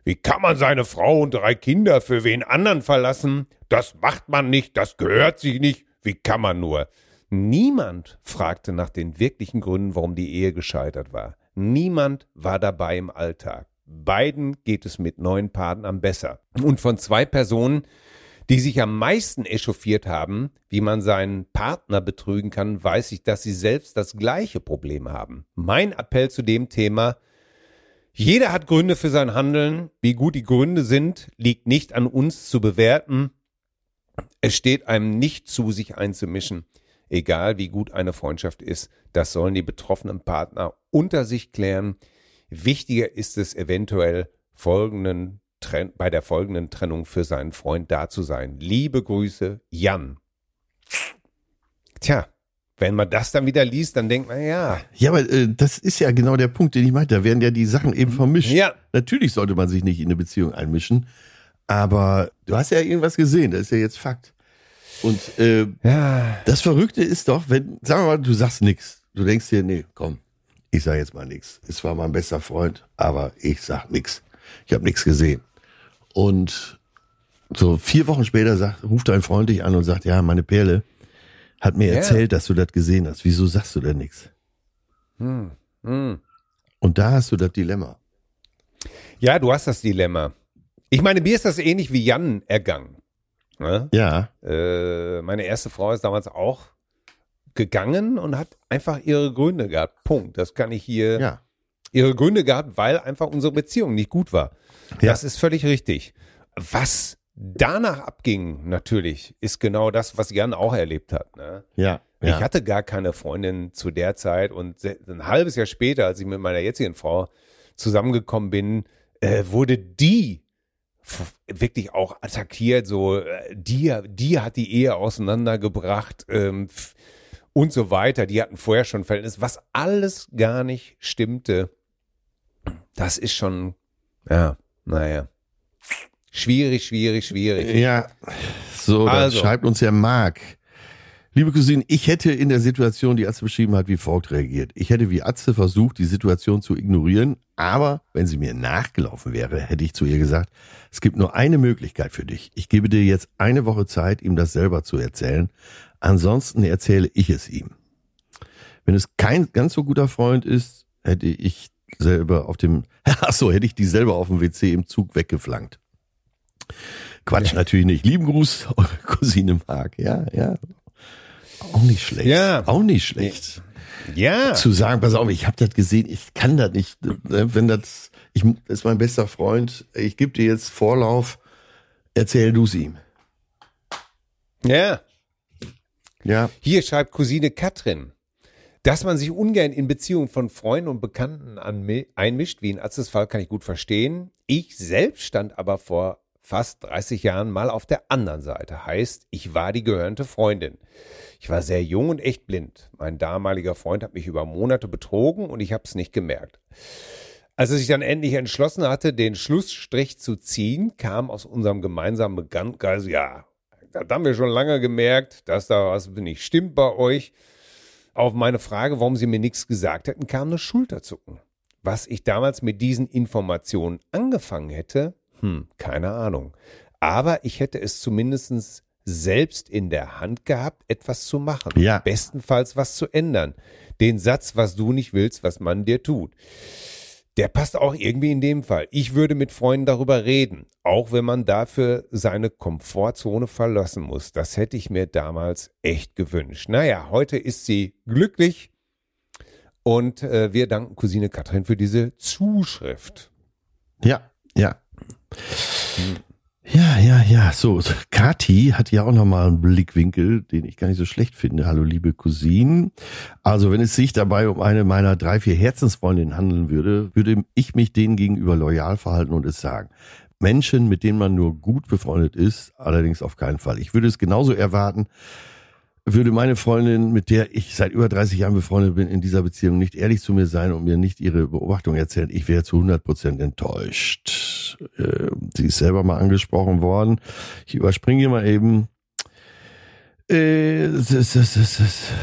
Wie 0.03 0.15
kann 0.15 0.41
man 0.41 0.55
seine 0.55 0.85
Frau 0.85 1.21
und 1.21 1.33
drei 1.33 1.55
Kinder 1.55 2.01
für 2.01 2.23
wen 2.23 2.43
anderen 2.43 2.81
verlassen? 2.81 3.47
Das 3.69 3.95
macht 4.01 4.29
man 4.29 4.49
nicht, 4.49 4.75
das 4.77 4.97
gehört 4.97 5.39
sich 5.39 5.59
nicht. 5.59 5.85
Wie 6.01 6.15
kann 6.15 6.41
man 6.41 6.59
nur? 6.59 6.87
Niemand 7.29 8.19
fragte 8.23 8.73
nach 8.73 8.89
den 8.89 9.19
wirklichen 9.19 9.61
Gründen, 9.61 9.95
warum 9.95 10.15
die 10.15 10.33
Ehe 10.33 10.53
gescheitert 10.53 11.13
war. 11.13 11.37
Niemand 11.55 12.27
war 12.33 12.59
dabei 12.59 12.97
im 12.97 13.09
Alltag. 13.09 13.67
Beiden 13.85 14.57
geht 14.63 14.85
es 14.85 14.99
mit 14.99 15.19
neuen 15.19 15.51
Partnern 15.51 16.01
besser. 16.01 16.39
Und 16.61 16.79
von 16.79 16.97
zwei 16.97 17.25
Personen, 17.25 17.83
die 18.51 18.59
sich 18.59 18.81
am 18.81 18.97
meisten 18.97 19.45
echauffiert 19.45 20.05
haben, 20.05 20.51
wie 20.67 20.81
man 20.81 21.01
seinen 21.01 21.45
Partner 21.53 22.01
betrügen 22.01 22.49
kann, 22.49 22.83
weiß 22.83 23.13
ich, 23.13 23.23
dass 23.23 23.43
sie 23.43 23.53
selbst 23.53 23.95
das 23.95 24.17
gleiche 24.17 24.59
Problem 24.59 25.07
haben. 25.07 25.45
Mein 25.55 25.93
Appell 25.93 26.29
zu 26.29 26.41
dem 26.41 26.67
Thema, 26.67 27.15
jeder 28.11 28.51
hat 28.51 28.67
Gründe 28.67 28.97
für 28.97 29.09
sein 29.09 29.33
Handeln. 29.33 29.89
Wie 30.01 30.15
gut 30.15 30.35
die 30.35 30.43
Gründe 30.43 30.83
sind, 30.83 31.31
liegt 31.37 31.65
nicht 31.65 31.93
an 31.93 32.07
uns 32.07 32.49
zu 32.49 32.59
bewerten. 32.59 33.31
Es 34.41 34.53
steht 34.53 34.85
einem 34.85 35.11
nicht 35.11 35.47
zu, 35.47 35.71
sich 35.71 35.95
einzumischen. 35.95 36.65
Egal 37.07 37.57
wie 37.57 37.69
gut 37.69 37.91
eine 37.91 38.11
Freundschaft 38.11 38.61
ist, 38.61 38.89
das 39.13 39.31
sollen 39.31 39.53
die 39.53 39.61
betroffenen 39.61 40.19
Partner 40.19 40.73
unter 40.89 41.23
sich 41.23 41.53
klären. 41.53 41.95
Wichtiger 42.49 43.15
ist 43.15 43.37
es 43.37 43.55
eventuell 43.55 44.29
folgenden 44.53 45.40
Tren 45.61 45.93
bei 45.97 46.09
der 46.09 46.21
folgenden 46.21 46.69
Trennung 46.69 47.05
für 47.05 47.23
seinen 47.23 47.53
Freund 47.53 47.89
da 47.91 48.09
zu 48.09 48.23
sein. 48.23 48.59
Liebe 48.59 49.01
Grüße, 49.01 49.61
Jan. 49.69 50.17
Tja, 51.99 52.27
wenn 52.77 52.95
man 52.95 53.09
das 53.09 53.31
dann 53.31 53.45
wieder 53.45 53.63
liest, 53.63 53.95
dann 53.95 54.09
denkt 54.09 54.27
man, 54.27 54.41
ja. 54.41 54.81
Ja, 54.95 55.11
aber 55.11 55.19
äh, 55.29 55.47
das 55.55 55.77
ist 55.77 55.99
ja 55.99 56.11
genau 56.11 56.35
der 56.35 56.47
Punkt, 56.47 56.73
den 56.75 56.85
ich 56.85 56.91
meinte. 56.91 57.15
Da 57.15 57.23
werden 57.23 57.41
ja 57.41 57.51
die 57.51 57.65
Sachen 57.65 57.93
eben 57.93 58.11
vermischt. 58.11 58.49
Ja. 58.51 58.73
Natürlich 58.91 59.33
sollte 59.33 59.53
man 59.55 59.69
sich 59.69 59.83
nicht 59.83 59.99
in 59.99 60.07
eine 60.07 60.15
Beziehung 60.15 60.53
einmischen, 60.53 61.05
aber 61.67 62.31
du 62.47 62.57
hast 62.57 62.71
ja 62.71 62.79
irgendwas 62.79 63.15
gesehen, 63.15 63.51
das 63.51 63.61
ist 63.61 63.71
ja 63.71 63.77
jetzt 63.77 63.99
Fakt. 63.99 64.33
Und 65.03 65.19
äh, 65.39 65.67
Ja. 65.83 66.37
das 66.45 66.61
Verrückte 66.61 67.03
ist 67.03 67.27
doch, 67.27 67.45
wenn, 67.47 67.77
sagen 67.83 68.01
wir 68.03 68.07
mal, 68.07 68.17
du 68.19 68.33
sagst 68.33 68.61
nix. 68.61 69.01
Du 69.13 69.23
denkst 69.23 69.49
dir, 69.49 69.61
nee, 69.63 69.85
komm, 69.93 70.17
ich 70.71 70.83
sag 70.83 70.95
jetzt 70.95 71.13
mal 71.13 71.25
nix. 71.25 71.61
Es 71.67 71.83
war 71.83 71.93
mein 71.95 72.11
bester 72.11 72.39
Freund, 72.41 72.87
aber 72.97 73.31
ich 73.37 73.61
sag 73.61 73.91
nix. 73.91 74.23
Ich 74.65 74.73
habe 74.73 74.83
nix 74.83 75.03
gesehen. 75.03 75.41
Und 76.13 76.79
so 77.55 77.77
vier 77.77 78.07
Wochen 78.07 78.25
später 78.25 78.57
sagt, 78.57 78.83
ruft 78.83 79.07
dein 79.09 79.21
Freund 79.21 79.49
dich 79.49 79.63
an 79.63 79.75
und 79.75 79.83
sagt, 79.83 80.05
ja, 80.05 80.21
meine 80.21 80.43
Perle 80.43 80.83
hat 81.59 81.77
mir 81.77 81.87
Ja. 81.89 81.95
erzählt, 81.95 82.31
dass 82.31 82.45
du 82.45 82.53
das 82.53 82.67
gesehen 82.67 83.07
hast. 83.07 83.23
Wieso 83.25 83.45
sagst 83.45 83.75
du 83.75 83.79
denn 83.81 83.97
nix? 83.97 84.29
Hm. 85.17 85.51
Hm. 85.83 86.19
Und 86.79 86.97
da 86.97 87.11
hast 87.11 87.31
du 87.31 87.35
das 87.37 87.51
Dilemma. 87.51 87.97
Ja, 89.19 89.37
du 89.37 89.51
hast 89.53 89.67
das 89.67 89.81
Dilemma. 89.81 90.33
Ich 90.89 91.01
meine, 91.01 91.21
mir 91.21 91.35
ist 91.35 91.45
das 91.45 91.59
ähnlich 91.59 91.91
wie 91.93 92.03
Jan 92.03 92.41
ergangen. 92.47 92.95
Ne? 93.59 93.89
Ja, 93.93 94.29
Äh, 94.43 95.21
meine 95.21 95.43
erste 95.43 95.69
Frau 95.69 95.91
ist 95.91 96.03
damals 96.03 96.27
auch 96.27 96.61
gegangen 97.53 98.17
und 98.17 98.37
hat 98.37 98.57
einfach 98.69 98.99
ihre 99.03 99.31
Gründe 99.33 99.67
gehabt. 99.67 100.03
Punkt. 100.03 100.37
Das 100.37 100.53
kann 100.53 100.71
ich 100.71 100.83
hier. 100.83 101.19
ja. 101.19 101.41
Ihre 101.93 102.15
Gründe 102.15 102.45
gehabt, 102.45 102.77
weil 102.77 102.99
einfach 102.99 103.27
unsere 103.27 103.51
Beziehung 103.51 103.93
nicht 103.95 104.09
gut 104.09 104.31
war. 104.31 104.51
Ja. 104.99 105.11
Das 105.11 105.23
ist 105.23 105.37
völlig 105.39 105.65
richtig. 105.65 106.13
Was 106.55 107.17
danach 107.35 107.99
abging, 107.99 108.67
natürlich, 108.69 109.35
ist 109.41 109.59
genau 109.59 109.91
das, 109.91 110.17
was 110.17 110.31
Jan 110.31 110.53
auch 110.53 110.73
erlebt 110.73 111.13
hat. 111.13 111.35
Ne? 111.37 111.63
Ja. 111.75 112.01
ja. 112.21 112.37
Ich 112.37 112.43
hatte 112.43 112.63
gar 112.63 112.83
keine 112.83 113.13
Freundin 113.13 113.73
zu 113.73 113.91
der 113.91 114.15
Zeit 114.15 114.51
und 114.51 114.83
ein 114.83 115.27
halbes 115.27 115.55
Jahr 115.55 115.65
später, 115.65 116.05
als 116.05 116.19
ich 116.19 116.25
mit 116.25 116.39
meiner 116.39 116.59
jetzigen 116.59 116.93
Frau 116.93 117.29
zusammengekommen 117.75 118.49
bin, 118.49 118.83
äh, 119.21 119.45
wurde 119.47 119.77
die 119.77 120.43
wirklich 121.47 121.93
auch 121.93 122.17
attackiert, 122.21 122.87
so 122.87 123.19
äh, 123.19 123.55
die, 123.55 123.93
die 124.07 124.39
hat 124.39 124.55
die 124.55 124.73
Ehe 124.73 124.95
auseinandergebracht 124.95 126.25
ähm, 126.29 126.67
und 127.53 127.73
so 127.73 127.89
weiter. 127.91 128.25
Die 128.25 128.41
hatten 128.41 128.57
vorher 128.57 128.85
schon 128.85 129.03
Verhältnis, 129.03 129.41
was 129.41 129.59
alles 129.73 130.29
gar 130.35 130.63
nicht 130.63 130.95
stimmte. 130.99 131.69
Das 132.95 133.17
ist 133.17 133.33
schon, 133.33 133.75
ja, 134.29 134.57
naja. 134.85 135.27
Schwierig, 136.31 136.85
schwierig, 136.85 137.27
schwierig. 137.27 137.75
Ja, 137.75 138.07
so, 138.75 139.05
das 139.05 139.13
Also. 139.15 139.39
schreibt 139.39 139.65
uns 139.65 139.79
ja 139.81 139.91
Marc. 139.91 140.39
Liebe 141.33 141.51
Cousine, 141.53 141.83
ich 141.87 142.07
hätte 142.07 142.31
in 142.31 142.49
der 142.49 142.59
Situation, 142.59 143.15
die 143.15 143.25
Atze 143.25 143.45
beschrieben 143.45 143.73
hat, 143.75 143.87
wie 143.87 143.95
folgt 143.95 144.31
reagiert. 144.31 144.71
Ich 144.75 144.89
hätte 144.89 145.09
wie 145.09 145.23
Atze 145.23 145.53
versucht, 145.53 145.97
die 145.97 146.05
Situation 146.05 146.61
zu 146.61 146.75
ignorieren, 146.75 147.37
aber 147.55 148.01
wenn 148.11 148.27
sie 148.27 148.37
mir 148.37 148.53
nachgelaufen 148.53 149.31
wäre, 149.31 149.61
hätte 149.61 149.83
ich 149.85 149.93
zu 149.93 150.03
ihr 150.03 150.17
gesagt, 150.17 150.49
es 150.91 150.99
gibt 150.99 151.15
nur 151.15 151.33
eine 151.33 151.57
Möglichkeit 151.57 152.11
für 152.11 152.25
dich. 152.25 152.51
Ich 152.53 152.67
gebe 152.67 152.89
dir 152.89 153.03
jetzt 153.05 153.29
eine 153.37 153.63
Woche 153.65 153.85
Zeit, 153.85 154.21
ihm 154.21 154.35
das 154.35 154.51
selber 154.51 154.83
zu 154.83 154.97
erzählen. 154.97 155.49
Ansonsten 156.01 156.63
erzähle 156.63 157.09
ich 157.13 157.29
es 157.29 157.47
ihm. 157.47 157.71
Wenn 158.83 158.95
es 158.95 159.07
kein 159.15 159.53
ganz 159.53 159.73
so 159.73 159.85
guter 159.85 160.09
Freund 160.09 160.43
ist, 160.43 160.85
hätte 161.03 161.27
ich 161.27 161.69
selber 161.99 162.47
auf 162.49 162.57
dem, 162.57 162.83
ach 163.03 163.33
so, 163.33 163.51
hätte 163.51 163.65
ich 163.65 163.75
die 163.75 163.85
selber 163.85 164.15
auf 164.15 164.27
dem 164.27 164.41
WC 164.41 164.73
im 164.73 164.87
Zug 164.87 165.15
weggeflankt. 165.15 165.79
Quatsch, 167.25 167.53
natürlich 167.53 167.85
nicht. 167.85 168.05
Lieben 168.05 168.25
Gruß, 168.25 168.67
eure 168.77 168.97
Cousine 169.05 169.59
Marc. 169.67 169.97
Ja, 169.99 170.25
ja. 170.33 170.55
Auch 171.73 171.83
nicht 171.83 172.01
schlecht. 172.03 172.27
Ja. 172.27 172.67
Auch 172.67 172.81
nicht 172.81 173.05
schlecht. 173.05 173.61
Ja. 174.15 174.55
Zu 174.55 174.71
sagen, 174.71 174.99
pass 175.01 175.13
auf, 175.13 175.29
ich 175.29 175.45
habe 175.45 175.57
das 175.57 175.69
gesehen, 175.75 176.09
ich 176.09 176.33
kann 176.33 176.57
das 176.57 176.71
nicht. 176.71 177.03
ne, 177.05 177.19
Wenn 177.53 177.67
das, 177.67 178.09
ich, 178.33 178.41
das 178.67 178.79
ist 178.79 178.83
mein 178.85 178.97
bester 178.97 179.27
Freund, 179.27 179.85
ich 179.93 180.17
gebe 180.17 180.31
dir 180.31 180.45
jetzt 180.45 180.69
Vorlauf, 180.69 181.37
erzähl 182.15 182.51
du 182.51 182.63
es 182.63 182.73
ihm. 182.73 182.97
Ja. 184.65 185.01
Ja, 186.23 186.49
Hier 186.59 186.81
schreibt 186.83 187.11
Cousine 187.11 187.49
Katrin. 187.51 188.11
Dass 188.83 189.03
man 189.03 189.17
sich 189.17 189.29
ungern 189.29 189.73
in 189.73 189.87
Beziehungen 189.87 190.27
von 190.27 190.49
Freunden 190.49 190.89
und 190.89 191.01
Bekannten 191.01 191.59
einmischt, 191.59 192.63
wie 192.63 192.71
in 192.71 192.79
Atzes 192.79 193.09
Fall, 193.09 193.27
kann 193.27 193.41
ich 193.41 193.49
gut 193.49 193.63
verstehen. 193.63 194.31
Ich 194.47 194.75
selbst 194.75 195.21
stand 195.21 195.59
aber 195.59 195.77
vor 195.77 196.23
fast 196.41 196.83
30 196.83 197.21
Jahren 197.21 197.51
mal 197.51 197.69
auf 197.69 197.85
der 197.85 198.03
anderen 198.09 198.41
Seite. 198.41 198.85
Heißt, 198.85 199.27
ich 199.29 199.53
war 199.53 199.71
die 199.71 199.83
gehörnte 199.83 200.25
Freundin. 200.25 200.79
Ich 201.39 201.49
war 201.49 201.61
sehr 201.61 201.83
jung 201.83 202.09
und 202.09 202.19
echt 202.19 202.47
blind. 202.47 202.89
Mein 202.97 203.19
damaliger 203.19 203.75
Freund 203.75 204.03
hat 204.03 204.15
mich 204.15 204.25
über 204.25 204.45
Monate 204.45 204.87
betrogen 204.87 205.47
und 205.47 205.59
ich 205.59 205.73
habe 205.73 205.83
es 205.85 205.93
nicht 205.93 206.11
gemerkt. 206.11 206.59
Als 207.55 207.69
er 207.69 207.77
sich 207.77 207.87
dann 207.87 208.01
endlich 208.01 208.33
entschlossen 208.33 208.87
hatte, 208.87 209.13
den 209.13 209.35
Schlussstrich 209.35 210.17
zu 210.17 210.35
ziehen, 210.35 210.97
kam 210.97 211.29
aus 211.29 211.45
unserem 211.45 211.83
gemeinsamen 211.83 212.35
Bekanntenkreis, 212.35 213.05
ja, 213.05 213.45
das 213.91 214.05
haben 214.09 214.25
wir 214.25 214.33
schon 214.33 214.49
lange 214.49 214.79
gemerkt, 214.79 215.47
dass 215.47 215.67
da 215.67 215.91
was 215.91 216.07
nicht 216.07 216.43
stimmt 216.43 216.73
bei 216.73 216.95
euch. 216.95 217.33
Auf 218.13 218.33
meine 218.33 218.59
Frage, 218.59 218.99
warum 218.99 219.15
sie 219.15 219.27
mir 219.27 219.39
nichts 219.39 219.67
gesagt 219.67 220.07
hätten, 220.07 220.27
kam 220.27 220.49
eine 220.49 220.57
Schulterzucken. 220.57 221.39
Was 221.83 222.07
ich 222.07 222.23
damals 222.23 222.61
mit 222.61 222.81
diesen 222.81 223.07
Informationen 223.07 223.99
angefangen 224.11 224.69
hätte, 224.69 225.15
hm, 225.39 225.67
keine 225.77 226.11
Ahnung. 226.11 226.55
Aber 226.99 227.43
ich 227.43 227.59
hätte 227.59 227.81
es 227.81 227.99
zumindest 228.01 228.83
selbst 229.03 229.69
in 229.69 229.89
der 229.89 230.19
Hand 230.19 230.45
gehabt, 230.45 230.83
etwas 230.87 231.25
zu 231.25 231.39
machen. 231.39 231.71
Ja. 231.75 231.99
Bestenfalls 231.99 232.75
was 232.75 232.95
zu 232.95 233.07
ändern. 233.07 233.55
Den 233.99 234.19
Satz, 234.19 234.55
was 234.55 234.75
du 234.75 234.91
nicht 234.93 235.13
willst, 235.13 235.43
was 235.43 235.59
man 235.59 235.85
dir 235.85 236.03
tut 236.03 236.35
der 237.37 237.47
passt 237.47 237.77
auch 237.77 237.93
irgendwie 237.93 238.31
in 238.31 238.41
dem 238.41 238.63
Fall. 238.63 238.87
Ich 238.91 239.13
würde 239.13 239.35
mit 239.35 239.51
Freunden 239.51 239.85
darüber 239.85 240.25
reden, 240.25 240.65
auch 240.83 241.11
wenn 241.11 241.25
man 241.25 241.45
dafür 241.45 242.05
seine 242.11 242.49
Komfortzone 242.49 243.47
verlassen 243.47 244.03
muss. 244.03 244.31
Das 244.31 244.57
hätte 244.57 244.77
ich 244.77 244.89
mir 244.89 245.07
damals 245.07 245.71
echt 245.81 246.15
gewünscht. 246.15 246.69
Naja, 246.69 247.09
heute 247.09 247.37
ist 247.37 247.65
sie 247.65 247.95
glücklich 248.05 248.71
und 249.83 250.23
äh, 250.23 250.53
wir 250.53 250.67
danken 250.67 250.95
Cousine 250.95 251.29
Katrin 251.29 251.65
für 251.65 251.77
diese 251.77 252.15
Zuschrift. 252.17 253.31
Ja, 254.03 254.29
ja. 254.55 254.81
Hm. 255.95 256.30
Ja, 256.63 256.99
ja, 256.99 257.21
ja. 257.23 257.51
So, 257.53 257.81
Kati 258.11 258.73
hat 258.75 258.91
ja 258.91 259.03
auch 259.03 259.11
nochmal 259.11 259.47
einen 259.47 259.61
Blickwinkel, 259.61 260.43
den 260.43 260.63
ich 260.63 260.77
gar 260.77 260.87
nicht 260.87 260.97
so 260.97 261.05
schlecht 261.05 261.35
finde. 261.35 261.65
Hallo, 261.65 261.83
liebe 261.83 262.13
Cousinen. 262.13 262.91
Also, 263.41 263.71
wenn 263.71 263.81
es 263.81 263.95
sich 263.95 264.13
dabei 264.13 264.47
um 264.47 264.61
eine 264.61 264.83
meiner 264.83 265.15
drei, 265.15 265.39
vier 265.39 265.55
Herzensfreundinnen 265.55 266.37
handeln 266.37 266.69
würde, 266.69 267.09
würde 267.15 267.43
ich 267.55 267.73
mich 267.73 267.93
denen 267.93 268.15
gegenüber 268.15 268.55
loyal 268.55 268.97
verhalten 268.97 269.33
und 269.33 269.45
es 269.45 269.59
sagen. 269.59 269.89
Menschen, 270.39 270.87
mit 270.87 271.03
denen 271.03 271.17
man 271.17 271.35
nur 271.35 271.55
gut 271.55 271.87
befreundet 271.87 272.35
ist, 272.35 272.73
allerdings 272.77 273.21
auf 273.21 273.37
keinen 273.37 273.57
Fall. 273.57 273.79
Ich 273.79 273.93
würde 273.93 274.07
es 274.07 274.17
genauso 274.19 274.53
erwarten, 274.53 275.07
würde 276.05 276.31
meine 276.31 276.55
Freundin, 276.55 277.11
mit 277.11 277.29
der 277.29 277.55
ich 277.55 277.75
seit 277.75 277.91
über 277.91 278.09
30 278.09 278.39
Jahren 278.39 278.53
befreundet 278.53 278.95
bin, 278.95 279.07
in 279.07 279.21
dieser 279.21 279.43
Beziehung 279.43 279.77
nicht 279.77 279.95
ehrlich 279.95 280.21
zu 280.21 280.33
mir 280.33 280.47
sein 280.47 280.71
und 280.71 280.83
mir 280.83 280.97
nicht 280.97 281.19
ihre 281.19 281.47
Beobachtung 281.47 281.95
erzählen, 281.95 282.29
ich 282.31 282.47
wäre 282.47 282.63
zu 282.63 282.77
100 282.77 283.03
Prozent 283.03 283.39
enttäuscht. 283.39 284.77
Äh, 284.97 285.27
sie 285.55 285.67
ist 285.67 285.77
selber 285.77 286.03
mal 286.03 286.17
angesprochen 286.17 286.81
worden. 286.81 287.19
Ich 287.67 287.75
überspringe 287.75 288.19
hier 288.19 288.29
mal 288.29 288.47
eben. 288.47 288.87
Äh, 290.27 290.89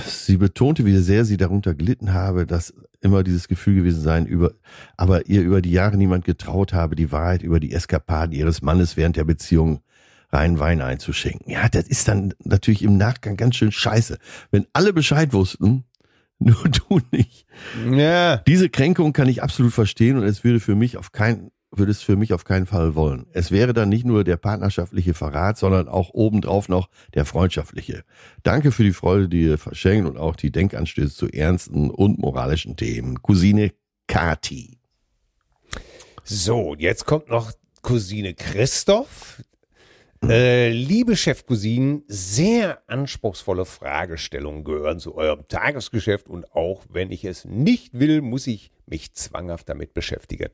sie 0.07 0.37
betonte, 0.39 0.85
wie 0.85 0.97
sehr 0.97 1.25
sie 1.25 1.37
darunter 1.37 1.75
gelitten 1.75 2.15
habe, 2.15 2.47
dass 2.47 2.75
immer 3.01 3.23
dieses 3.23 3.47
Gefühl 3.47 3.77
gewesen 3.77 4.01
sein, 4.01 4.27
über, 4.27 4.55
aber 4.97 5.29
ihr 5.29 5.43
über 5.43 5.63
die 5.63 5.71
Jahre 5.71 5.97
niemand 5.97 6.25
getraut 6.25 6.73
habe, 6.73 6.97
die 6.97 7.13
Wahrheit 7.13 7.43
über 7.43 7.61
die 7.61 7.73
Eskapaden 7.73 8.33
ihres 8.35 8.63
Mannes 8.63 8.97
während 8.97 9.17
der 9.17 9.25
Beziehung 9.25 9.83
rein 10.31 10.59
Wein 10.59 10.81
einzuschenken. 10.81 11.51
Ja, 11.51 11.69
das 11.69 11.85
ist 11.89 12.09
dann 12.09 12.35
natürlich 12.45 12.83
im 12.83 12.97
Nachgang 12.97 13.37
ganz 13.37 13.57
schön 13.57 13.73
scheiße. 13.73 14.19
Wenn 14.51 14.67
alle 14.73 14.93
Bescheid 14.93 15.33
wussten, 15.33 15.85
nur 16.39 16.65
du 16.65 17.01
nicht. 17.11 17.47
Ja. 17.91 18.37
Diese 18.39 18.69
Kränkung 18.69 19.13
kann 19.13 19.29
ich 19.29 19.43
absolut 19.43 19.73
verstehen 19.73 20.17
und 20.19 20.25
es 20.25 20.45
würde 20.45 20.61
für 20.61 20.75
mich 20.75 20.97
auf 20.97 21.13
keinen 21.13 21.51
würde 21.71 21.93
es 21.93 22.03
für 22.03 22.17
mich 22.17 22.33
auf 22.33 22.45
keinen 22.45 22.67
Fall 22.67 22.95
wollen. 22.95 23.27
Es 23.33 23.51
wäre 23.51 23.75
dann 23.75 23.91
nicht 23.91 24.07
nur 24.07 24.25
der 24.25 24.37
partnerschaftliche 24.37 25.13
Verrat, 25.13 25.59
sondern 25.59 25.87
auch 25.87 26.11
obendrauf 26.15 26.69
noch 26.69 26.89
der 27.15 27.25
freundschaftliche. 27.25 28.05
Danke 28.43 28.73
für 28.73 28.85
die 28.85 28.93
Freude, 28.93 29.29
die 29.29 29.43
ihr 29.43 29.59
verschenkt 29.59 30.09
und 30.09 30.17
auch 30.17 30.37
die 30.37 30.51
Denkanstöße 30.51 31.15
zu 31.15 31.29
ernsten 31.29 31.91
und 31.91 32.19
moralischen 32.19 32.77
Themen. 32.77 33.21
Cousine 33.21 33.73
Kati. 34.07 34.79
So, 36.25 36.75
jetzt 36.79 37.05
kommt 37.05 37.29
noch 37.29 37.53
Cousine 37.83 38.35
Christoph. 38.35 39.43
Äh, 40.27 40.71
liebe 40.71 41.17
Chefcousinen, 41.17 42.03
sehr 42.09 42.83
anspruchsvolle 42.89 43.65
Fragestellungen 43.65 44.65
gehören 44.65 44.99
zu 44.99 45.15
eurem 45.15 45.47
Tagesgeschäft 45.47 46.29
und 46.29 46.53
auch 46.55 46.85
wenn 46.91 47.13
ich 47.13 47.25
es 47.25 47.45
nicht 47.45 47.99
will, 47.99 48.21
muss 48.21 48.47
ich 48.47 48.73
mich 48.87 49.15
zwanghaft 49.15 49.69
damit 49.69 49.95
beschäftigen. 49.95 50.51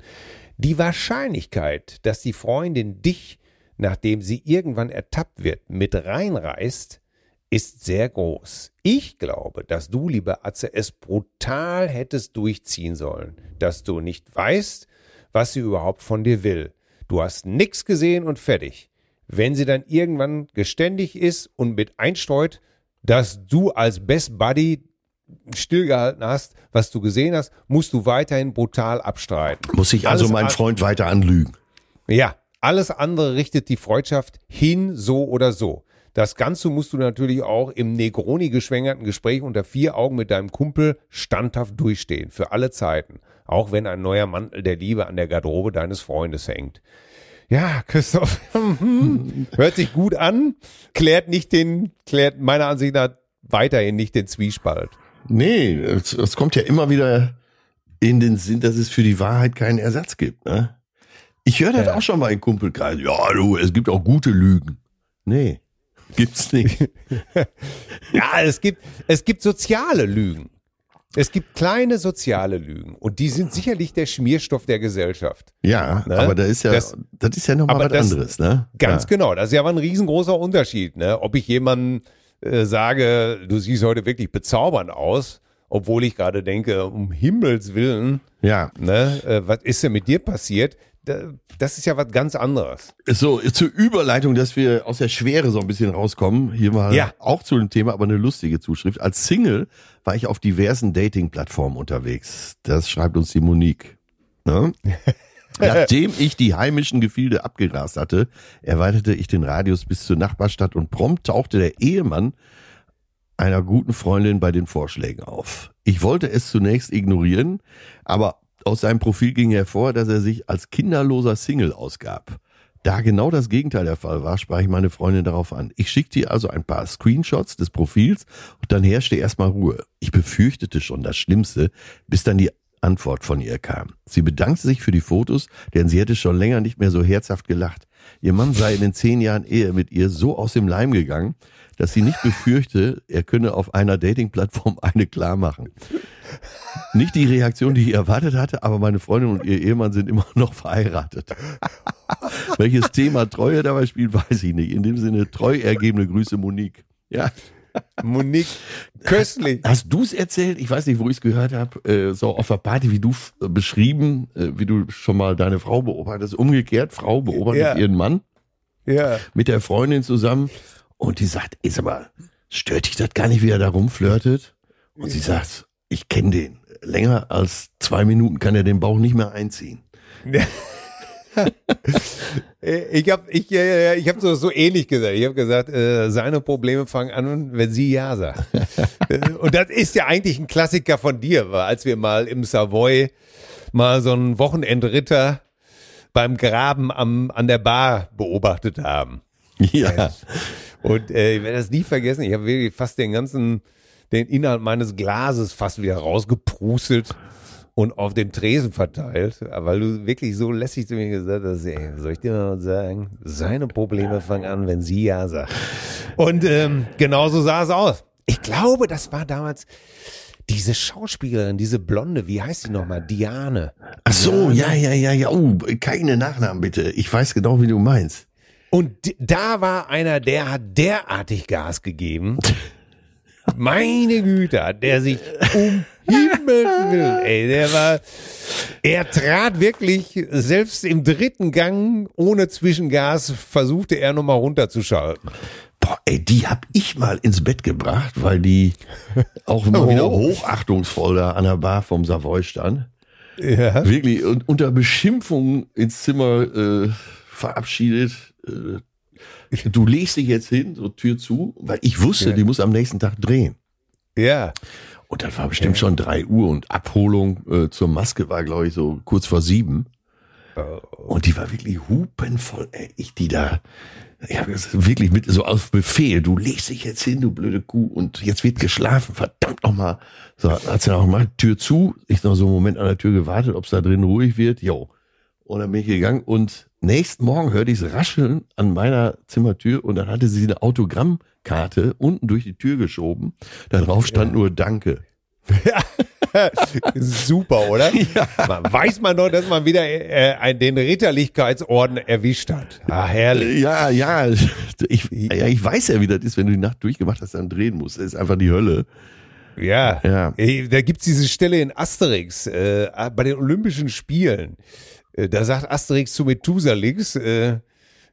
Die 0.59 0.79
Wahrscheinlichkeit, 0.79 2.05
dass 2.05 2.21
die 2.21 2.35
Freundin 2.35 3.01
dich, 3.01 3.39
nachdem 3.77 4.21
sie 4.21 4.43
irgendwann 4.45 4.91
ertappt 4.91 5.43
wird, 5.43 5.69
mit 5.69 5.95
reinreißt, 5.95 7.01
ist 7.49 7.85
sehr 7.85 8.09
groß. 8.09 8.73
Ich 8.83 9.19
glaube, 9.19 9.65
dass 9.65 9.89
du, 9.89 10.09
liebe 10.09 10.45
Atze, 10.45 10.75
es 10.75 10.93
brutal 10.93 11.89
hättest 11.89 12.37
durchziehen 12.37 12.97
sollen, 12.97 13.41
dass 13.59 13.83
du 13.83 14.01
nicht 14.01 14.35
weißt, 14.35 14.87
was 15.33 15.55
sie 15.55 15.61
überhaupt 15.61 16.03
von 16.03 16.23
dir 16.23 16.43
will. 16.43 16.75
Du 17.09 17.23
hast 17.23 17.47
nix 17.47 17.85
gesehen 17.85 18.25
und 18.25 18.39
fertig. 18.39 18.91
Wenn 19.27 19.55
sie 19.55 19.65
dann 19.65 19.85
irgendwann 19.87 20.49
geständig 20.55 21.17
ist 21.17 21.51
und 21.57 21.75
mit 21.75 21.99
einstreut, 21.99 22.61
dass 23.03 23.47
du 23.47 23.71
als 23.71 24.05
Best 24.07 24.39
Buddy 24.39 24.85
stillgehalten 25.55 26.25
hast, 26.25 26.55
was 26.73 26.91
du 26.91 27.01
gesehen 27.01 27.35
hast, 27.35 27.53
musst 27.67 27.93
du 27.93 28.07
weiterhin 28.07 28.53
brutal 28.53 29.01
abstreiten. 29.01 29.77
Muss 29.77 29.93
ich 29.93 30.09
also 30.09 30.29
meinen 30.29 30.51
Freund 30.51 30.81
weiter 30.81 31.07
anlügen? 31.07 31.53
Ja, 32.09 32.37
alles 32.61 32.91
andere 32.91 33.35
richtet 33.35 33.69
die 33.69 33.77
Freundschaft 33.77 34.39
hin, 34.49 34.95
so 34.95 35.25
oder 35.25 35.53
so. 35.53 35.85
Das 36.15 36.37
Ganze 36.37 36.71
musst 36.71 36.93
du 36.93 36.97
natürlich 36.97 37.43
auch 37.43 37.71
im 37.71 37.95
Negroni 37.95 38.49
geschwängerten 38.49 39.05
Gespräch 39.05 39.43
unter 39.43 39.65
vier 39.65 39.97
Augen 39.97 40.15
mit 40.15 40.31
deinem 40.31 40.53
Kumpel 40.53 40.97
standhaft 41.09 41.79
durchstehen, 41.79 42.31
für 42.31 42.53
alle 42.53 42.71
Zeiten. 42.71 43.21
Auch 43.47 43.73
wenn 43.73 43.87
ein 43.87 44.01
neuer 44.01 44.27
Mantel 44.27 44.63
der 44.63 44.77
Liebe 44.77 45.07
an 45.07 45.17
der 45.17 45.27
Garderobe 45.27 45.73
deines 45.73 46.01
Freundes 46.01 46.47
hängt. 46.47 46.81
Ja, 47.49 47.83
Christoph, 47.87 48.41
hört 49.57 49.77
sich 49.77 49.93
gut 49.93 50.15
an, 50.15 50.55
klärt 50.95 51.29
nicht 51.29 51.53
den, 51.53 51.93
klärt 52.07 52.41
meiner 52.41 52.67
Ansicht 52.67 52.95
nach 52.95 53.11
weiterhin 53.43 53.97
nicht 53.97 54.15
den 54.15 54.27
Zwiespalt. 54.27 54.91
Nee, 55.29 55.75
es, 55.75 56.13
es 56.13 56.37
kommt 56.37 56.57
ja 56.57 56.63
immer 56.63 56.91
wieder 56.91 57.35
in 58.01 58.21
den 58.21 58.37
Sinn, 58.37 58.61
dass 58.61 58.77
es 58.77 58.89
für 58.89 59.03
die 59.03 59.19
Wahrheit 59.21 59.57
keinen 59.57 59.79
Ersatz 59.79 60.17
gibt. 60.17 60.45
Ne? 60.45 60.77
Ich 61.45 61.61
höre 61.61 61.73
das 61.73 61.87
ja. 61.87 61.95
auch 61.95 62.03
schon 62.03 62.19
mal 62.19 62.33
in 62.33 62.41
Kumpelkreisen. 62.41 63.05
Ja, 63.05 63.33
du, 63.33 63.57
es 63.57 63.73
gibt 63.73 63.89
auch 63.89 64.03
gute 64.03 64.31
Lügen. 64.31 64.79
Nee, 65.25 65.61
gibt's 66.17 66.53
nicht. 66.53 66.91
ja, 68.13 68.43
es 68.43 68.61
gibt, 68.61 68.83
es 69.07 69.25
gibt 69.25 69.43
soziale 69.43 70.07
Lügen. 70.07 70.51
Es 71.17 71.31
gibt 71.31 71.55
kleine 71.55 71.99
soziale 71.99 72.59
Lügen 72.59 72.97
und 72.97 73.19
die 73.19 73.29
sind 73.29 73.53
sicherlich 73.53 73.93
der 73.93 74.07
Schmierstoff 74.07 74.67
der 74.67 74.79
Gesellschaft. 74.79 75.53
Ja, 75.63 76.05
ne? 76.07 76.19
aber 76.19 76.35
da 76.35 76.45
ist 76.45 76.63
ja, 76.65 76.73
das, 76.73 76.97
das 77.13 77.37
ist 77.37 77.47
ja 77.47 77.55
nochmal 77.55 77.79
was 77.79 77.89
das, 77.93 78.13
anderes, 78.13 78.39
ne? 78.39 78.69
Ganz 78.79 79.05
ja. 79.05 79.09
genau. 79.09 79.35
Das 79.35 79.47
ist 79.47 79.53
ja 79.53 79.61
aber 79.61 79.71
ein 79.71 79.79
riesengroßer 79.79 80.39
Unterschied, 80.39 80.97
ne? 80.97 81.21
Ob 81.21 81.37
ich 81.37 81.47
jemandem 81.47 82.03
äh, 82.41 82.65
sage, 82.65 83.41
du 83.49 83.59
siehst 83.59 83.85
heute 83.85 84.05
wirklich 84.05 84.31
bezaubernd 84.31 84.91
aus, 84.91 85.41
obwohl 85.69 86.05
ich 86.05 86.17
gerade 86.17 86.43
denke, 86.43 86.85
um 86.85 87.11
Himmels 87.11 87.75
Willen, 87.75 88.21
ja. 88.43 88.71
ne, 88.79 89.23
äh, 89.25 89.43
was 89.47 89.59
ist 89.63 89.83
denn 89.83 89.93
mit 89.93 90.09
dir 90.09 90.19
passiert? 90.19 90.77
Das 91.05 91.79
ist 91.79 91.85
ja 91.85 91.97
was 91.97 92.11
ganz 92.11 92.35
anderes. 92.35 92.95
So, 93.07 93.39
zur 93.39 93.69
Überleitung, 93.69 94.35
dass 94.35 94.57
wir 94.57 94.87
aus 94.87 94.99
der 94.99 95.09
Schwere 95.09 95.51
so 95.51 95.61
ein 95.61 95.67
bisschen 95.67 95.91
rauskommen, 95.91 96.53
hier 96.53 96.73
mal 96.73 96.95
ja. 96.95 97.13
auch 97.19 97.43
zu 97.43 97.59
dem 97.59 97.71
Thema, 97.71 97.93
aber 97.93 98.05
eine 98.05 98.17
lustige 98.17 98.61
Zuschrift. 98.61 99.01
Als 99.01 99.27
Single 99.27 99.69
war 100.05 100.15
ich 100.15 100.27
auf 100.27 100.39
diversen 100.39 100.93
Dating-Plattformen 100.93 101.77
unterwegs. 101.77 102.57
Das 102.63 102.89
schreibt 102.89 103.17
uns 103.17 103.33
die 103.33 103.41
Monique. 103.41 103.99
Ne? 104.45 104.73
Nachdem 105.61 106.13
ich 106.19 106.37
die 106.37 106.55
heimischen 106.55 107.01
Gefilde 107.01 107.45
abgerast 107.45 107.97
hatte, 107.97 108.29
erweiterte 108.63 109.15
ich 109.15 109.27
den 109.27 109.45
Radius 109.45 109.85
bis 109.85 110.05
zur 110.05 110.17
Nachbarstadt 110.17 110.75
und 110.75 110.91
prompt 110.91 111.27
tauchte 111.27 111.59
der 111.59 111.81
Ehemann 111.81 112.35
einer 113.37 113.63
guten 113.63 113.93
Freundin 113.93 114.41
bei 114.41 114.53
den 114.53 114.67
Vorschlägen 114.67 115.23
auf. 115.23 115.73
Ich 115.85 116.03
wollte 116.03 116.31
es 116.31 116.51
zunächst 116.51 116.93
ignorieren, 116.93 117.61
aber 118.05 118.41
aus 118.65 118.81
seinem 118.81 118.99
Profil 118.99 119.33
ging 119.33 119.51
hervor, 119.51 119.93
dass 119.93 120.09
er 120.09 120.21
sich 120.21 120.49
als 120.49 120.71
kinderloser 120.71 121.37
Single 121.37 121.73
ausgab. 121.73 122.39
Da 122.83 123.01
genau 123.01 123.31
das 123.31 123.49
Gegenteil 123.49 123.87
der 123.87 123.97
Fall 123.97 124.23
war, 124.23 124.37
sprach 124.37 124.61
ich 124.61 124.69
meine 124.69 124.91
Freundin 124.91 125.25
darauf 125.25 125.55
an. 125.55 125.73
Ich 125.77 125.91
schickte 125.91 126.19
ihr 126.19 126.31
also 126.31 126.49
ein 126.49 126.65
paar 126.65 126.87
Screenshots 126.87 127.57
des 127.57 127.71
Profils 127.71 128.27
und 128.61 128.71
dann 128.71 128.83
herrschte 128.85 129.17
erstmal 129.17 129.49
Ruhe. 129.49 129.85
Ich 130.01 130.13
befürchtete 130.13 130.83
schon 130.83 131.03
das 131.03 131.17
Schlimmste, 131.17 131.71
bis 132.09 132.25
dann 132.25 132.37
die 132.37 132.51
Antwort 132.83 133.25
von 133.25 133.41
ihr 133.41 133.59
kam. 133.59 133.95
Sie 134.05 134.21
bedankte 134.21 134.67
sich 134.67 134.83
für 134.83 134.91
die 134.91 135.01
Fotos, 135.01 135.49
denn 135.73 135.89
sie 135.89 135.99
hätte 135.99 136.15
schon 136.15 136.37
länger 136.37 136.61
nicht 136.61 136.79
mehr 136.79 136.91
so 136.91 137.03
herzhaft 137.03 137.49
gelacht. 137.49 137.87
Ihr 138.21 138.33
Mann 138.33 138.53
sei 138.53 138.75
in 138.75 138.81
den 138.81 138.93
zehn 138.93 139.21
Jahren 139.21 139.45
Ehe 139.45 139.73
mit 139.73 139.93
ihr 139.93 140.09
so 140.09 140.39
aus 140.39 140.53
dem 140.53 140.69
Leim 140.69 140.93
gegangen, 140.93 141.35
dass 141.77 141.93
sie 141.93 142.03
nicht 142.03 142.23
befürchte, 142.23 143.03
er 143.09 143.23
könne 143.23 143.55
auf 143.55 143.75
einer 143.75 143.99
Dating-Plattform 143.99 144.79
eine 144.83 145.07
klar 145.07 145.37
machen. 145.37 145.71
Nicht 146.93 147.15
die 147.15 147.25
Reaktion, 147.25 147.75
die 147.75 147.83
ich 147.83 147.95
erwartet 147.95 148.35
hatte, 148.35 148.63
aber 148.63 148.79
meine 148.79 148.99
Freundin 148.99 149.31
und 149.31 149.45
ihr 149.45 149.61
Ehemann 149.61 149.93
sind 149.93 150.09
immer 150.09 150.27
noch 150.35 150.55
verheiratet. 150.55 151.35
Welches 152.59 152.91
Thema 152.93 153.29
Treue 153.29 153.63
dabei 153.63 153.87
spielt, 153.87 154.15
weiß 154.15 154.43
ich 154.43 154.55
nicht. 154.55 154.73
In 154.73 154.83
dem 154.83 154.97
Sinne, 154.97 155.31
treu 155.31 155.59
ergebene 155.59 156.07
Grüße, 156.07 156.37
Monique. 156.37 156.85
Ja. 157.09 157.31
Monique, 158.03 158.47
köstlich. 159.05 159.61
Hast 159.65 159.87
du 159.93 160.03
es 160.03 160.13
erzählt? 160.13 160.59
Ich 160.59 160.71
weiß 160.71 160.87
nicht, 160.87 160.99
wo 160.99 161.09
ich 161.09 161.17
es 161.17 161.21
gehört 161.21 161.53
habe. 161.53 161.83
Äh, 161.89 162.15
so 162.15 162.37
auf 162.37 162.49
der 162.49 162.59
Party, 162.59 162.91
wie 162.91 163.01
du 163.01 163.11
äh, 163.43 163.49
beschrieben, 163.49 164.29
äh, 164.35 164.49
wie 164.57 164.67
du 164.67 164.85
schon 164.91 165.17
mal 165.17 165.35
deine 165.37 165.59
Frau 165.59 165.83
beobachtest. 165.83 166.35
Umgekehrt, 166.35 166.93
Frau 166.93 167.23
beobachtet 167.23 167.63
Ja. 167.63 167.77
ihren 167.77 167.95
Mann 167.97 168.21
Ja. 168.87 169.19
mit 169.35 169.49
der 169.49 169.61
Freundin 169.61 170.03
zusammen 170.03 170.51
und 170.97 171.19
die 171.21 171.27
sagt, 171.27 171.57
sag 171.67 171.85
mal, 171.85 172.11
stört 172.49 172.87
dich 172.87 172.97
das 172.97 173.11
gar 173.15 173.29
nicht, 173.29 173.43
wie 173.43 173.51
er 173.51 173.59
da 173.59 173.69
rumflirtet? 173.69 174.55
Und 174.95 175.11
sie 175.11 175.19
sagt, 175.19 175.67
ich 175.89 176.09
kenne 176.09 176.31
den. 176.31 176.59
Länger 176.83 177.31
als 177.31 177.71
zwei 177.81 178.05
Minuten 178.05 178.39
kann 178.39 178.55
er 178.55 178.63
den 178.63 178.79
Bauch 178.81 178.99
nicht 178.99 179.15
mehr 179.15 179.33
einziehen. 179.33 179.81
Äh, 180.25 180.45
Ich 182.65 183.11
habe 183.11 183.31
ich, 183.31 183.53
äh, 183.53 183.97
ich 183.97 184.09
hab 184.09 184.21
so, 184.21 184.35
so 184.35 184.51
ähnlich 184.51 184.89
gesagt. 184.89 185.15
Ich 185.15 185.25
habe 185.25 185.35
gesagt, 185.35 185.69
äh, 185.69 186.11
seine 186.11 186.41
Probleme 186.41 186.87
fangen 186.87 187.11
an, 187.11 187.51
wenn 187.53 187.71
sie 187.71 187.91
Ja 187.91 188.17
sagt. 188.17 188.45
Äh, 189.11 189.33
Und 189.39 189.55
das 189.55 189.69
ist 189.69 189.95
ja 189.95 190.07
eigentlich 190.07 190.39
ein 190.39 190.47
Klassiker 190.47 190.97
von 190.97 191.21
dir, 191.21 191.53
weil 191.53 191.61
als 191.61 191.85
wir 191.85 191.97
mal 191.97 192.27
im 192.27 192.43
Savoy 192.45 193.11
mal 193.73 194.01
so 194.01 194.13
einen 194.13 194.39
Wochenendritter 194.39 195.43
beim 196.15 196.39
Graben 196.39 196.91
am, 196.91 197.31
an 197.31 197.49
der 197.49 197.59
Bar 197.59 198.09
beobachtet 198.17 198.79
haben. 198.79 199.21
Ja. 199.59 200.11
Und 200.83 201.11
äh, 201.11 201.37
ich 201.37 201.43
werde 201.43 201.59
das 201.59 201.71
nie 201.71 201.83
vergessen. 201.83 202.23
Ich 202.23 202.33
habe 202.33 202.47
wirklich 202.47 202.75
fast 202.75 202.97
den 202.99 203.13
ganzen, 203.13 203.61
den 204.11 204.27
Inhalt 204.27 204.63
meines 204.63 204.97
Glases 204.97 205.53
fast 205.53 205.83
wieder 205.83 205.97
rausgeprustet 205.97 207.15
und 207.75 207.99
auf 207.99 208.15
dem 208.15 208.31
Tresen 208.31 208.73
verteilt, 208.73 209.41
weil 209.41 209.81
du 209.81 210.07
wirklich 210.07 210.37
so 210.37 210.53
lässig 210.53 210.87
zu 210.87 210.95
mir 210.95 211.09
gesagt 211.09 211.45
hast, 211.45 211.65
ey, 211.65 211.91
soll 211.97 212.13
ich 212.13 212.21
dir 212.21 212.33
mal 212.33 212.57
was 212.57 212.63
sagen? 212.63 213.19
Seine 213.25 213.67
Probleme 213.67 214.21
fangen 214.21 214.45
an, 214.45 214.67
wenn 214.67 214.81
sie 214.81 215.05
ja 215.05 215.27
sagt. 215.29 215.53
Und 216.17 216.45
ähm, 216.45 216.87
genauso 216.99 217.43
sah 217.43 217.65
es 217.65 217.71
aus. 217.71 218.05
Ich 218.27 218.41
glaube, 218.41 218.87
das 218.87 219.13
war 219.13 219.27
damals 219.27 219.67
diese 220.49 220.75
Schauspielerin, 220.75 221.59
diese 221.59 221.79
Blonde, 221.79 222.27
wie 222.27 222.41
heißt 222.41 222.65
sie 222.65 222.71
nochmal? 222.71 223.03
Diane. 223.03 223.73
Ach 224.05 224.13
so, 224.13 224.51
ja, 224.51 224.73
ja, 224.73 224.93
ja, 224.93 225.13
ja. 225.13 225.31
Oh, 225.31 225.57
keine 225.81 226.17
Nachnamen 226.17 226.61
bitte. 226.61 226.91
Ich 226.91 227.13
weiß 227.13 227.35
genau, 227.35 227.61
wie 227.61 227.67
du 227.67 227.79
meinst. 227.79 228.29
Und 228.71 229.15
da 229.19 229.61
war 229.61 229.89
einer, 229.89 230.21
der 230.21 230.51
hat 230.51 230.63
derartig 230.77 231.47
Gas 231.47 231.83
gegeben. 231.83 232.39
Meine 233.57 234.23
Güte, 234.23 234.65
hat 234.65 234.83
der 234.83 235.01
sich 235.01 235.19
um 235.55 235.85
Himmels 236.07 236.93
Willen, 236.93 237.19
ey, 237.25 237.49
der 237.49 237.73
war, 237.73 238.01
er 238.83 239.11
trat 239.11 239.61
wirklich, 239.61 240.27
selbst 240.31 240.85
im 240.85 241.05
dritten 241.05 241.51
Gang, 241.53 242.09
ohne 242.17 242.49
Zwischengas, 242.49 243.31
versuchte 243.31 243.97
er 243.97 244.13
nochmal 244.13 244.39
runterzuschalten. 244.39 245.31
Boah, 245.81 245.99
ey, 246.07 246.25
die 246.25 246.47
hab 246.47 246.67
ich 246.73 246.97
mal 246.99 247.19
ins 247.23 247.43
Bett 247.45 247.63
gebracht, 247.63 248.15
weil 248.17 248.41
die 248.41 248.73
auch 249.47 249.67
immer 249.67 249.89
wieder 249.89 250.07
Oh. 250.11 250.19
hochachtungsvoll 250.31 251.17
da 251.17 251.33
an 251.33 251.45
der 251.45 251.57
Bar 251.59 251.83
vom 251.83 252.05
Savoy 252.05 252.43
stand. 252.43 252.87
Ja. 253.39 253.85
Wirklich 253.85 254.23
und 254.25 254.49
unter 254.49 254.71
Beschimpfung 254.71 255.67
ins 255.75 256.03
Zimmer 256.05 256.43
äh, 256.43 256.89
verabschiedet. 257.29 258.13
Äh, 258.47 258.79
du 259.71 259.87
legst 259.87 260.17
dich 260.17 260.29
jetzt 260.29 260.49
hin, 260.49 260.75
so 260.75 260.89
Tür 260.89 261.19
zu, 261.19 261.55
weil 261.59 261.79
ich 261.83 262.01
wusste, 262.01 262.31
Ja. 262.31 262.37
die 262.37 262.45
muss 262.45 262.61
am 262.61 262.71
nächsten 262.71 262.99
Tag 263.01 263.21
drehen. 263.21 263.57
Ja. 264.17 264.53
Und 265.09 265.23
das 265.23 265.37
war 265.39 265.49
bestimmt 265.49 265.79
schon 265.79 265.97
drei 265.97 266.25
Uhr 266.25 266.49
und 266.49 266.71
Abholung 266.71 267.41
äh, 267.49 267.71
zur 267.71 267.89
Maske 267.89 268.29
war, 268.29 268.43
glaube 268.43 268.69
ich, 268.69 268.75
so 268.75 269.01
kurz 269.05 269.27
vor 269.27 269.43
sieben. 269.43 269.87
Und 270.97 271.27
die 271.27 271.37
war 271.37 271.51
wirklich 271.51 271.89
hupenvoll, 271.89 272.69
ey. 272.73 272.93
Ich 272.97 273.15
die 273.15 273.29
da, 273.29 273.61
ja, 274.29 274.45
das 274.45 274.67
ist 274.67 274.87
wirklich 274.87 275.11
mit 275.11 275.27
so 275.27 275.45
auf 275.45 275.71
Befehl. 275.71 276.23
Du 276.23 276.37
legst 276.37 276.69
dich 276.69 276.85
jetzt 276.85 277.03
hin, 277.03 277.21
du 277.21 277.33
blöde 277.33 277.61
Kuh, 277.61 277.87
und 277.87 278.23
jetzt 278.23 278.45
wird 278.45 278.61
geschlafen, 278.61 279.15
verdammt 279.15 279.63
nochmal. 279.65 279.99
So, 280.37 280.51
hat 280.51 280.83
sie 280.83 280.91
noch 280.91 281.07
mal 281.07 281.27
Tür 281.37 281.59
zu. 281.59 281.97
Ich 282.07 282.23
noch 282.23 282.35
so 282.35 282.45
einen 282.45 282.55
Moment 282.55 282.79
an 282.79 282.87
der 282.87 282.99
Tür 282.99 283.13
gewartet, 283.13 283.55
ob 283.55 283.65
es 283.65 283.71
da 283.71 283.81
drin 283.81 284.05
ruhig 284.05 284.37
wird. 284.37 284.63
Jo. 284.63 284.91
Und 285.45 285.61
dann 285.61 285.73
bin 285.73 285.81
ich 285.81 285.87
gegangen 285.87 286.23
und 286.23 286.71
nächsten 286.85 287.25
Morgen 287.25 287.53
hörte 287.53 287.71
ich 287.71 287.81
es 287.81 287.93
rascheln 287.93 288.45
an 288.57 288.73
meiner 288.73 289.19
Zimmertür 289.27 289.85
und 289.85 289.97
dann 289.97 290.09
hatte 290.09 290.29
sie 290.29 290.45
eine 290.45 290.63
Autogrammkarte 290.63 291.95
unten 291.99 292.27
durch 292.27 292.45
die 292.45 292.55
Tür 292.57 292.77
geschoben. 292.77 293.35
Da 293.71 293.81
drauf 293.81 294.07
stand 294.07 294.33
nur 294.33 294.51
Danke. 294.51 295.01
Super, 296.95 297.69
oder? 297.69 297.93
Man 298.49 298.73
weiß 298.73 299.01
man 299.01 299.17
doch, 299.17 299.29
dass 299.29 299.49
man 299.49 299.65
wieder 299.65 299.85
äh, 299.85 300.55
den 300.55 300.77
Ritterlichkeitsorden 300.77 301.99
erwischt 301.99 302.51
hat. 302.51 302.81
Ah, 302.89 303.07
herrlich. 303.07 303.61
Ja, 303.61 303.89
ja, 303.91 304.27
ich, 304.27 305.09
ja, 305.11 305.47
ich 305.47 305.63
weiß 305.63 305.89
ja, 305.89 306.01
wie 306.01 306.07
das 306.07 306.25
ist, 306.25 306.37
wenn 306.37 306.47
du 306.47 306.53
die 306.53 306.59
Nacht 306.59 306.83
durchgemacht 306.83 307.21
hast, 307.21 307.35
dann 307.35 307.49
drehen 307.49 307.77
musst. 307.77 307.99
Das 307.99 308.07
ist 308.07 308.17
einfach 308.17 308.37
die 308.37 308.51
Hölle. 308.51 308.85
Ja. 309.57 310.01
Ja. 310.03 310.35
Ey, 310.37 310.69
Da 310.69 310.81
gibt's 310.83 311.05
diese 311.05 311.29
Stelle 311.29 311.61
in 311.61 311.77
Asterix, 311.77 312.47
äh, 312.47 312.91
bei 313.15 313.25
den 313.25 313.37
Olympischen 313.37 313.89
Spielen. 313.89 314.57
Äh, 315.15 315.29
da 315.29 315.45
sagt 315.45 315.71
Asterix 315.71 316.13
zu 316.13 316.25
Methusalix, 316.25 317.17
äh, 317.17 317.59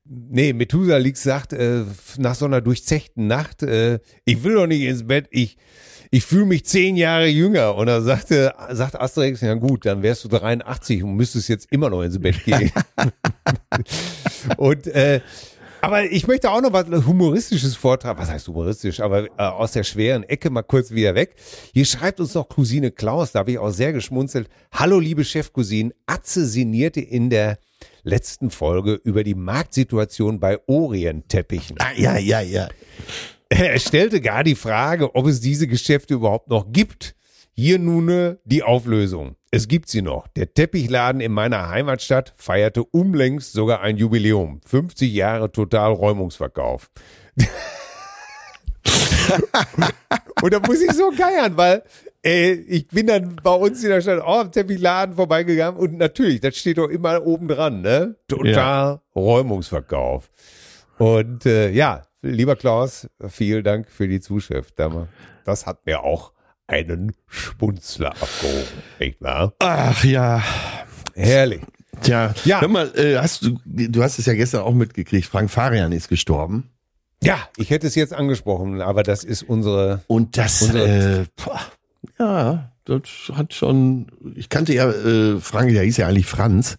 nee, 0.05 0.53
Methusalix 0.53 1.23
sagt 1.23 1.53
äh, 1.53 1.83
nach 2.17 2.35
so 2.35 2.45
einer 2.45 2.61
durchzechten 2.61 3.27
Nacht, 3.27 3.63
äh, 3.63 3.99
ich 4.25 4.43
will 4.43 4.55
doch 4.55 4.67
nicht 4.67 4.81
ins 4.81 5.05
Bett, 5.05 5.27
ich, 5.31 5.57
ich 6.11 6.25
fühle 6.25 6.45
mich 6.45 6.65
zehn 6.65 6.97
Jahre 6.97 7.27
jünger. 7.27 7.75
Und 7.75 7.87
da 7.87 8.01
sagte, 8.01 8.53
sagt 8.71 8.99
Asterix, 8.99 9.41
ja 9.41 9.53
gut, 9.55 9.85
dann 9.85 10.03
wärst 10.03 10.23
du 10.25 10.27
83 10.27 11.03
und 11.03 11.15
müsstest 11.15 11.49
jetzt 11.49 11.71
immer 11.71 11.89
noch 11.89 12.03
ins 12.03 12.19
Bett 12.19 12.43
gehen. 12.43 12.71
und 14.57 14.87
äh, 14.87 15.21
aber 15.81 16.05
ich 16.05 16.27
möchte 16.27 16.49
auch 16.51 16.61
noch 16.61 16.73
was 16.73 16.87
Humoristisches 17.05 17.75
vortragen. 17.75 18.19
Was 18.19 18.29
heißt 18.29 18.47
humoristisch? 18.47 18.99
Aber 18.99 19.25
äh, 19.25 19.29
aus 19.37 19.73
der 19.73 19.83
schweren 19.83 20.23
Ecke 20.23 20.49
mal 20.49 20.61
kurz 20.61 20.91
wieder 20.91 21.15
weg. 21.15 21.35
Hier 21.73 21.85
schreibt 21.85 22.19
uns 22.19 22.33
noch 22.33 22.47
Cousine 22.47 22.91
Klaus, 22.91 23.31
da 23.31 23.39
habe 23.39 23.51
ich 23.51 23.59
auch 23.59 23.71
sehr 23.71 23.93
geschmunzelt. 23.93 24.49
Hallo 24.71 24.99
liebe 24.99 25.23
Chefcousine, 25.23 25.93
Atze 26.05 26.45
sinnierte 26.45 27.01
in 27.01 27.29
der 27.29 27.57
letzten 28.03 28.49
Folge 28.51 28.99
über 29.03 29.23
die 29.23 29.35
Marktsituation 29.35 30.39
bei 30.39 30.59
Orientteppichen. 30.67 31.77
Ah, 31.79 31.91
ja, 31.95 32.17
ja, 32.17 32.41
ja. 32.41 32.69
Er 33.49 33.79
stellte 33.79 34.21
gar 34.21 34.43
die 34.43 34.55
Frage, 34.55 35.13
ob 35.15 35.27
es 35.27 35.41
diese 35.41 35.67
Geschäfte 35.67 36.13
überhaupt 36.13 36.49
noch 36.49 36.71
gibt. 36.71 37.15
Hier 37.53 37.79
nun 37.79 38.09
äh, 38.09 38.35
die 38.45 38.63
Auflösung. 38.63 39.35
Es 39.51 39.67
gibt 39.67 39.89
sie 39.89 40.01
noch. 40.01 40.27
Der 40.29 40.53
Teppichladen 40.53 41.19
in 41.19 41.33
meiner 41.33 41.69
Heimatstadt 41.69 42.33
feierte 42.37 42.83
umlängst 42.83 43.51
sogar 43.53 43.81
ein 43.81 43.97
Jubiläum. 43.97 44.61
50 44.65 45.11
Jahre 45.11 45.51
Totalräumungsverkauf. 45.51 46.89
Und 50.41 50.53
da 50.53 50.59
muss 50.59 50.81
ich 50.81 50.91
so 50.91 51.11
geiern, 51.11 51.55
weil 51.57 51.83
äh, 52.23 52.51
ich 52.51 52.87
bin 52.87 53.07
dann 53.07 53.35
bei 53.43 53.53
uns 53.53 53.83
in 53.83 53.89
der 53.89 54.01
Stadt 54.01 54.21
auch 54.21 54.39
am 54.41 54.51
Teppichladen 54.51 55.15
vorbeigegangen 55.15 55.79
und 55.79 55.97
natürlich, 55.97 56.41
das 56.41 56.57
steht 56.57 56.77
doch 56.77 56.89
immer 56.89 57.25
oben 57.25 57.47
dran, 57.47 57.81
ne? 57.81 58.15
Total 58.27 58.99
Räumungsverkauf. 59.15 60.29
Und 60.97 61.45
äh, 61.45 61.69
ja, 61.71 62.03
lieber 62.21 62.55
Klaus, 62.55 63.07
vielen 63.27 63.63
Dank 63.63 63.89
für 63.89 64.07
die 64.07 64.19
Zuschrift. 64.19 64.75
Das 65.45 65.65
hat 65.65 65.85
mir 65.85 66.03
auch 66.03 66.33
einen 66.67 67.13
Schmunzler 67.27 68.09
abgehoben, 68.11 68.63
nicht 68.99 69.21
wahr? 69.21 69.53
Ach 69.59 70.03
ja. 70.03 70.41
Herrlich. 71.15 71.61
Tja, 72.01 72.33
Ja. 72.45 72.61
hör 72.61 72.67
mal, 72.69 72.91
äh, 72.97 73.17
hast 73.17 73.43
du, 73.45 73.59
du 73.65 74.01
hast 74.01 74.17
es 74.17 74.25
ja 74.25 74.33
gestern 74.33 74.61
auch 74.61 74.73
mitgekriegt, 74.73 75.27
Frank 75.27 75.51
Farian 75.51 75.91
ist 75.91 76.07
gestorben. 76.07 76.69
Ja, 77.23 77.37
ich 77.57 77.69
hätte 77.69 77.85
es 77.85 77.93
jetzt 77.95 78.13
angesprochen, 78.13 78.81
aber 78.81 79.03
das 79.03 79.23
ist 79.23 79.43
unsere. 79.43 80.01
Und 80.07 80.37
das, 80.37 80.61
Unser- 80.63 81.19
äh, 81.19 81.25
ja, 82.17 82.71
das 82.85 83.03
hat 83.33 83.53
schon, 83.53 84.07
ich 84.35 84.49
kannte 84.49 84.73
ja, 84.73 84.89
äh, 84.89 85.39
Frank, 85.39 85.71
der 85.71 85.83
hieß 85.83 85.97
ja 85.97 86.07
eigentlich 86.07 86.25
Franz, 86.25 86.77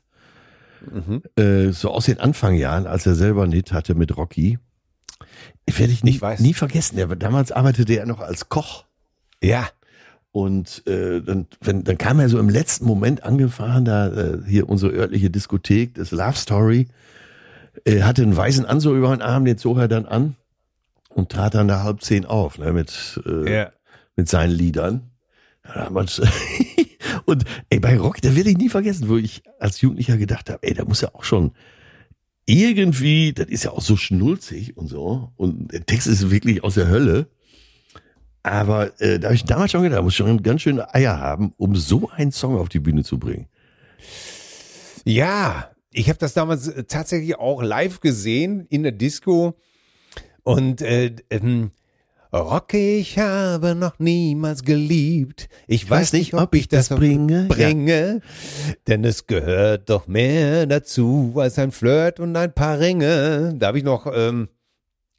Mhm. 0.90 1.22
äh, 1.36 1.70
so 1.70 1.92
aus 1.92 2.06
den 2.06 2.18
Anfangjahren, 2.18 2.88
als 2.88 3.06
er 3.06 3.14
selber 3.14 3.44
einen 3.44 3.52
Hit 3.52 3.70
hatte 3.72 3.94
mit 3.94 4.16
Rocky. 4.16 4.58
Werde 5.68 5.92
ich 5.92 6.02
nie, 6.02 6.10
Ich 6.10 6.20
weiß. 6.22 6.40
nie 6.40 6.54
vergessen. 6.54 6.96
Der, 6.96 7.06
damals 7.06 7.52
arbeitete 7.52 7.94
er 7.94 8.06
noch 8.06 8.18
als 8.18 8.48
Koch. 8.48 8.84
Ja, 9.42 9.68
Und 10.30 10.86
äh, 10.86 11.20
dann, 11.20 11.46
wenn, 11.60 11.84
dann 11.84 11.98
kam 11.98 12.18
er 12.18 12.28
so 12.30 12.38
im 12.38 12.48
letzten 12.48 12.86
Moment 12.86 13.22
angefahren, 13.22 13.84
da 13.84 14.08
äh, 14.08 14.38
hier 14.46 14.68
unsere 14.68 14.92
örtliche 14.92 15.28
Diskothek, 15.30 15.94
das 15.94 16.10
Love 16.10 16.36
Story, 16.36 16.88
äh, 17.84 18.02
hatte 18.02 18.22
einen 18.22 18.36
weißen 18.36 18.64
Anzug 18.64 18.96
über 18.96 19.14
den 19.14 19.22
Arm, 19.22 19.44
den 19.44 19.58
zog 19.58 19.78
er 19.78 19.88
dann 19.88 20.06
an 20.06 20.36
und 21.10 21.30
trat 21.30 21.54
dann 21.54 21.68
da 21.68 21.82
halb 21.82 22.02
zehn 22.02 22.24
auf, 22.24 22.58
ne, 22.58 22.72
mit, 22.72 23.20
äh, 23.26 23.54
ja. 23.54 23.72
mit 24.16 24.28
seinen 24.28 24.52
Liedern. 24.52 25.10
Ja, 25.66 25.88
und 27.26 27.44
ey, 27.68 27.78
bei 27.78 27.98
Rock, 27.98 28.22
da 28.22 28.34
werde 28.34 28.50
ich 28.50 28.56
nie 28.56 28.70
vergessen, 28.70 29.08
wo 29.08 29.16
ich 29.16 29.42
als 29.58 29.80
Jugendlicher 29.80 30.16
gedacht 30.16 30.48
habe, 30.48 30.62
ey, 30.62 30.74
da 30.74 30.84
muss 30.84 31.02
ja 31.02 31.14
auch 31.14 31.24
schon 31.24 31.52
irgendwie, 32.46 33.32
das 33.32 33.46
ist 33.46 33.64
ja 33.64 33.70
auch 33.70 33.82
so 33.82 33.96
schnulzig 33.96 34.76
und 34.76 34.88
so. 34.88 35.32
Und 35.36 35.72
der 35.72 35.86
Text 35.86 36.06
ist 36.06 36.30
wirklich 36.30 36.64
aus 36.64 36.74
der 36.74 36.88
Hölle. 36.88 37.26
Aber 38.42 39.00
äh, 39.00 39.18
da 39.18 39.28
habe 39.28 39.34
ich 39.34 39.44
damals 39.44 39.70
schon 39.70 39.82
gedacht, 39.82 40.02
muss 40.02 40.14
schon 40.14 40.42
ganz 40.42 40.62
schöne 40.62 40.92
Eier 40.94 41.18
haben, 41.18 41.52
um 41.56 41.76
so 41.76 42.10
einen 42.10 42.32
Song 42.32 42.58
auf 42.58 42.68
die 42.68 42.80
Bühne 42.80 43.04
zu 43.04 43.18
bringen. 43.18 43.46
Ja, 45.04 45.70
ich 45.92 46.08
habe 46.08 46.18
das 46.18 46.34
damals 46.34 46.68
äh, 46.68 46.84
tatsächlich 46.84 47.38
auch 47.38 47.62
live 47.62 48.00
gesehen 48.00 48.66
in 48.68 48.82
der 48.82 48.92
Disco. 48.92 49.54
Und 50.42 50.82
äh, 50.82 51.14
ähm, 51.30 51.70
Rocky, 52.32 52.98
ich 52.98 53.18
habe 53.18 53.74
noch 53.74 53.98
niemals 53.98 54.64
geliebt. 54.64 55.48
Ich 55.66 55.88
weiß 55.88 56.14
nicht, 56.14 56.32
ob 56.32 56.54
ich 56.54 56.66
das 56.66 56.88
bringe. 56.88 57.44
bringe, 57.46 58.22
denn 58.86 59.04
es 59.04 59.26
gehört 59.26 59.90
doch 59.90 60.08
mehr 60.08 60.66
dazu 60.66 61.34
als 61.36 61.58
ein 61.58 61.72
Flirt 61.72 62.20
und 62.20 62.34
ein 62.34 62.54
paar 62.54 62.80
Ringe. 62.80 63.54
Da 63.58 63.66
habe 63.68 63.78
ich 63.78 63.84
noch, 63.84 64.10
ähm, 64.12 64.48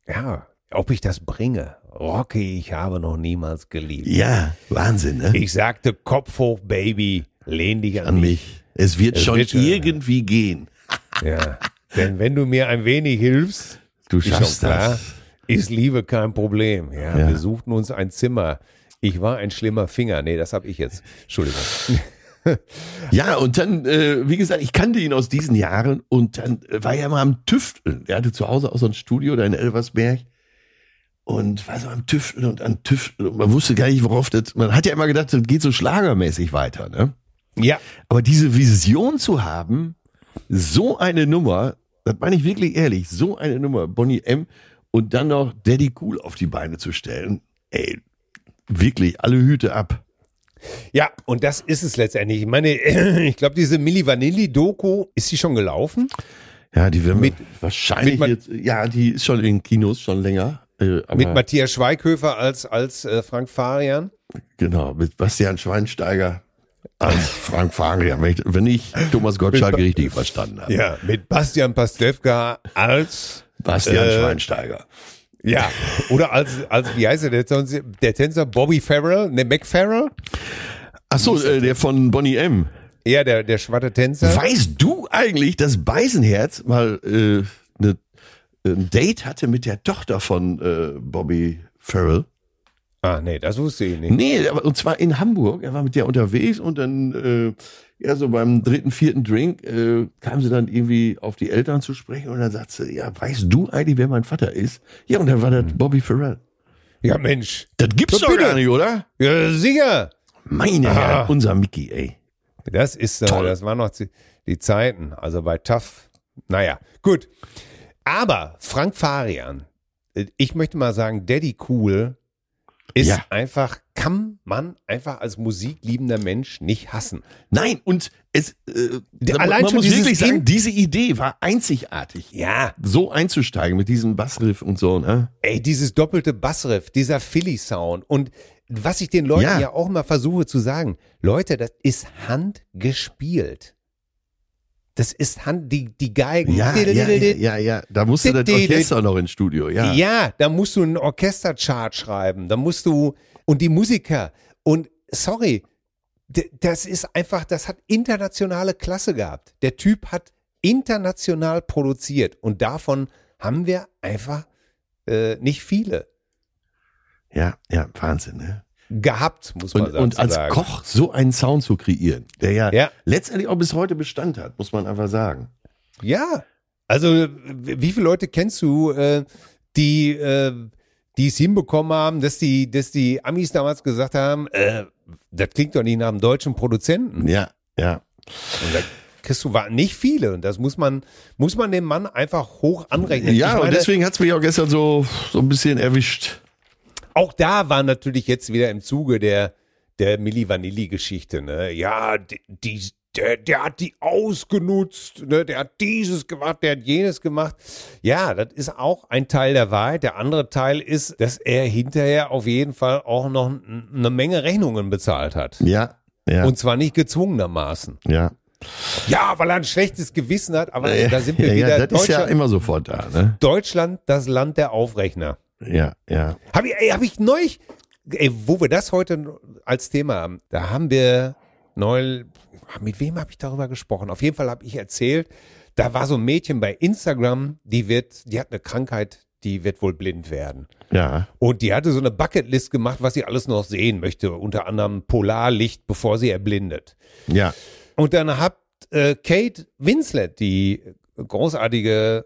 ja, 0.08 0.48
ob 0.72 0.90
ich 0.90 1.02
das 1.02 1.20
bringe. 1.20 1.78
Rocky, 2.00 2.58
ich 2.58 2.74
habe 2.74 3.00
noch 3.00 3.18
niemals 3.18 3.70
geliebt. 3.70 4.08
Ja, 4.08 4.56
Wahnsinn, 4.70 5.18
ne? 5.20 5.32
Ich 5.36 5.52
sagte, 5.54 5.94
Kopf 5.94 6.39
hoch, 6.39 6.60
Baby, 6.62 7.26
lehn 7.46 7.82
dich 7.82 8.02
an, 8.02 8.08
An 8.08 8.20
mich. 8.20 8.64
Es 8.74 8.98
wird 8.98 9.18
Es 9.18 9.24
schon 9.24 9.38
wird 9.38 9.54
irgendwie 9.54 10.24
gehen. 10.24 10.68
Ja, 11.24 11.60
denn 11.96 12.18
wenn 12.18 12.34
du 12.36 12.46
mir 12.48 12.68
ein 12.68 12.86
wenig 12.86 13.20
hilfst, 13.20 13.80
Du 14.10 14.20
schaffst 14.20 14.60
klar, 14.62 14.89
das. 14.89 15.02
ist 15.48 15.70
Liebe 15.70 16.04
kein 16.04 16.34
Problem. 16.34 16.91
Ja, 16.91 17.18
Ja. 17.18 17.28
wir 17.30 17.38
suchten 17.38 17.72
uns 17.72 17.91
ein 17.91 18.10
Zimmer. 18.10 18.60
Ich 19.00 19.22
war 19.22 19.38
ein 19.38 19.52
schlimmer 19.52 19.88
Finger. 19.88 20.22
Nee, 20.24 20.36
das 20.38 20.54
habe 20.54 20.68
ich 20.68 20.78
jetzt. 20.80 21.04
Entschuldigung. 21.24 21.62
Ja, 23.12 23.36
und 23.36 23.58
dann, 23.58 23.86
äh, 23.86 24.28
wie 24.28 24.36
gesagt, 24.36 24.62
ich 24.62 24.74
kannte 24.74 25.00
ihn 25.00 25.14
aus 25.14 25.30
diesen 25.30 25.56
Jahren 25.56 26.04
und 26.10 26.38
dann 26.39 26.60
äh, 26.68 26.84
war 26.84 26.94
er 26.94 27.08
mal 27.08 27.22
am 27.22 27.46
Tüfteln. 27.46 28.04
Er 28.08 28.18
hatte 28.18 28.34
zu 28.34 28.50
Hause 28.50 28.70
auch 28.74 28.78
so 28.78 28.86
ein 28.86 28.94
Studio 28.94 29.38
da 29.38 29.46
in 29.46 29.54
Elversberg 29.54 30.20
und 31.26 31.68
war 31.68 31.80
so 31.80 31.88
am 31.90 32.06
Tüfteln 32.06 32.46
und 32.46 32.62
am 32.62 32.84
Tüfteln 32.84 33.30
und 33.30 33.38
man 33.38 33.52
wusste 33.52 33.76
gar 33.76 33.88
nicht, 33.88 34.04
worauf 34.04 34.30
das, 34.30 34.56
man 34.56 34.76
hat 34.76 34.86
ja 34.86 34.94
immer 34.94 35.08
gedacht, 35.08 35.32
das 35.34 35.44
geht 35.44 35.62
so 35.62 35.72
schlagermäßig 35.72 36.52
weiter, 36.54 36.90
ne? 36.90 37.14
Ja, 37.56 37.80
Aber 38.10 38.22
diese 38.24 38.56
Vision 38.56 39.20
zu 39.20 39.44
haben, 39.44 39.96
so 40.50 40.98
eine 40.98 41.28
Nummer, 41.28 41.76
das 42.04 42.16
meine 42.20 42.36
ich 42.36 42.44
wirklich 42.44 42.76
ehrlich, 42.76 43.08
so 43.10 43.38
eine 43.38 43.60
Nummer, 43.60 43.88
Bonnie 43.88 44.22
M. 44.26 44.48
und 44.92 45.14
dann 45.14 45.28
noch 45.28 45.54
Daddy 45.64 45.92
Cool 46.02 46.20
auf 46.20 46.34
die 46.36 46.48
Beine 46.48 46.78
zu 46.78 46.92
stellen, 46.92 47.42
ey, 47.70 48.00
wirklich, 48.68 49.22
alle 49.22 49.38
Hüte 49.38 49.74
ab. 49.76 50.04
ja, 50.94 51.10
und 51.26 51.44
das 51.44 51.62
ist 51.62 51.84
es 51.84 51.96
letztendlich. 51.96 52.42
Ich 52.42 52.48
meine, 52.48 52.74
ich 53.22 53.36
glaube, 53.38 53.54
diese 53.56 53.78
Milli 53.78 54.06
Vanilli 54.06 54.52
Doku, 54.52 55.06
ist 55.14 55.28
sie 55.28 55.38
schon 55.38 55.54
gelaufen? 55.56 56.08
Ja, 56.76 56.90
die 56.90 57.06
werden 57.06 57.20
Mit- 57.22 57.36
wahrscheinlich 57.62 58.20
mit 58.20 58.30
jetzt, 58.30 58.48
ja, 58.48 58.88
die 58.88 59.10
ist 59.10 59.26
schon 59.26 59.44
in 59.44 59.62
Kinos 59.62 60.02
schon 60.02 60.22
länger. 60.24 60.62
Äh, 60.84 61.16
Mit 61.16 61.34
Matthias 61.34 61.72
Schweighöfer 61.72 62.38
als, 62.38 62.66
als 62.66 63.06
äh, 63.06 63.24
Frank 63.24 63.50
Farian? 63.50 64.12
genau, 64.58 64.94
mit 64.94 65.16
Bastian 65.18 65.58
Schweinsteiger 65.58 66.42
als 67.00 67.28
Frank 67.42 67.74
Farian, 67.74 68.22
wenn 68.22 68.66
ich, 68.68 68.92
Thomas 69.12 69.38
Gottschalk 69.38 69.78
richtig 69.78 70.12
verstanden 70.12 70.62
habe. 70.62 70.74
Ja, 70.74 70.98
mit 71.04 71.28
Bastian 71.30 71.74
Pastewka 71.74 72.60
als, 72.74 73.44
Bastian 73.60 74.08
Äh, 74.08 74.20
Schweinsteiger. 74.20 74.86
ja, 75.44 75.70
oder 76.10 76.32
als, 76.32 76.50
als 76.70 76.88
wie 76.96 77.08
heißt 77.08 77.24
er, 77.26 77.30
der, 77.30 77.46
Tänzer- 77.46 77.84
der 78.02 78.14
Tänzer 78.14 78.46
Bobby 78.46 78.80
Farrell, 78.82 79.30
ne, 79.30 79.46
McFarrell? 79.46 80.10
Ach 81.10 81.20
so, 81.20 81.42
äh, 81.42 81.60
der 81.62 81.76
von 81.76 82.10
Bonnie 82.12 82.36
M. 82.38 82.68
Ja, 83.06 83.24
der, 83.24 83.44
der 83.44 83.58
schwatte 83.58 83.92
Tänzer. 83.92 84.36
Weißt 84.36 84.72
du 84.78 85.08
eigentlich, 85.12 85.58
dass 85.58 85.84
Beisenherz 85.84 86.64
mal 86.64 87.00
äh, 87.04 87.44
ne, 87.84 87.98
ein 88.66 88.89
Date 88.89 89.26
hatte 89.26 89.47
mit 89.47 89.66
der 89.66 89.84
Tochter 89.84 90.20
von 90.20 90.59
äh, 90.61 90.93
Bobby 90.99 91.59
Farrell? 91.80 92.26
Ah, 93.01 93.20
nee, 93.22 93.38
das 93.38 93.57
wusste 93.57 93.84
ich 93.84 93.99
nicht. 93.99 94.11
Nee, 94.14 94.47
aber 94.47 94.64
und 94.64 94.78
zwar 94.78 94.97
in 94.99 95.20
Hamburg. 95.20 95.64
Er 95.64 95.74
war 95.74 95.84
mit 95.84 95.93
der 95.95 96.05
unterwegs 96.05 96.59
und 96.59 96.78
dann, 96.78 97.14
äh, 97.99 98.05
ja, 98.05 98.16
so 98.16 98.30
beim 98.30 98.64
dritten, 98.64 98.91
vierten 98.91 99.26
Drink 99.26 99.61
äh, 99.66 100.07
kam 100.22 100.39
sie 100.41 100.49
dann 100.49 100.70
irgendwie 100.70 101.18
auf 101.20 101.36
die 101.36 101.49
Eltern 101.49 101.82
zu 101.82 101.93
sprechen 101.93 102.30
und 102.30 102.39
dann 102.39 102.51
sagt 102.51 102.72
sie, 102.72 102.95
ja, 102.95 103.11
weißt 103.20 103.45
du 103.49 103.68
eigentlich, 103.70 103.97
wer 103.97 104.07
mein 104.07 104.24
Vater 104.24 104.53
ist? 104.53 104.82
Ja, 105.05 105.20
und 105.20 105.26
dann 105.28 105.41
war 105.41 105.51
das 105.51 105.66
Bobby 105.76 105.99
Farrell. 105.99 106.39
Ja, 107.01 107.18
Mensch. 107.18 107.68
Das 107.76 107.89
gibt's 107.93 108.20
doch 108.20 108.38
gar 108.38 108.53
nicht, 108.55 108.70
oder? 108.70 109.05
Ja, 109.20 109.51
sicher. 109.51 110.09
Meine 110.45 110.89
Ah. 110.89 110.93
Herren, 110.93 111.30
unser 111.30 111.55
Mickey, 111.55 111.89
ey. 111.91 112.16
Das 112.72 112.95
ist, 112.95 113.22
äh, 113.22 113.26
Toll. 113.26 113.45
das 113.45 113.61
waren 113.64 113.80
noch 113.80 113.89
die, 113.89 114.09
die 114.47 114.57
Zeiten. 114.57 115.11
Also 115.11 115.41
bei 115.41 115.57
TAF. 115.57 116.09
Naja, 116.47 116.80
gut. 117.01 117.28
Aber 118.04 118.56
Frank 118.60 118.95
Farian, 118.95 119.66
ich 120.38 120.56
möchte 120.56 120.78
mal 120.78 120.93
sagen, 120.93 121.26
Daddy 121.26 121.56
Cool 121.68 122.18
ist 122.93 123.08
Ja. 123.08 123.26
einfach, 123.30 123.80
kann 123.95 124.39
man 124.43 124.76
einfach 124.88 125.22
als 125.22 125.38
musikliebender 125.38 126.20
Mensch 126.20 126.62
nicht 126.62 126.93
hassen. 126.93 127.24
Nein, 127.49 127.80
und 127.86 128.12
es, 128.34 128.56
äh, 128.68 128.99
allein 129.39 129.62
man 129.62 129.72
schon 129.72 129.78
muss 129.78 129.89
wirklich 129.89 130.20
sagen, 130.20 130.43
diese 130.45 130.70
Idee 130.70 131.18
war 131.18 131.38
einzigartig. 131.39 132.32
Ja. 132.32 132.76
So 132.82 133.12
einzusteigen 133.12 133.78
mit 133.78 133.88
diesem 133.88 134.16
Bassriff 134.16 134.62
und 134.62 134.78
so, 134.78 134.99
ne? 134.99 135.30
Ey, 135.41 135.62
dieses 135.62 135.93
doppelte 135.93 136.34
Bassriff, 136.34 136.89
dieser 136.91 137.20
Philly-Sound 137.20 138.04
und 138.08 138.32
was 138.70 139.01
ich 139.01 139.10
den 139.10 139.26
Leuten 139.26 139.43
ja. 139.43 139.60
Ja. 139.60 139.70
auch 139.74 139.89
mal 139.89 140.04
versuche 140.04 140.45
zu 140.45 140.60
sagen, 140.60 140.97
Leute, 141.22 141.58
das 141.58 141.72
ist 141.84 142.08
handgespielt. 142.28 143.76
Das 144.96 145.12
ist 145.12 145.46
Hand, 145.46 145.72
die, 145.72 145.89
die 145.98 146.14
Geigen. 146.14 146.54
Ja, 146.54 146.76
ja, 146.76 147.08
ja, 147.10 147.58
ja. 147.58 147.82
Da 147.89 148.06
musste 148.06 148.32
das 148.32 148.48
Orchester 148.48 149.02
noch 149.02 149.16
ins 149.16 149.32
Studio, 149.32 149.70
ja. 149.70 149.91
Ja, 149.94 150.34
da 150.38 150.50
musst 150.50 150.76
du 150.76 150.84
einen 150.84 150.98
Orchesterchart 150.98 151.96
schreiben, 151.96 152.48
da 152.48 152.58
musst 152.58 152.86
du 152.86 153.16
und 153.46 153.62
die 153.62 153.70
Musiker 153.70 154.32
und 154.64 154.89
sorry, 155.12 155.64
das 156.60 156.86
ist 156.86 157.16
einfach, 157.16 157.44
das 157.46 157.68
hat 157.68 157.78
internationale 157.88 158.74
Klasse 158.74 159.14
gehabt. 159.14 159.56
Der 159.62 159.76
Typ 159.78 160.08
hat 160.12 160.32
international 160.62 161.62
produziert 161.62 162.38
und 162.41 162.62
davon 162.62 163.08
haben 163.39 163.66
wir 163.66 163.88
einfach 164.02 164.48
äh, 165.08 165.36
nicht 165.36 165.64
viele 165.64 166.08
Ja, 167.32 167.58
ja, 167.70 167.89
Wahnsinn, 168.00 168.38
ne? 168.38 168.64
Gehabt, 169.02 169.54
muss 169.62 169.74
man 169.74 169.88
Und, 169.88 169.96
und 169.96 170.20
als 170.20 170.36
sagen. 170.36 170.54
Koch 170.54 170.84
so 170.84 171.12
einen 171.12 171.32
Sound 171.32 171.64
zu 171.64 171.76
kreieren, 171.78 172.26
der 172.41 172.52
ja, 172.52 172.72
Ja. 172.72 172.91
letztendlich 173.06 173.48
auch 173.48 173.56
bis 173.56 173.74
heute 173.74 173.96
Bestand 173.96 174.38
hat, 174.38 174.58
muss 174.58 174.72
man 174.72 174.88
einfach 174.88 175.08
sagen. 175.08 175.50
Ja, 176.02 176.44
also 176.88 177.28
wie 177.30 177.91
viele 177.91 178.04
Leute 178.04 178.28
kennst 178.28 178.62
du, 178.62 178.91
äh, 178.91 179.24
die 179.76 180.12
äh, 180.12 180.54
die 181.18 181.28
es 181.28 181.38
hinbekommen 181.38 181.94
haben, 181.94 182.22
dass 182.22 182.39
die, 182.39 182.70
dass 182.70 182.91
die 182.91 183.24
Amis 183.24 183.52
damals 183.52 183.84
gesagt 183.84 184.16
haben, 184.16 184.48
äh, 184.48 184.86
das 185.32 185.50
klingt 185.50 185.76
doch 185.76 185.84
nicht 185.84 185.98
nach 185.98 186.08
einem 186.08 186.20
deutschen 186.20 186.56
Produzenten. 186.56 187.28
Ja, 187.28 187.52
ja. 187.78 188.02
Und 188.26 188.74
da 188.74 188.80
kriegst 189.22 189.44
du 189.44 189.54
nicht 189.70 189.96
viele. 189.96 190.34
Und 190.34 190.41
das 190.44 190.58
muss 190.58 190.78
man, 190.78 191.04
muss 191.38 191.56
man 191.56 191.72
dem 191.72 191.84
Mann 191.84 192.08
einfach 192.08 192.62
hoch 192.62 192.88
anrechnen. 192.89 193.36
Ja, 193.36 193.54
meine, 193.54 193.62
und 193.62 193.74
deswegen 193.74 194.06
hat's 194.06 194.20
mich 194.20 194.34
auch 194.34 194.41
gestern 194.41 194.70
so, 194.70 195.06
so 195.32 195.39
ein 195.39 195.50
bisschen 195.50 195.78
erwischt. 195.78 196.41
Auch 197.14 197.34
da 197.34 197.70
war 197.70 197.84
natürlich 197.84 198.28
jetzt 198.28 198.51
wieder 198.51 198.70
im 198.70 198.82
Zuge 198.82 199.20
der, 199.20 199.53
der 199.99 200.20
Milli 200.20 200.47
Vanilli-Geschichte, 200.49 201.41
ne? 201.41 201.72
Ja, 201.72 202.18
die, 202.18 202.41
die, 202.47 202.82
der, 203.16 203.38
der 203.38 203.64
hat 203.64 203.80
die 203.80 203.93
ausgenutzt, 203.99 205.26
ne? 205.28 205.45
Der 205.45 205.59
hat 205.59 205.72
dieses 205.80 206.28
gemacht, 206.28 206.57
der 206.64 206.72
hat 206.72 206.84
jenes 206.84 207.22
gemacht. 207.22 207.55
Ja, 208.01 208.34
das 208.34 208.53
ist 208.53 208.78
auch 208.78 209.09
ein 209.09 209.28
Teil 209.28 209.53
der 209.53 209.70
Wahrheit. 209.72 210.03
Der 210.03 210.18
andere 210.18 210.49
Teil 210.49 210.80
ist, 210.80 211.20
dass 211.22 211.38
er 211.38 211.66
hinterher 211.66 212.32
auf 212.32 212.47
jeden 212.47 212.74
Fall 212.74 213.01
auch 213.05 213.30
noch 213.30 213.51
eine 213.93 214.09
Menge 214.09 214.43
Rechnungen 214.43 214.89
bezahlt 214.89 215.36
hat. 215.36 215.59
Ja, 215.59 215.95
ja, 216.28 216.45
Und 216.45 216.57
zwar 216.57 216.76
nicht 216.78 216.95
gezwungenermaßen. 216.95 217.99
ja. 218.07 218.32
Ja, 219.07 219.34
weil 219.38 219.49
er 219.49 219.57
ein 219.57 219.66
schlechtes 219.66 220.14
Gewissen 220.14 220.55
hat, 220.55 220.74
aber 220.74 220.89
Äh, 220.89 221.09
da 221.09 221.20
sind 221.20 221.38
wir 221.38 221.47
ja, 221.49 221.53
wieder 221.53 221.80
ja, 221.80 221.86
das 221.86 222.03
ist 222.03 222.07
ja 222.07 222.24
immer 222.24 222.47
sofort 222.47 222.88
da, 222.88 223.07
ne? 223.14 223.36
Deutschland, 223.41 223.99
das 224.05 224.26
Land 224.30 224.55
der 224.55 224.72
Aufrechner. 224.72 225.38
Ja, 225.68 225.93
ja. 226.09 226.38
Habe 226.53 226.68
ich, 226.70 226.76
ey, 226.78 226.89
hab 226.89 227.01
ich 227.01 227.20
neulich, 227.20 227.59
ey, 228.09 228.32
wo 228.45 228.59
wir 228.59 228.70
das 228.70 228.91
heute 228.91 229.39
als 229.66 229.89
Thema 229.89 230.16
haben, 230.16 230.41
da 230.49 230.70
haben 230.70 230.89
wir 230.89 231.36
neu, 231.76 232.24
mit 232.82 232.99
wem 232.99 233.20
habe 233.20 233.32
ich 233.32 233.38
darüber 233.38 233.68
gesprochen? 233.68 234.09
Auf 234.09 234.22
jeden 234.22 234.36
Fall 234.36 234.49
habe 234.49 234.66
ich 234.66 234.76
erzählt, 234.76 235.30
da 235.76 235.93
war 235.93 236.05
so 236.05 236.16
ein 236.16 236.22
Mädchen 236.26 236.59
bei 236.59 236.74
Instagram, 236.74 237.59
die 237.64 237.88
wird, 237.88 238.32
die 238.32 238.39
hat 238.39 238.51
eine 238.51 238.59
Krankheit, 238.59 239.26
die 239.43 239.64
wird 239.64 239.82
wohl 239.82 239.93
blind 239.93 240.30
werden. 240.30 240.68
Ja, 240.91 241.28
Und 241.39 241.61
die 241.61 241.74
hatte 241.74 241.91
so 241.91 241.99
eine 241.99 242.11
Bucketlist 242.11 242.72
gemacht, 242.72 242.99
was 243.01 243.16
sie 243.16 243.26
alles 243.26 243.47
noch 243.47 243.64
sehen 243.64 243.99
möchte, 243.99 244.32
unter 244.34 244.68
anderem 244.68 245.03
Polarlicht, 245.03 245.88
bevor 245.88 246.18
sie 246.18 246.30
erblindet. 246.30 246.95
ja, 247.28 247.53
Und 247.95 248.14
dann 248.14 248.38
hat 248.38 248.57
äh, 248.91 249.16
Kate 249.16 249.68
Winslet, 249.78 250.39
die 250.39 250.84
großartige 251.16 252.26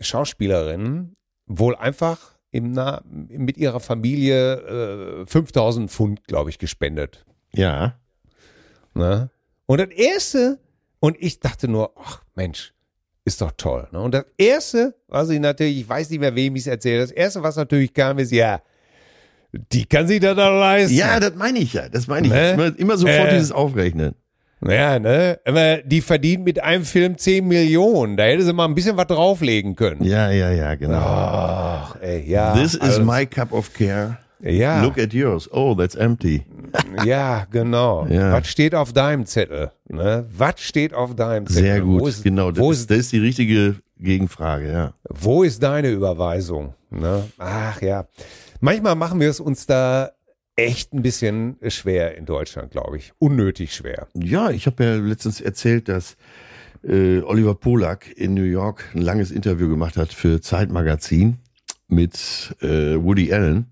Schauspielerin, 0.00 1.16
wohl 1.46 1.76
einfach 1.76 2.37
im 2.50 2.72
Na 2.72 3.02
mit 3.06 3.56
ihrer 3.58 3.80
Familie 3.80 5.22
äh, 5.22 5.26
5000 5.26 5.90
Pfund, 5.90 6.24
glaube 6.26 6.50
ich, 6.50 6.58
gespendet. 6.58 7.24
ja. 7.52 7.98
Ne? 8.94 9.30
Und 9.66 9.78
das 9.80 9.90
erste, 9.90 10.58
und 10.98 11.16
ich 11.20 11.38
dachte 11.40 11.68
nur, 11.68 11.92
ach 12.02 12.22
Mensch, 12.34 12.72
ist 13.24 13.40
doch 13.42 13.52
toll. 13.56 13.86
Ne? 13.92 14.00
Und 14.00 14.12
das 14.14 14.24
Erste, 14.38 14.94
was 15.08 15.28
ich 15.28 15.38
natürlich, 15.38 15.80
ich 15.80 15.88
weiß 15.88 16.08
nicht 16.10 16.18
mehr, 16.20 16.34
wem 16.34 16.56
ich 16.56 16.62
es 16.62 16.66
erzähle, 16.68 17.02
das 17.02 17.10
Erste, 17.10 17.42
was 17.42 17.56
natürlich 17.56 17.92
kam, 17.92 18.18
ist, 18.18 18.32
ja, 18.32 18.60
die 19.52 19.84
kann 19.84 20.08
sich 20.08 20.20
das 20.20 20.34
doch 20.36 20.50
leisten. 20.58 20.94
Ja, 20.96 21.20
das 21.20 21.34
meine 21.34 21.58
ich 21.58 21.74
ja. 21.74 21.88
Das 21.88 22.06
meine 22.06 22.26
ich. 22.26 22.32
Ne? 22.32 22.52
Immer, 22.52 22.78
immer 22.78 22.96
sofort 22.96 23.28
Äh. 23.28 23.34
dieses 23.34 23.52
Aufrechnen. 23.52 24.14
Ja, 24.66 24.98
ne? 24.98 25.38
Aber 25.44 25.78
die 25.78 26.00
verdient 26.00 26.44
mit 26.44 26.62
einem 26.62 26.84
Film 26.84 27.16
10 27.16 27.46
Millionen. 27.46 28.16
Da 28.16 28.24
hätte 28.24 28.42
sie 28.44 28.52
mal 28.52 28.64
ein 28.64 28.74
bisschen 28.74 28.96
was 28.96 29.06
drauflegen 29.06 29.76
können. 29.76 30.02
Ja, 30.04 30.30
ja, 30.30 30.50
ja, 30.50 30.74
genau. 30.74 30.98
Ach, 30.98 31.96
ey, 32.00 32.28
ja. 32.28 32.54
This 32.54 32.74
is 32.74 32.80
also- 32.80 33.04
my 33.04 33.24
cup 33.26 33.52
of 33.52 33.72
care. 33.72 34.18
Ja, 34.40 34.82
Look 34.82 34.98
at 34.98 35.12
yours. 35.12 35.50
Oh, 35.52 35.74
that's 35.74 35.96
empty. 35.96 36.44
ja, 37.04 37.44
genau. 37.50 38.06
Ja. 38.10 38.32
Was 38.32 38.46
steht 38.48 38.72
auf 38.74 38.92
deinem 38.92 39.26
Zettel? 39.26 39.72
Ne? 39.88 40.26
Was 40.36 40.60
steht 40.60 40.94
auf 40.94 41.16
deinem 41.16 41.46
Zettel? 41.46 41.62
Sehr 41.62 41.80
gut. 41.80 42.02
Wo 42.02 42.06
ist, 42.06 42.22
genau. 42.22 42.52
Das, 42.52 42.64
ist, 42.70 42.90
das 42.90 42.98
ist 42.98 43.12
die 43.12 43.18
richtige 43.18 43.76
Gegenfrage, 43.98 44.70
ja. 44.70 44.92
wo 45.08 45.42
ist 45.42 45.60
deine 45.62 45.90
Überweisung? 45.90 46.74
Ne? 46.90 47.24
Ach 47.38 47.82
ja. 47.82 48.06
Manchmal 48.60 48.94
machen 48.94 49.18
wir 49.18 49.28
es 49.28 49.40
uns 49.40 49.66
da 49.66 50.10
echt 50.58 50.92
ein 50.92 51.02
bisschen 51.02 51.56
schwer 51.68 52.16
in 52.16 52.26
Deutschland, 52.26 52.72
glaube 52.72 52.96
ich. 52.96 53.12
Unnötig 53.18 53.72
schwer. 53.74 54.08
Ja, 54.14 54.50
ich 54.50 54.66
habe 54.66 54.84
ja 54.84 54.96
letztens 54.96 55.40
erzählt, 55.40 55.88
dass 55.88 56.16
äh, 56.82 57.20
Oliver 57.20 57.54
Polak 57.54 58.10
in 58.16 58.34
New 58.34 58.42
York 58.42 58.84
ein 58.94 59.00
langes 59.02 59.30
Interview 59.30 59.68
gemacht 59.68 59.96
hat 59.96 60.12
für 60.12 60.40
Zeitmagazin 60.40 61.38
mit 61.86 62.54
äh, 62.60 62.96
Woody 62.96 63.32
Allen. 63.32 63.66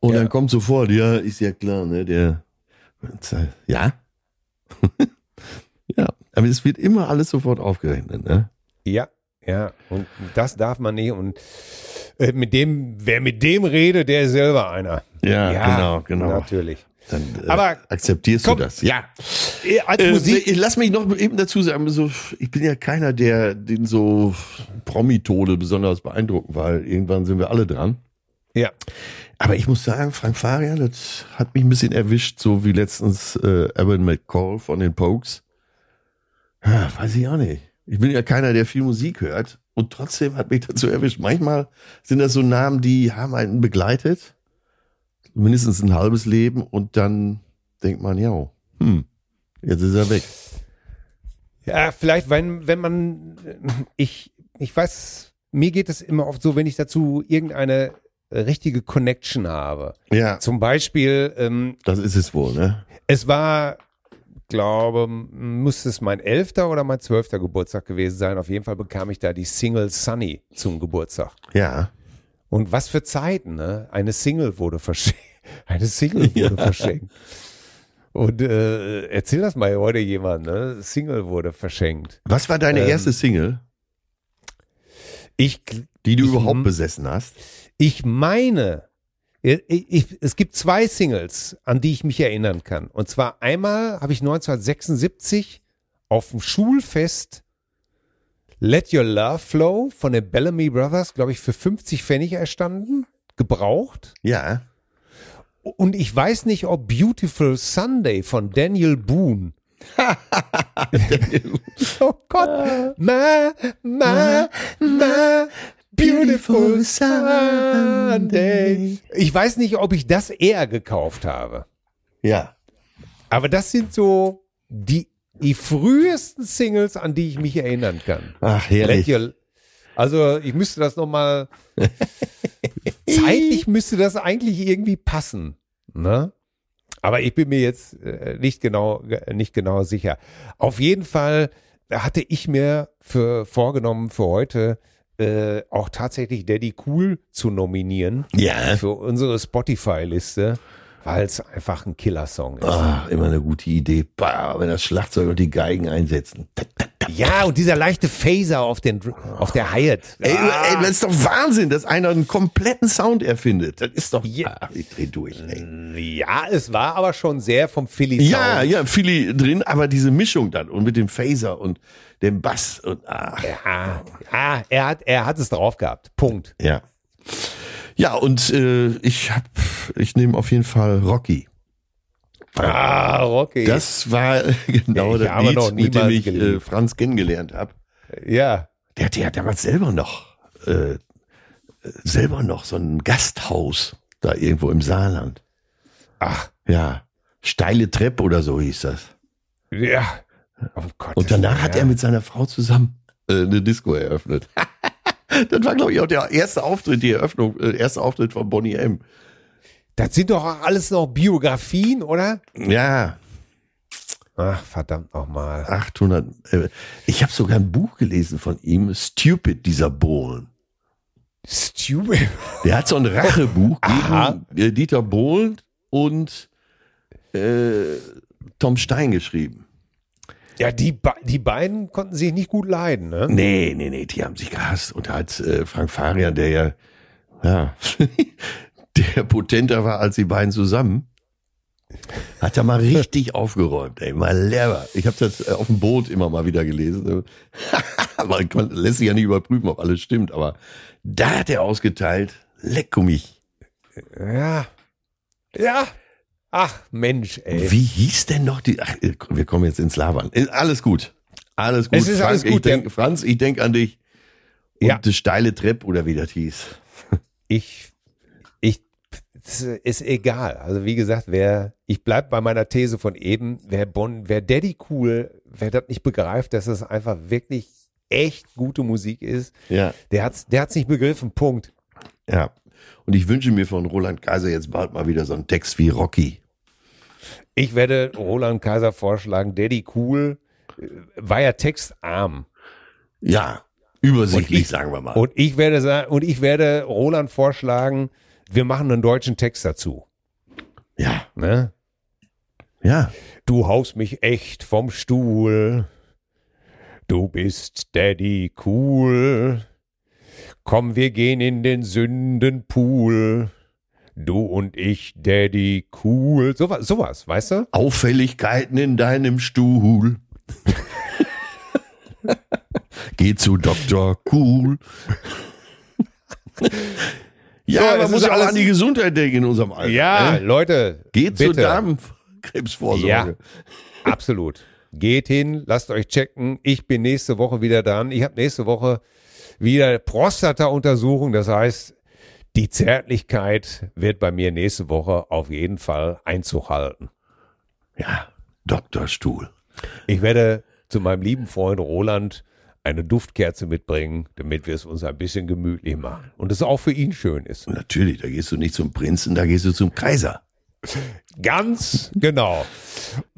Und 0.00 0.12
Ja. 0.12 0.18
dann 0.18 0.28
kommt 0.28 0.50
sofort, 0.50 0.90
ja, 0.90 1.16
ist 1.16 1.40
ja 1.40 1.52
klar, 1.52 1.86
ne, 1.86 2.04
der, 2.04 2.44
ja. 3.66 3.92
ja, 5.96 6.06
aber 6.32 6.46
es 6.46 6.64
wird 6.66 6.76
immer 6.78 7.08
alles 7.08 7.30
sofort 7.30 7.60
aufgerechnet, 7.60 8.24
ne? 8.24 8.50
Ja, 8.84 9.08
ja. 9.46 9.72
Und 9.90 10.06
das 10.34 10.56
darf 10.56 10.78
man 10.78 10.94
nicht. 10.94 11.12
Und 11.12 11.38
äh, 12.18 12.32
mit 12.32 12.52
dem, 12.52 12.94
wer 12.98 13.20
mit 13.20 13.42
dem 13.42 13.64
redet, 13.64 14.08
der 14.08 14.22
ist 14.22 14.32
selber 14.32 14.70
einer. 14.70 15.02
Ja, 15.22 15.50
genau, 15.76 16.00
genau. 16.02 16.28
Natürlich. 16.40 16.84
Dann 17.10 17.22
äh, 17.44 17.48
Aber 17.48 17.76
akzeptierst 17.88 18.46
komm. 18.46 18.56
du 18.58 18.64
das. 18.64 18.80
Ja. 18.80 19.04
Als 19.86 20.02
Äh, 20.02 20.10
Musik. 20.12 20.46
ich- 20.46 20.56
lass 20.56 20.76
mich 20.78 20.90
noch 20.90 21.14
eben 21.18 21.36
dazu 21.36 21.60
sagen, 21.62 21.88
so, 21.90 22.10
ich 22.38 22.50
bin 22.50 22.62
ja 22.64 22.74
keiner, 22.76 23.12
der 23.12 23.54
den 23.54 23.84
so 23.84 24.34
Promitode 24.86 25.56
besonders 25.58 26.00
beeindrucken, 26.00 26.54
weil 26.54 26.86
irgendwann 26.86 27.26
sind 27.26 27.38
wir 27.38 27.50
alle 27.50 27.66
dran. 27.66 27.96
Ja. 28.54 28.70
Aber 29.36 29.56
ich 29.56 29.66
muss 29.66 29.84
sagen, 29.84 30.12
Frank 30.12 30.36
Farian, 30.36 30.76
das 30.78 31.26
hat 31.34 31.54
mich 31.54 31.64
ein 31.64 31.68
bisschen 31.68 31.92
erwischt, 31.92 32.38
so 32.40 32.64
wie 32.64 32.72
letztens 32.72 33.36
äh, 33.36 33.68
Evan 33.74 34.04
McCall 34.04 34.58
von 34.58 34.78
den 34.78 34.94
Pokes. 34.94 35.42
Ja, 36.64 36.88
weiß 36.98 37.16
ich 37.16 37.28
auch 37.28 37.36
nicht. 37.36 37.60
Ich 37.86 37.98
bin 37.98 38.10
ja 38.10 38.22
keiner, 38.22 38.52
der 38.52 38.66
viel 38.66 38.82
Musik 38.82 39.20
hört 39.20 39.58
und 39.74 39.92
trotzdem 39.92 40.36
hat 40.36 40.50
mich 40.50 40.66
dazu 40.66 40.88
erwischt. 40.88 41.18
Manchmal 41.18 41.68
sind 42.02 42.18
das 42.18 42.32
so 42.32 42.42
Namen, 42.42 42.80
die 42.80 43.12
haben 43.12 43.34
einen 43.34 43.60
begleitet, 43.60 44.34
mindestens 45.34 45.82
ein 45.82 45.94
halbes 45.94 46.24
Leben 46.26 46.62
und 46.62 46.96
dann 46.96 47.40
denkt 47.82 48.02
man, 48.02 48.16
ja, 48.18 48.50
hm, 48.80 49.04
jetzt 49.62 49.82
ist 49.82 49.94
er 49.94 50.08
weg. 50.08 50.22
Ja, 51.66 51.92
vielleicht, 51.92 52.30
wenn, 52.30 52.66
wenn 52.66 52.78
man, 52.78 53.36
ich, 53.96 54.32
ich 54.58 54.74
weiß, 54.74 55.32
mir 55.52 55.70
geht 55.70 55.88
es 55.88 56.00
immer 56.00 56.26
oft 56.26 56.42
so, 56.42 56.56
wenn 56.56 56.66
ich 56.66 56.76
dazu 56.76 57.22
irgendeine 57.26 57.92
richtige 58.30 58.82
Connection 58.82 59.46
habe. 59.46 59.94
Ja, 60.10 60.38
Zum 60.40 60.58
Beispiel, 60.58 61.32
ähm, 61.36 61.76
das 61.84 61.98
ist 61.98 62.16
es 62.16 62.34
wohl, 62.34 62.54
ne? 62.54 62.84
es 63.06 63.26
war, 63.26 63.78
glaube, 64.48 65.06
müsste 65.08 65.88
es 65.88 66.00
mein 66.00 66.20
elfter 66.20 66.70
oder 66.70 66.84
mein 66.84 67.00
zwölfter 67.00 67.38
Geburtstag 67.38 67.84
gewesen 67.86 68.16
sein. 68.18 68.38
Auf 68.38 68.48
jeden 68.48 68.64
Fall 68.64 68.76
bekam 68.76 69.10
ich 69.10 69.18
da 69.18 69.32
die 69.32 69.44
Single 69.44 69.90
Sunny 69.90 70.42
zum 70.54 70.78
Geburtstag. 70.80 71.32
Ja. 71.52 71.90
Und 72.50 72.70
was 72.72 72.88
für 72.88 73.02
Zeiten, 73.02 73.54
ne? 73.56 73.88
Eine 73.90 74.12
Single 74.12 74.58
wurde 74.58 74.78
verschenkt. 74.78 75.18
Eine 75.66 75.86
Single 75.86 76.34
wurde 76.34 76.56
verschenkt. 76.62 77.12
Und 78.12 78.40
äh, 78.40 79.06
erzähl 79.06 79.40
das 79.40 79.56
mal 79.56 79.74
heute 79.76 79.98
jemand, 79.98 80.46
ne? 80.46 80.76
Single 80.82 81.26
wurde 81.26 81.52
verschenkt. 81.52 82.20
Was 82.24 82.48
war 82.48 82.58
deine 82.60 82.82
Ähm, 82.82 82.88
erste 82.88 83.12
Single, 83.12 83.58
Ich, 85.36 85.62
die 86.06 86.16
du 86.16 86.24
ich- 86.24 86.30
überhaupt 86.30 86.62
besessen 86.62 87.08
hast? 87.08 87.34
ich 87.76 88.04
meine, 88.04 88.84
ich, 89.44 90.16
es 90.22 90.36
gibt 90.36 90.56
zwei 90.56 90.86
Singles, 90.86 91.58
an 91.64 91.82
die 91.82 91.92
ich 91.92 92.02
mich 92.02 92.18
erinnern 92.18 92.64
kann. 92.64 92.86
Und 92.86 93.10
zwar 93.10 93.42
einmal 93.42 94.00
habe 94.00 94.14
ich 94.14 94.20
1976 94.20 95.60
auf 96.08 96.30
dem 96.30 96.40
Schulfest 96.40 97.44
Let 98.58 98.94
Your 98.94 99.04
Love 99.04 99.40
Flow 99.40 99.90
von 99.94 100.12
den 100.12 100.30
Bellamy 100.30 100.70
Brothers, 100.70 101.12
glaube 101.12 101.32
ich, 101.32 101.40
für 101.40 101.52
50 101.52 102.02
Pfennig 102.02 102.32
erstanden, 102.32 103.06
gebraucht. 103.36 104.14
Ja. 104.22 104.62
Und 105.62 105.94
ich 105.94 106.14
weiß 106.14 106.46
nicht, 106.46 106.64
ob 106.64 106.88
Beautiful 106.88 107.58
Sunday 107.58 108.22
von 108.22 108.50
Daniel 108.50 108.96
Boone. 108.96 109.52
oh 112.00 112.14
Gott. 112.30 112.98
Ma, 112.98 113.52
ma, 113.82 114.48
ma, 114.78 115.48
beautiful 115.96 116.82
Sunday. 116.84 117.78
Ich 119.14 119.32
weiß 119.34 119.56
nicht, 119.56 119.76
ob 119.76 119.92
ich 119.92 120.06
das 120.06 120.30
eher 120.30 120.66
gekauft 120.66 121.24
habe. 121.24 121.66
Ja. 122.22 122.56
Aber 123.30 123.48
das 123.48 123.70
sind 123.70 123.92
so 123.92 124.44
die, 124.68 125.08
die 125.34 125.54
frühesten 125.54 126.44
Singles, 126.44 126.96
an 126.96 127.14
die 127.14 127.28
ich 127.28 127.38
mich 127.38 127.56
erinnern 127.56 128.00
kann. 128.04 128.34
Ach, 128.40 128.68
herrlich. 128.70 129.12
also 129.96 130.38
ich 130.38 130.54
müsste 130.54 130.80
das 130.80 130.96
nochmal, 130.96 131.48
zeitlich 133.08 133.66
müsste 133.66 133.96
das 133.96 134.16
eigentlich 134.16 134.66
irgendwie 134.66 134.96
passen. 134.96 135.56
Ne? 135.92 136.32
Aber 137.02 137.20
ich 137.20 137.34
bin 137.34 137.48
mir 137.50 137.60
jetzt 137.60 138.00
äh, 138.02 138.38
nicht 138.38 138.60
genau, 138.60 139.02
nicht 139.32 139.52
genau 139.52 139.82
sicher. 139.82 140.18
Auf 140.58 140.80
jeden 140.80 141.04
Fall 141.04 141.50
hatte 141.90 142.22
ich 142.22 142.48
mir 142.48 142.88
für 143.00 143.44
vorgenommen 143.44 144.10
für 144.10 144.24
heute 144.24 144.78
äh, 145.18 145.62
auch 145.70 145.88
tatsächlich 145.88 146.44
Daddy 146.46 146.74
Cool 146.86 147.18
zu 147.30 147.50
nominieren 147.50 148.24
Ja. 148.34 148.76
für 148.76 148.90
unsere 148.90 149.38
Spotify-Liste, 149.38 150.54
weil 151.04 151.26
es 151.26 151.40
einfach 151.40 151.86
ein 151.86 151.96
Killersong 151.96 152.58
ist. 152.58 152.64
Ah, 152.64 153.06
immer 153.10 153.26
eine 153.26 153.40
gute 153.40 153.68
Idee. 153.70 154.06
Bah, 154.16 154.54
wenn 154.58 154.68
das 154.68 154.82
Schlagzeug 154.82 155.28
und 155.28 155.38
die 155.38 155.50
Geigen 155.50 155.88
einsetzen. 155.88 156.48
Ja, 157.08 157.44
und 157.44 157.58
dieser 157.58 157.76
leichte 157.76 158.08
Phaser 158.08 158.60
auf, 158.62 158.80
den, 158.80 159.00
auf 159.38 159.52
der 159.52 159.70
Hi-Hat. 159.72 160.00
Ey, 160.20 160.32
ey, 160.32 160.76
das 160.80 160.90
ist 160.92 161.04
doch 161.04 161.10
Wahnsinn, 161.24 161.68
dass 161.68 161.84
einer 161.84 162.08
einen 162.08 162.26
kompletten 162.26 162.88
Sound 162.88 163.22
erfindet. 163.22 163.82
Das 163.82 163.90
ist 163.90 164.14
doch. 164.14 164.24
Ja. 164.24 164.56
Ah, 164.62 164.70
ich 164.72 164.88
dreh 164.88 165.04
durch, 165.06 165.38
ey. 165.46 166.16
Ja, 166.16 166.44
es 166.50 166.72
war 166.72 166.96
aber 166.96 167.12
schon 167.12 167.40
sehr 167.40 167.68
vom 167.68 167.86
Philly 167.86 168.16
Sound. 168.20 168.30
Ja, 168.30 168.62
ja, 168.62 168.84
Philly 168.86 169.36
drin, 169.36 169.62
aber 169.62 169.86
diese 169.86 170.10
Mischung 170.10 170.50
dann 170.50 170.70
und 170.70 170.84
mit 170.84 170.96
dem 170.96 171.08
Phaser 171.08 171.60
und 171.60 171.78
dem 172.24 172.40
Bass 172.40 172.80
und 172.80 173.06
ach, 173.06 173.42
Ja, 173.44 174.02
ja 174.32 174.62
er, 174.68 174.86
hat, 174.86 175.02
er 175.02 175.26
hat 175.26 175.38
es 175.38 175.48
drauf 175.50 175.76
gehabt. 175.76 176.14
Punkt. 176.16 176.54
ja. 176.60 176.82
Ja, 177.96 178.14
und 178.14 178.50
äh, 178.50 178.88
ich 179.02 179.30
hab, 179.30 179.44
ich 179.94 180.16
nehme 180.16 180.36
auf 180.36 180.50
jeden 180.50 180.64
Fall 180.64 180.98
Rocky. 180.98 181.48
Ah, 182.56 183.22
Rocky. 183.22 183.64
Das 183.64 184.10
war 184.10 184.42
genau 184.66 185.14
Ich 185.16 185.22
das 185.54 185.70
Lied, 185.70 185.76
mit 185.76 185.94
dem 185.94 186.08
ich 186.10 186.26
äh. 186.26 186.58
Franz 186.60 186.96
kennengelernt 186.96 187.52
habe. 187.52 187.72
ja. 188.26 188.68
Der 188.96 189.06
hatte 189.06 189.20
ja 189.20 189.30
damals 189.30 189.62
selber 189.62 189.90
noch, 189.92 190.36
äh, 190.66 190.98
selber 192.04 192.42
noch 192.44 192.64
so 192.64 192.76
ein 192.76 192.98
Gasthaus 193.02 193.96
da 194.20 194.34
irgendwo 194.34 194.70
im 194.70 194.82
Saarland. 194.82 195.42
Ach, 196.20 196.50
Ja, 196.68 197.02
steile 197.42 197.90
Treppe 197.90 198.22
oder 198.22 198.42
so 198.42 198.60
hieß 198.60 198.82
das. 198.82 199.06
ja. 199.72 200.04
Oh 200.76 200.82
Gott. 200.98 201.16
Und 201.16 201.30
danach 201.30 201.60
hat 201.62 201.76
er 201.76 201.84
mit 201.84 201.98
seiner 201.98 202.22
Frau 202.22 202.46
zusammen 202.46 202.98
äh, 203.28 203.42
eine 203.42 203.62
Disco 203.62 203.94
eröffnet. 203.94 204.48
das 205.50 205.64
war, 205.64 205.74
glaube 205.74 205.92
ich, 205.92 206.00
auch 206.00 206.06
der 206.06 206.30
erste 206.30 206.62
Auftritt, 206.62 207.02
die 207.02 207.12
Eröffnung, 207.12 207.58
äh, 207.60 207.76
erste 207.76 208.00
Auftritt 208.00 208.32
von 208.32 208.48
Bonnie 208.48 208.74
M. 208.74 209.00
Das 209.96 210.14
sind 210.14 210.30
doch 210.30 210.44
alles 210.62 210.90
noch 210.90 211.06
Biografien, 211.06 212.02
oder? 212.02 212.40
Ja, 212.56 213.16
Ach, 214.36 214.64
verdammt 214.64 215.14
nochmal. 215.14 215.64
800. 215.66 216.26
Äh, 216.52 216.68
ich 217.06 217.22
habe 217.22 217.32
sogar 217.32 217.56
ein 217.56 217.70
Buch 217.70 217.96
gelesen 217.96 218.38
von 218.38 218.58
ihm, 218.62 218.92
Stupid, 218.94 219.64
dieser 219.64 219.90
Bohlen. 219.90 220.48
Stupid. 221.46 222.28
Der 222.64 222.78
hat 222.78 222.88
so 222.88 222.96
ein 222.96 223.06
Rachebuch 223.06 223.80
gegen 223.80 224.46
äh, 224.56 224.72
Dieter 224.72 225.02
Bohlen 225.02 225.60
und 225.90 226.48
äh, 227.32 227.98
Tom 228.58 228.76
Stein 228.76 229.12
geschrieben. 229.12 229.63
Ja, 230.58 230.70
die, 230.70 230.98
die 231.24 231.38
beiden 231.38 231.90
konnten 231.90 232.14
sich 232.14 232.32
nicht 232.32 232.48
gut 232.48 232.68
leiden, 232.68 233.08
ne? 233.08 233.26
Nee, 233.28 233.74
nee, 233.76 233.90
nee, 233.90 234.06
die 234.06 234.24
haben 234.24 234.36
sich 234.36 234.50
gehasst. 234.50 234.92
Und 234.92 235.08
da 235.08 235.14
hat 235.14 235.40
äh, 235.40 235.66
Frank 235.66 235.90
Farian, 235.90 236.34
der 236.34 236.48
ja, 236.48 236.72
ja, 237.42 237.74
der 238.96 239.24
potenter 239.24 239.84
war 239.84 239.98
als 239.98 240.14
die 240.14 240.24
beiden 240.24 240.52
zusammen, 240.52 241.08
Hat 242.40 242.56
er 242.56 242.62
mal 242.62 242.80
richtig 242.80 243.34
aufgeräumt, 243.34 244.00
ey, 244.00 244.12
mal 244.12 244.36
leer. 244.36 244.86
Ich 244.94 245.06
habe 245.06 245.16
das 245.18 245.48
äh, 245.48 245.52
auf 245.52 245.66
dem 245.66 245.80
Boot 245.80 246.08
immer 246.08 246.30
mal 246.30 246.46
wieder 246.46 246.64
gelesen. 246.64 247.24
man 248.28 248.48
kann, 248.48 248.70
lässt 248.70 248.98
sich 248.98 249.08
ja 249.08 249.14
nicht 249.14 249.24
überprüfen, 249.24 249.68
ob 249.68 249.80
alles 249.80 250.00
stimmt, 250.00 250.32
aber 250.32 250.54
da 251.02 251.40
hat 251.40 251.50
er 251.50 251.62
ausgeteilt, 251.62 252.34
leck 252.60 252.96
mich. 252.96 253.42
Ja. 254.18 254.66
Ja. 255.56 255.86
Ach, 256.56 256.72
Mensch, 256.92 257.40
ey. 257.44 257.68
Wie 257.72 257.82
hieß 257.82 258.26
denn 258.26 258.44
noch 258.44 258.60
die, 258.60 258.80
ach, 258.80 258.94
wir 259.28 259.44
kommen 259.44 259.64
jetzt 259.64 259.80
ins 259.80 259.96
Labern. 259.96 260.30
Äh, 260.32 260.46
Alles 260.50 260.84
gut. 260.84 261.12
Alles 261.56 261.90
gut. 261.90 261.98
Es 261.98 262.06
ist 262.06 262.18
Frank, 262.18 262.28
alles 262.28 262.44
gut, 262.44 262.52
Ich 262.52 262.60
denk, 262.60 262.82
der- 262.84 262.90
Franz, 262.92 263.24
ich 263.24 263.38
denk 263.38 263.60
an 263.60 263.72
dich. 263.72 263.98
Und 264.80 264.86
Ja. 264.86 264.98
das 264.98 265.16
steile 265.16 265.52
Trepp 265.54 265.84
oder 265.84 266.06
wie 266.06 266.14
das 266.14 266.30
hieß. 266.30 266.64
Ich, 267.48 267.92
ich, 268.60 268.82
es 269.42 269.62
ist 269.62 270.02
egal. 270.02 270.56
Also 270.58 270.84
wie 270.84 270.94
gesagt, 270.94 271.24
wer, 271.26 271.74
ich 271.86 272.04
bleib 272.04 272.30
bei 272.30 272.40
meiner 272.40 272.68
These 272.68 272.98
von 272.98 273.16
eben, 273.16 273.58
wer 273.66 273.84
Bon, 273.84 274.28
wer 274.28 274.40
Daddy 274.40 274.76
cool, 274.90 275.30
wer 275.44 275.72
das 275.72 275.84
nicht 275.88 276.04
begreift, 276.04 276.52
dass 276.52 276.68
es 276.68 276.82
einfach 276.84 277.16
wirklich 277.28 277.68
echt 278.10 278.54
gute 278.54 278.84
Musik 278.84 279.22
ist, 279.22 279.52
Ja. 279.68 279.92
der 280.12 280.22
hat's, 280.22 280.46
der 280.46 280.60
hat's 280.62 280.76
nicht 280.76 280.86
begriffen. 280.86 281.32
Punkt. 281.32 281.72
Ja. 282.30 282.52
Und 283.06 283.14
ich 283.16 283.26
wünsche 283.26 283.50
mir 283.50 283.66
von 283.66 283.86
Roland 283.86 284.22
Kaiser 284.22 284.50
jetzt 284.50 284.70
bald 284.70 284.92
mal 284.92 285.06
wieder 285.08 285.24
so 285.24 285.34
einen 285.34 285.48
Text 285.48 285.78
wie 285.78 285.88
Rocky. 285.88 286.40
Ich 287.54 287.74
werde 287.74 288.12
Roland 288.16 288.62
Kaiser 288.62 288.92
vorschlagen, 288.92 289.54
Daddy 289.54 289.84
cool, 289.94 290.38
äh, 290.78 290.86
war 291.16 291.40
ja 291.40 291.52
textarm. 291.52 292.46
Ja. 293.20 293.62
Übersichtlich, 294.00 294.60
ich- 294.62 294.68
sagen 294.68 294.92
wir 294.92 295.00
mal. 295.00 295.12
Und 295.14 295.32
ich 295.34 295.56
werde 295.56 295.80
sagen, 295.80 296.10
und 296.10 296.24
ich 296.24 296.40
werde 296.40 296.82
Roland 296.84 297.30
vorschlagen, 297.30 298.10
wir 298.50 298.64
machen 298.64 298.90
einen 298.92 299.02
deutschen 299.02 299.36
Text 299.36 299.64
dazu. 299.64 300.04
ja. 300.96 301.26
Ne? 301.34 301.72
Ja. 302.82 303.10
Du 303.46 303.66
haust 303.66 303.96
mich 303.96 304.22
echt 304.22 304.62
vom 304.62 304.90
Stuhl. 304.90 305.88
Du 307.08 307.28
bist 307.28 307.94
Daddy 307.96 308.52
cool. 308.66 309.62
Komm, 310.64 310.94
wir 310.96 311.10
gehen 311.10 311.40
in 311.40 311.62
den 311.62 311.82
Sündenpool. 311.82 313.50
Du 314.16 314.40
und 314.40 314.76
ich, 314.76 315.12
Daddy 315.16 315.88
cool. 316.04 316.56
Sowas, 316.56 316.86
sowas, 316.86 317.26
weißt 317.26 317.50
du? 317.50 317.66
Auffälligkeiten 317.72 318.78
in 318.78 318.96
deinem 318.96 319.38
Stuhl. 319.40 320.16
Geh 323.16 323.34
zu 323.34 323.56
Dr. 323.56 324.18
Cool. 324.30 324.78
ja, 327.66 327.92
So, 327.92 327.98
man 328.02 328.10
muss 328.10 328.22
ja 328.22 328.28
auch 328.28 328.32
alles- 328.34 328.48
an 328.48 328.54
die 328.54 328.64
Gesundheit 328.64 329.16
denken 329.16 329.38
in 329.38 329.44
unserem 329.44 329.72
Alter. 329.72 329.90
Ja, 329.90 330.32
ne? 330.32 330.38
Leute. 330.40 331.04
Geht 331.12 331.38
zur 331.38 331.48
bitte. 331.48 331.62
Darmkrebsvorsorge. 331.62 333.08
Ja, 333.08 333.34
absolut. 334.04 334.64
Geht 334.92 335.26
hin, 335.26 335.64
lasst 335.66 335.90
euch 335.90 336.06
checken. 336.06 336.60
Ich 336.62 336.86
bin 336.86 337.02
nächste 337.02 337.36
Woche 337.38 337.60
wieder 337.60 337.82
dran. 337.82 338.12
Ich 338.12 338.22
habe 338.22 338.34
nächste 338.36 338.64
Woche 338.64 339.00
wieder 339.58 339.98
Prostata-Untersuchung. 339.98 341.32
Das 341.32 341.48
heißt, 341.48 341.93
die 342.56 342.68
Zärtlichkeit 342.68 343.90
wird 343.94 344.20
bei 344.20 344.30
mir 344.30 344.52
nächste 344.52 344.88
Woche 344.88 345.30
auf 345.30 345.50
jeden 345.50 345.78
Fall 345.78 346.20
Einzug 346.24 346.68
halten. 346.68 347.10
Ja, 347.96 348.28
Doktorstuhl. 348.64 349.50
Ich 350.06 350.22
werde 350.22 350.64
zu 350.88 351.00
meinem 351.00 351.22
lieben 351.22 351.46
Freund 351.46 351.80
Roland 351.80 352.44
eine 352.84 353.02
Duftkerze 353.02 353.66
mitbringen, 353.66 354.28
damit 354.36 354.66
wir 354.66 354.74
es 354.74 354.84
uns 354.84 355.02
ein 355.02 355.16
bisschen 355.16 355.46
gemütlich 355.46 355.96
machen. 355.96 356.30
Und 356.36 356.52
es 356.52 356.62
auch 356.62 356.76
für 356.78 356.92
ihn 356.92 357.12
schön 357.12 357.46
ist. 357.46 357.68
Natürlich, 357.68 358.20
da 358.20 358.28
gehst 358.28 358.52
du 358.52 358.56
nicht 358.56 358.74
zum 358.74 358.92
Prinzen, 358.92 359.34
da 359.34 359.46
gehst 359.46 359.64
du 359.64 359.72
zum 359.72 359.94
Kaiser. 359.94 360.42
Ganz 361.42 362.10
genau. 362.14 362.64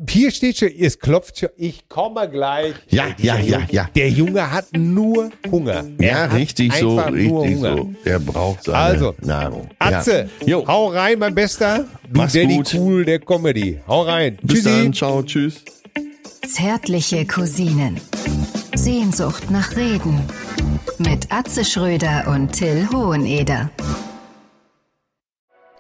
Hier 0.09 0.31
steht 0.31 0.59
schon, 0.59 0.69
es 0.69 0.99
klopft 0.99 1.39
schon, 1.39 1.49
ich 1.57 1.89
komme 1.89 2.29
gleich. 2.29 2.75
Ja, 2.89 3.07
ja, 3.19 3.37
ja, 3.37 3.59
Junge, 3.59 3.67
ja. 3.71 3.91
Der 3.95 4.11
Junge 4.11 4.51
hat 4.53 4.67
nur 4.77 5.31
Hunger. 5.51 5.85
Er 5.99 6.11
Ja, 6.11 6.25
richtig 6.27 6.75
so, 6.75 6.99
richtig 6.99 7.59
so. 7.59 7.91
Der 8.05 8.19
braucht 8.19 8.65
seine 8.65 8.77
Also, 8.79 9.15
Nahrung. 9.23 9.69
Atze, 9.79 10.29
Ja. 10.45 10.63
Hau 10.67 10.89
rein, 10.89 11.19
mein 11.19 11.35
Bester. 11.35 11.87
Du 12.11 12.21
Mach's 12.21 12.35
Daddy 12.35 12.57
gut. 12.57 12.75
cool 12.75 13.05
der 13.05 13.19
Comedy. 13.21 13.81
Hau 13.89 14.03
rein. 14.03 14.39
bis 14.43 14.63
Tschüssi. 14.63 14.83
dann, 14.83 14.93
ciao, 14.93 15.23
tschüss. 15.23 15.65
Zärtliche 16.47 17.27
Cousinen. 17.27 18.01
Sehnsucht 18.75 19.51
nach 19.51 19.75
Reden. 19.77 20.21
Mit 20.99 21.33
Atze 21.33 21.65
Schröder 21.65 22.27
und 22.29 22.53
Till 22.53 22.89
Hoheneder. 22.93 23.71